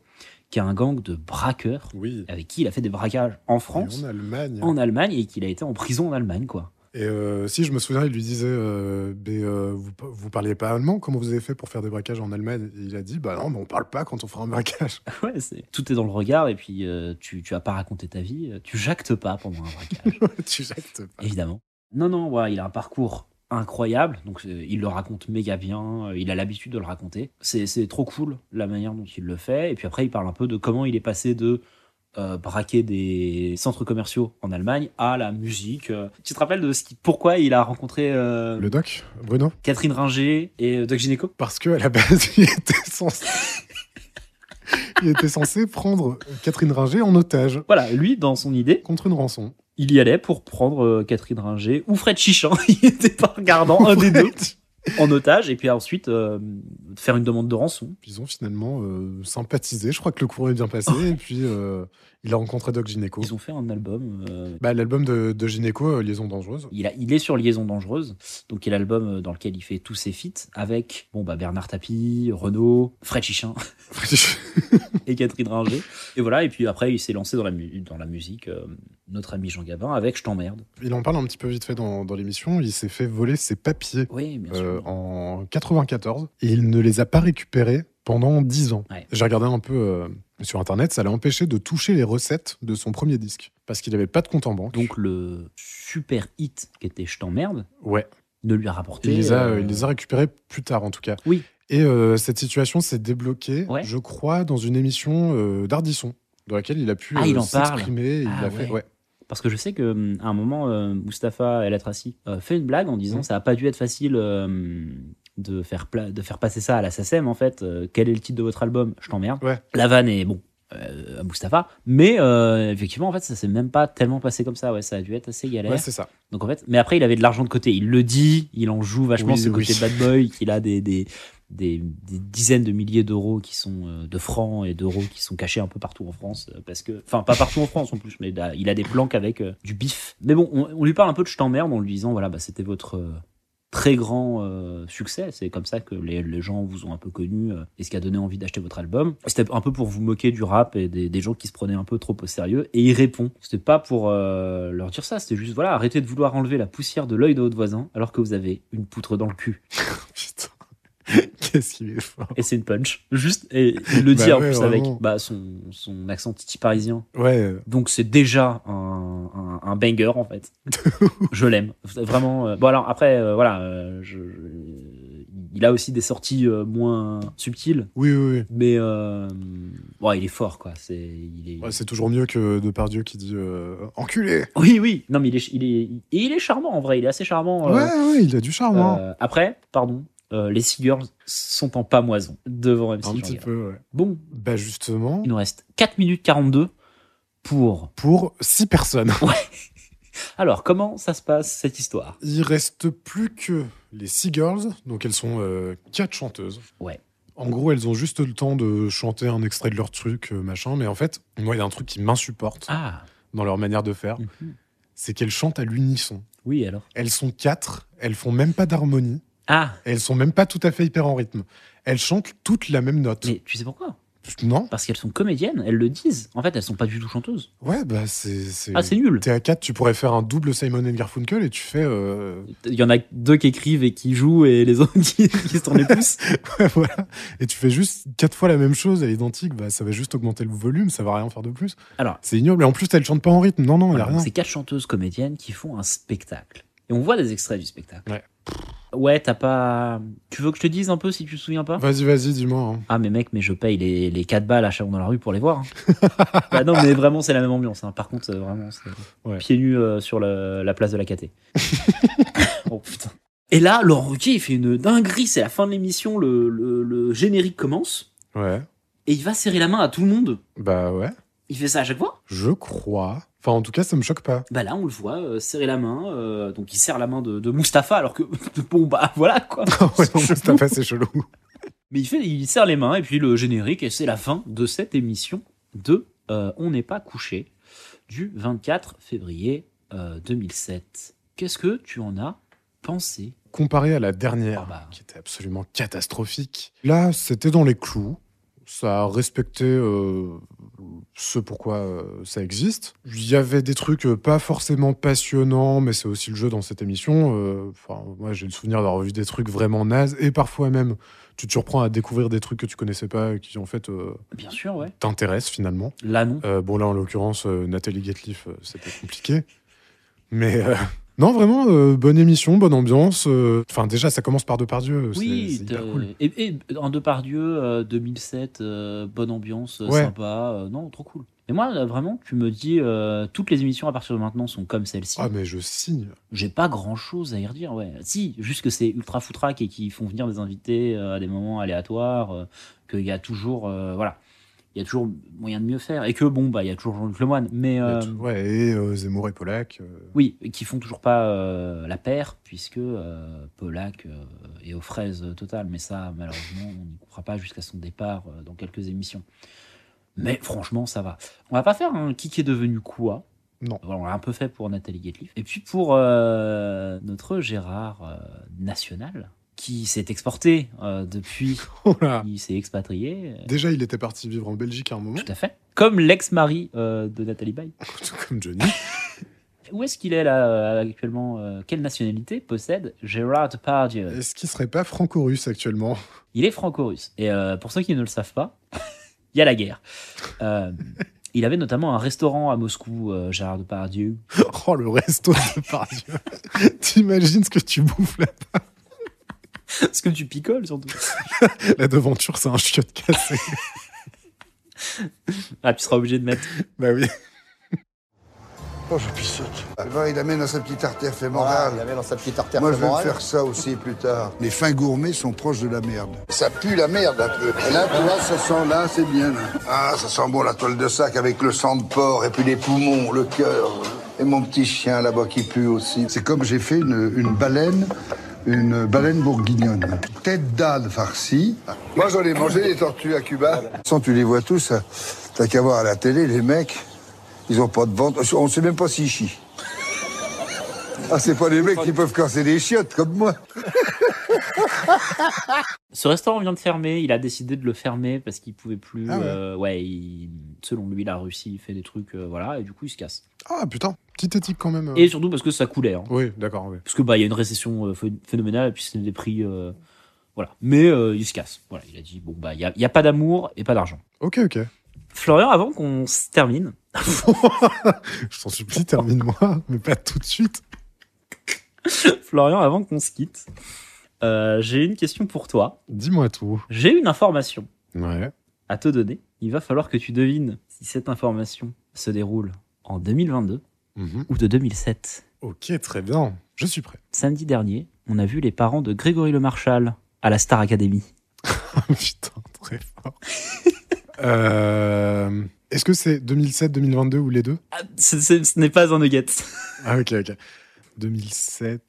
[0.50, 2.24] qui est un gang de braqueurs, Oui.
[2.28, 4.58] avec qui il a fait des braquages en France, en Allemagne.
[4.62, 6.72] en Allemagne, et qu'il a été en prison en Allemagne, quoi.
[6.94, 10.54] Et euh, si je me souviens, il lui disait euh, Mais, euh, vous, vous parliez
[10.54, 10.98] pas allemand?
[10.98, 13.36] Comment vous avez fait pour faire des braquages en Allemagne Et Il a dit Bah
[13.36, 15.00] non, mais on parle pas quand on fera un braquage.
[15.22, 15.32] Ouais,
[15.70, 16.86] tout est dans le regard et puis
[17.20, 21.06] tu tu as pas raconté ta vie, tu jactes pas pendant un braquage, tu jactes
[21.06, 21.22] pas.
[21.24, 21.60] évidemment.
[21.94, 24.18] Non non, ouais, il a un parcours incroyable.
[24.26, 27.30] Donc il le raconte méga bien, il a l'habitude de le raconter.
[27.40, 29.72] C'est trop cool la manière dont il le fait.
[29.72, 31.62] Et puis après, il parle un peu de comment il est passé de
[32.18, 35.90] euh, braquer des centres commerciaux en Allemagne à la musique.
[35.90, 39.52] Euh, Tu te rappelles de ce qui, pourquoi il a rencontré euh, Le doc, Bruno?
[39.62, 41.28] Catherine Ringer et euh, Doc Gineco?
[41.28, 43.24] Parce que à la base, il était censé.
[45.02, 47.62] il était censé prendre Catherine Ringer en otage.
[47.66, 48.80] Voilà, lui, dans son idée.
[48.80, 49.54] Contre une rançon.
[49.78, 52.50] Il y allait pour prendre Catherine Ringer ou Fred Chichin.
[52.68, 54.30] il était pas regardant, un des deux.
[54.98, 56.40] En otage, et puis ensuite euh,
[56.96, 57.94] faire une demande de rançon.
[58.04, 59.92] Ils ont finalement euh, sympathisé.
[59.92, 60.90] Je crois que le courant est bien passé.
[61.10, 61.84] et puis, euh,
[62.24, 63.20] il a rencontré Doc Gineco.
[63.22, 64.24] Ils ont fait un album.
[64.30, 66.68] euh, Bah, L'album de, de Gineco, euh, Liaison dangereuse.
[66.72, 68.16] Il, a, il est sur Liaison dangereuse,
[68.48, 71.24] donc il y a l'album euh, dans lequel il fait tous ses feats avec bon
[71.24, 73.54] bah Bernard Tapie, Renaud, Fred Chichin
[75.06, 75.82] et Catherine Ringer.
[76.16, 78.64] Et voilà, et puis après il s'est lancé dans la, mu- dans la musique, euh,
[79.10, 80.62] notre ami Jean Gabin avec Je t'emmerde.
[80.82, 82.60] Il en parle un petit peu vite fait dans, dans l'émission.
[82.60, 87.00] Il s'est fait voler ses papiers Oui, bien euh, en 94 et il ne les
[87.00, 88.84] a pas récupérés pendant 10 ans.
[88.90, 89.06] Ouais.
[89.12, 90.08] J'ai regardé un peu
[90.42, 93.92] sur internet, ça l'a empêché de toucher les recettes de son premier disque parce qu'il
[93.92, 94.74] n'avait pas de compte en banque.
[94.74, 98.06] Donc le super hit qui était Je t'emmerde Ouais.
[98.44, 99.10] ne lui a rapporté.
[99.10, 101.16] Il les a, euh, il les a récupérés plus tard en tout cas.
[101.26, 101.42] Oui.
[101.70, 103.82] Et euh, cette situation s'est débloquée, Ouais.
[103.84, 106.12] je crois, dans une émission euh, d'Ardisson,
[106.48, 107.66] dans laquelle il a pu Ah, il euh, en parle.
[107.68, 108.24] s'exprimer.
[108.26, 108.70] Ah, il a fait, ouais.
[108.72, 108.84] ouais.
[109.28, 112.66] Parce que je sais que hum, un moment, euh, Mustapha El Atrassi euh, fait une
[112.66, 114.90] blague en disant ça a pas dû être facile euh,
[115.42, 117.62] de faire de faire passer ça à la SACEM en fait.
[117.62, 118.94] Euh, quel est le titre de votre album?
[119.00, 119.40] Je t'emmerde.
[119.74, 120.40] La vanne est bon.
[120.74, 124.56] euh, à Mustapha, mais euh, effectivement en fait ça s'est même pas tellement passé comme
[124.56, 126.08] ça ouais ça a dû être assez galère Ouais, c'est ça.
[126.30, 128.70] donc en fait mais après il avait de l'argent de côté il le dit il
[128.70, 129.66] en joue vachement Oui, ce oui.
[129.66, 131.06] côté bad boy qu'il a des, des,
[131.50, 135.36] des, des dizaines de milliers d'euros qui sont euh, de francs et d'euros qui sont
[135.36, 137.98] cachés un peu partout en France euh, parce que enfin pas partout en France en
[137.98, 140.68] plus mais il a, il a des planques avec euh, du bif mais bon on,
[140.74, 142.98] on lui parle un peu de je t'emmerde en lui disant voilà bah c'était votre
[143.72, 145.30] très grand euh, succès.
[145.32, 147.96] C'est comme ça que les, gens vous ont un peu connu euh, et ce qui
[147.96, 149.14] a donné envie d'acheter votre album.
[149.26, 151.74] C'était un peu pour vous moquer du rap et des, des gens qui se prenaient
[151.74, 152.68] un peu trop au sérieux.
[152.74, 155.18] Et il répond c'était pas pour euh, leur dire ça.
[155.18, 158.12] C'était juste voilà arrêtez de vouloir enlever la poussière de l'œil de votre voisin alors
[158.12, 159.62] que vous avez une poutre dans le cul
[161.60, 162.28] Qu'est-ce qu'il est fort.
[162.36, 163.06] et c'est une punch.
[163.12, 164.86] Juste, et il le dit Bah en ouais, plus vraiment.
[164.92, 167.04] avec bah, son, son accent titi parisien.
[167.16, 167.54] Ouais.
[167.66, 170.50] Donc c'est déjà un, un, un banger en fait.
[171.32, 171.72] je l'aime.
[171.84, 172.48] Vraiment.
[172.48, 176.64] euh, Bon alors après, euh, voilà, euh, je, je- il a aussi des sorties euh,
[176.64, 177.88] moins subtiles.
[177.94, 178.44] Oui, oui, oui.
[178.50, 178.78] Mais
[180.00, 180.72] ouais, il est fort quoi.
[180.78, 181.58] C'est, est...
[181.62, 183.36] Ouais, toujours mieux que Depardieu qui dit
[183.96, 184.44] enculé.
[184.56, 185.04] Oui, oui.
[185.10, 186.98] Non mais il est, il est, il est charmant en vrai.
[186.98, 187.66] Il est assez charmant.
[187.70, 188.78] Ouais, ouais, il a du charme.
[188.78, 189.14] hein.
[189.20, 193.80] après, pardon, euh, les Seagirls sont en pamoison devant MC Un petit peu, ouais.
[193.92, 196.68] Bon, Bah justement, il nous reste 4 minutes 42
[197.42, 197.88] pour.
[197.90, 199.12] pour 6 personnes.
[200.38, 202.18] Alors, comment ça se passe cette histoire?
[202.22, 206.60] Il reste plus que les Seagirls, donc elles sont euh, quatre chanteuses.
[206.80, 207.00] Ouais.
[207.34, 210.42] En gros, elles ont juste le temps de chanter un extrait de leur truc, euh,
[210.42, 210.76] machin.
[210.76, 213.04] Mais en fait, moi, il y a un truc qui m'insupporte Ah.
[213.32, 214.18] dans leur manière de faire.
[214.20, 214.54] Mhm.
[214.94, 216.22] C'est qu'elles chantent à l'unisson.
[216.44, 216.82] Oui, alors?
[216.94, 219.22] Elles sont quatre, elles font même pas d'harmonie.
[219.46, 221.42] Ah Et elles sont même pas tout à fait hyper en rythme.
[221.84, 223.24] Elles chantent toutes la même note.
[223.26, 223.96] Mais tu sais pourquoi?
[224.44, 226.30] Non Parce qu'elles sont comédiennes, elles le disent.
[226.34, 227.50] En fait, elles sont pas du tout chanteuses.
[227.60, 228.46] Ouais, bah c'est.
[228.72, 229.18] Ah, c'est nul.
[229.18, 231.82] T'es à 4, tu pourrais faire un double Simon and Garfunkel et tu fais.
[231.82, 235.28] euh, Il y en a deux qui écrivent et qui jouent et les autres qui,
[235.28, 236.18] qui se tournent les pouces.
[236.60, 237.08] ouais, voilà.
[237.40, 239.90] Et tu fais juste quatre fois la même chose, elle est identique, bah ça va
[239.90, 241.74] juste augmenter le volume, ça va rien faire de plus.
[241.98, 242.62] Alors, C'est ignoble.
[242.62, 243.64] Et en plus, elles chantent pas en rythme.
[243.64, 244.18] Non, non, il y a voilà, rien.
[244.20, 246.64] c'est quatre chanteuses comédiennes qui font un spectacle.
[246.88, 248.08] Et on voit des extraits du spectacle.
[248.12, 248.22] Ouais.
[248.94, 250.02] Ouais, t'as pas.
[250.28, 251.78] Tu veux que je te dise un peu si tu te souviens pas?
[251.78, 252.74] Vas-y, vas-y, dis-moi.
[252.76, 252.80] hein.
[252.90, 255.18] Ah, mais mec, mais je paye les, les 4 balles à Chalon dans la rue
[255.18, 255.62] pour les voir.
[255.62, 256.08] hein.
[256.52, 257.84] bah non, mais vraiment, c'est la même ambiance.
[257.84, 257.92] hein.
[257.92, 258.90] Par contre, euh, vraiment, c'est
[259.24, 259.38] Ouais.
[259.38, 261.30] pieds nus euh, sur le- la place de la KT.
[262.70, 263.10] oh putain.
[263.50, 265.26] Et là, Laurent Ruquier, il fait une dinguerie.
[265.26, 266.18] C'est la fin de l'émission.
[266.18, 268.12] Le, le- le générique commence.
[268.34, 268.60] Ouais.
[269.06, 270.38] Et il va serrer la main à tout le monde.
[270.58, 271.10] Bah ouais.
[271.48, 272.20] Il fait ça à chaque fois?
[272.26, 273.22] Je crois.
[273.44, 274.44] Enfin, en tout cas, ça me choque pas.
[274.52, 276.12] Bah là, on le voit euh, serrer la main.
[276.14, 278.22] euh, donc il serre la main de, de Mustapha, alors que
[278.70, 279.64] bon, bah voilà quoi.
[279.98, 281.08] ouais, non, Mustapha, c'est chelou.
[281.90, 284.42] Mais il, fait, il serre les mains et puis le générique, et c'est la fin
[284.46, 285.42] de cette émission
[285.74, 287.52] de euh, On n'est pas couché
[288.08, 291.14] du 24 février euh, 2007.
[291.36, 292.38] Qu'est-ce que tu en as
[292.80, 293.34] pensé?
[293.50, 294.88] Comparé à la dernière, Ah bah.
[294.90, 298.16] qui était absolument catastrophique, là, c'était dans les clous.
[298.64, 300.38] Ça respectait euh,
[301.14, 302.94] ce pourquoi euh, ça existe.
[303.06, 306.62] Il y avait des trucs euh, pas forcément passionnants, mais c'est aussi le jeu dans
[306.62, 307.34] cette émission.
[307.36, 310.96] Euh, Enfin, moi, j'ai le souvenir d'avoir vu des trucs vraiment nazes, et parfois même,
[311.36, 313.88] tu te surprends à découvrir des trucs que tu connaissais pas, et qui en fait
[313.88, 314.88] euh, Bien sûr, ouais.
[315.00, 315.92] t'intéressent finalement.
[316.02, 316.40] Là, non.
[316.44, 319.42] Euh, bon, là, en l'occurrence, Nathalie Gatliff, c'était compliqué.
[320.30, 320.74] Mais, euh,
[321.18, 323.26] Non, vraiment, euh, bonne émission, bonne ambiance.
[323.28, 325.12] euh, Enfin, déjà, ça commence par Depardieu.
[325.12, 326.06] c'est- Oui, c'est hyper cool.
[326.20, 330.02] et, et un Depardieu, euh, 2007, euh, bonne ambiance, euh, Ouais.
[330.04, 331.24] sympa, euh, non, trop cool.
[331.48, 334.46] Et moi, là, vraiment, tu me dis, euh, toutes les émissions à partir de maintenant
[334.46, 335.16] sont comme celle-ci.
[335.20, 336.06] Ah, mais je signe.
[336.32, 337.92] J'ai pas grand chose à y redire, ouais.
[338.00, 341.26] Si, juste que c'est ultra foutraque et qu'ils font venir des invités euh, à des
[341.26, 342.44] moments aléatoires, euh,
[342.90, 344.18] qu'il y a toujours, euh, voilà,
[344.74, 345.08] il y a toujours
[345.38, 346.04] moyen de mieux faire.
[346.04, 347.80] Et que bon, bah, il y a toujours Jean-Luc Lemoyne, mais.
[347.80, 349.78] Euh, Ouais, et euh, Zemmour et Polak.
[349.80, 352.80] euh, Oui, qui font toujours pas la paire, puisque
[353.56, 354.06] Polak
[354.64, 355.66] est aux fraises totales.
[355.68, 359.22] Mais ça, malheureusement, on n'y coupera pas jusqu'à son départ dans quelques émissions.
[360.16, 361.16] Mais franchement, ça va.
[361.50, 363.26] On va pas faire un qui est devenu quoi?
[363.60, 363.78] Non.
[363.84, 365.32] on l'a un peu fait pour Nathalie Guetliff.
[365.36, 368.18] Et puis pour notre Gérard
[368.58, 369.30] national,
[369.62, 372.24] qui s'est exporté euh, depuis, Oh là.
[372.26, 373.34] il s'est expatrié.
[373.38, 375.16] euh, Déjà, il était parti vivre en Belgique à un moment.
[375.18, 375.56] Tout à fait.
[375.76, 377.70] Comme l'ex-mari euh, de Nathalie Baye.
[378.04, 378.58] Tout comme Johnny.
[379.70, 384.66] Où est-ce qu'il est là euh, actuellement Quelle nationalité possède Gérard Depardieu Est-ce qu'il serait
[384.66, 385.96] pas franco-russe actuellement?
[386.34, 387.12] Il est franco-russe.
[387.16, 388.58] Et euh, pour ceux qui ne le savent pas,
[389.34, 389.80] il y a la guerre.
[391.34, 394.16] Il avait notamment un restaurant à Moscou, Gérard Depardieu.
[394.66, 396.14] Oh, le resto de Depardieu.
[396.80, 398.26] T'imagines ce que tu bouffes là
[399.92, 400.88] Ce que tu picoles surtout.
[401.78, 403.36] La devanture, c'est un chiotte cassé.
[405.62, 406.42] Ah, tu seras obligé de mettre.
[406.78, 407.06] bah oui.
[408.90, 409.46] Oh, je pissote.
[409.90, 411.72] Va, il amène dans sa petite artère fémorale.
[411.76, 413.04] il amène dans sa petite artère Moi, je vais me fémorale.
[413.06, 414.32] faire ça aussi plus tard.
[414.38, 416.10] Les fins gourmets sont proches de la merde.
[416.28, 417.54] Ça pue la merde un peu.
[417.68, 419.30] Et là, tu vois, ça sent là, c'est bien.
[419.30, 419.40] Là.
[419.66, 422.42] Ah, ça sent bon la toile de sac avec le sang de porc et puis
[422.44, 423.70] les poumons, le cœur.
[424.20, 426.04] Et mon petit chien là-bas qui pue aussi.
[426.10, 427.86] C'est comme j'ai fait une, une baleine,
[428.46, 429.98] une baleine bourguignonne.
[430.22, 431.56] Tête d'âne farcie.
[431.96, 433.62] Moi, j'en ai mangé des tortues à Cuba.
[433.86, 434.72] Sans, tu les vois tous.
[435.34, 436.78] T'as qu'à voir à la télé, les mecs,
[437.48, 438.22] ils ont pas de ventre.
[438.34, 439.38] On sait même pas s'ils chient.
[441.10, 443.34] Ah, c'est pas les mecs qui peuvent casser des chiottes comme moi.
[445.92, 447.00] Ce restaurant vient de fermer.
[447.00, 449.06] Il a décidé de le fermer parce qu'il pouvait plus.
[449.10, 449.24] Ah ouais.
[449.24, 450.30] euh, ouais, il-
[450.62, 453.24] selon lui, la Russie fait des trucs, euh, voilà, et du coup, il se casse.
[453.50, 454.88] Ah putain, petite éthique quand même.
[454.88, 454.94] euh.
[454.96, 455.94] Et surtout parce que ça coulait.
[455.94, 456.04] hein.
[456.10, 456.78] Oui, d'accord, oui.
[456.84, 459.42] Parce que bah il y a une récession ph- phénoménale et puis c'est des prix
[459.44, 459.72] euh,
[460.36, 460.50] voilà.
[460.60, 461.60] Mais il se casse.
[461.68, 463.98] Voilà, il a dit bon bah il y a, a pas d'amour et pas d'argent.
[464.20, 464.58] Ok, ok.
[465.14, 470.62] Florian, avant qu'on se termine, Je t'en supplie, termine-moi, mais pas tout de suite.
[472.22, 473.44] Florian, avant qu'on se quitte,
[474.22, 475.82] euh, j'ai une question pour toi.
[475.88, 476.64] Dis-moi tout.
[476.70, 478.30] J'ai une information Ouais.
[478.68, 479.20] à te donner.
[479.40, 482.52] Il va falloir que tu devines si cette information se déroule
[482.84, 483.60] en 2022
[483.96, 484.24] Mhm.
[484.28, 485.24] ou de 2007.
[485.42, 486.34] Ok, très bien.
[486.56, 486.98] Je suis prêt.
[487.12, 491.02] Samedi dernier, on a vu les parents de Grégory Le Marchal à la Star Academy.
[491.88, 493.18] Putain, très fort.
[494.22, 497.58] Euh, Est-ce que c'est 2007, 2022 ou les deux?
[497.96, 499.24] Ce, ce- ce n'est pas un nugget.
[499.84, 500.36] Ah, ok, ok.
[500.98, 501.82] 2007.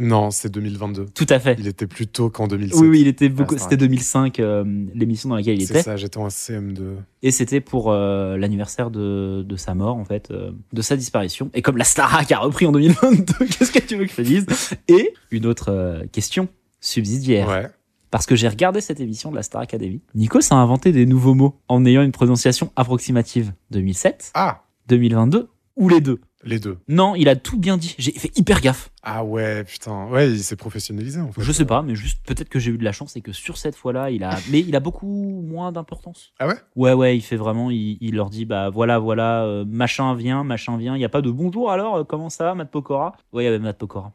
[0.00, 1.06] Non, c'est 2022.
[1.14, 1.56] Tout à fait.
[1.58, 2.80] Il était plus tôt qu'en 2007.
[2.80, 3.54] Oui, oui, il était beaucoup.
[3.54, 5.82] Ah, C'était 2005, euh, l'émission dans laquelle il C'est était.
[5.82, 6.96] ça, j'étais en CM2.
[7.22, 11.48] Et c'était pour euh, l'anniversaire de, de sa mort, en fait, euh, de sa disparition.
[11.54, 14.22] Et comme la Starac a repris en 2022, qu'est-ce que tu veux que je te
[14.22, 14.46] dise?
[14.88, 16.48] Et une autre question
[16.80, 17.48] subsidiaire.
[17.48, 17.66] Ouais.
[18.10, 20.00] Parce que j'ai regardé cette émission de la Star Academy.
[20.14, 23.52] Nikos a inventé des nouveaux mots en ayant une prononciation approximative.
[23.70, 26.78] 2007, Ah, 2022 ou les deux les deux.
[26.88, 27.94] Non, il a tout bien dit.
[27.98, 28.90] J'ai fait hyper gaffe.
[29.02, 30.06] Ah ouais, putain.
[30.08, 31.42] Ouais, il s'est professionnalisé en fait.
[31.42, 33.56] Je sais pas, mais juste peut-être que j'ai eu de la chance et que sur
[33.56, 36.32] cette fois-là, il a, mais il a beaucoup moins d'importance.
[36.38, 36.56] Ah ouais?
[36.76, 40.44] Ouais, ouais, il fait vraiment, il, il leur dit, bah voilà, voilà, euh, machin vient,
[40.44, 40.94] machin vient.
[40.94, 43.16] Il n'y a pas de bonjour alors, euh, comment ça va, Matt Pokora?
[43.32, 44.12] Ouais, il y avait Matt Pokora.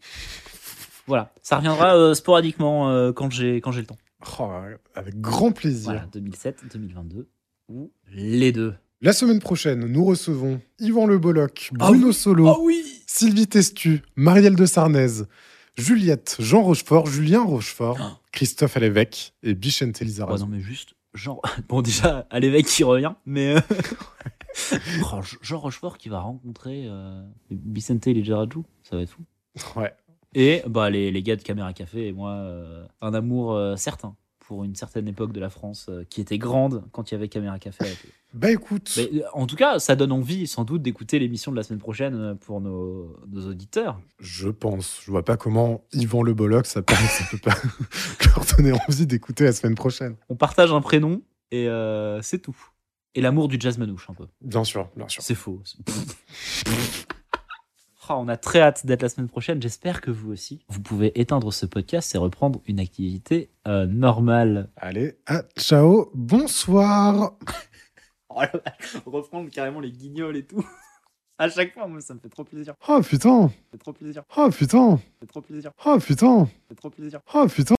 [1.08, 3.98] voilà, ça reviendra euh, sporadiquement quand j'ai quand j'ai le temps.
[4.40, 4.50] Oh,
[4.96, 5.92] avec grand plaisir.
[5.92, 7.28] Voilà, 2007, 2022
[7.70, 8.76] ou les deux.
[9.02, 12.14] La semaine prochaine, nous recevons Yvan Le Bolloc, Ah Bruno oui.
[12.14, 15.24] Solo, Ah oui Sylvie Testu, Marielle de Sarnez,
[15.78, 20.44] Juliette, Jean Rochefort, Julien Rochefort, Christophe Alévèque et Bichente Ouais, Lizarazu.
[20.44, 23.56] non, mais juste, genre, bon, déjà, à l'évêque qui revient, mais.
[23.56, 23.60] euh,
[25.14, 29.24] oh, Jean Rochefort qui va rencontrer euh, Vicente Ligeraju, ça va être fou.
[29.80, 29.94] Ouais.
[30.36, 34.16] Et bah, les, les gars de Caméra Café et moi, euh, un amour euh, certain
[34.50, 37.28] pour une certaine époque de la France euh, qui était grande quand il y avait
[37.30, 37.86] Caméra Café.
[38.34, 41.56] Bah écoute, Mais, euh, en tout cas, ça donne envie sans doute d'écouter l'émission de
[41.56, 44.02] la semaine prochaine euh, pour nos, nos auditeurs.
[44.20, 47.54] je pense, je vois pas comment Yvan Le Bolloc, ça peut, ça peut pas
[48.26, 50.16] leur donner envie d'écouter la semaine prochaine.
[50.30, 51.22] On partage un prénom
[51.52, 52.58] et euh, c'est tout.
[53.14, 54.26] Et l'amour du jazz manouche un peu.
[54.42, 55.22] Bien sûr, bien sûr.
[55.22, 55.62] C'est faux.
[58.12, 59.62] Oh, on a très hâte d'être la semaine prochaine.
[59.62, 60.66] J'espère que vous aussi.
[60.68, 64.72] Vous pouvez éteindre ce podcast et reprendre une activité euh, normale.
[64.78, 67.34] Allez, ah, ciao, bonsoir.
[68.32, 68.42] Oh
[69.08, 70.64] reprendre carrément les guignols et tout.
[71.40, 72.76] À chaque fois, moi, ça me fait trop plaisir.
[72.88, 74.24] Oh putain Ça fait trop plaisir.
[74.38, 75.72] Oh putain Ça fait trop plaisir.
[75.84, 77.22] Oh putain Ça fait trop plaisir.
[77.34, 77.76] Oh putain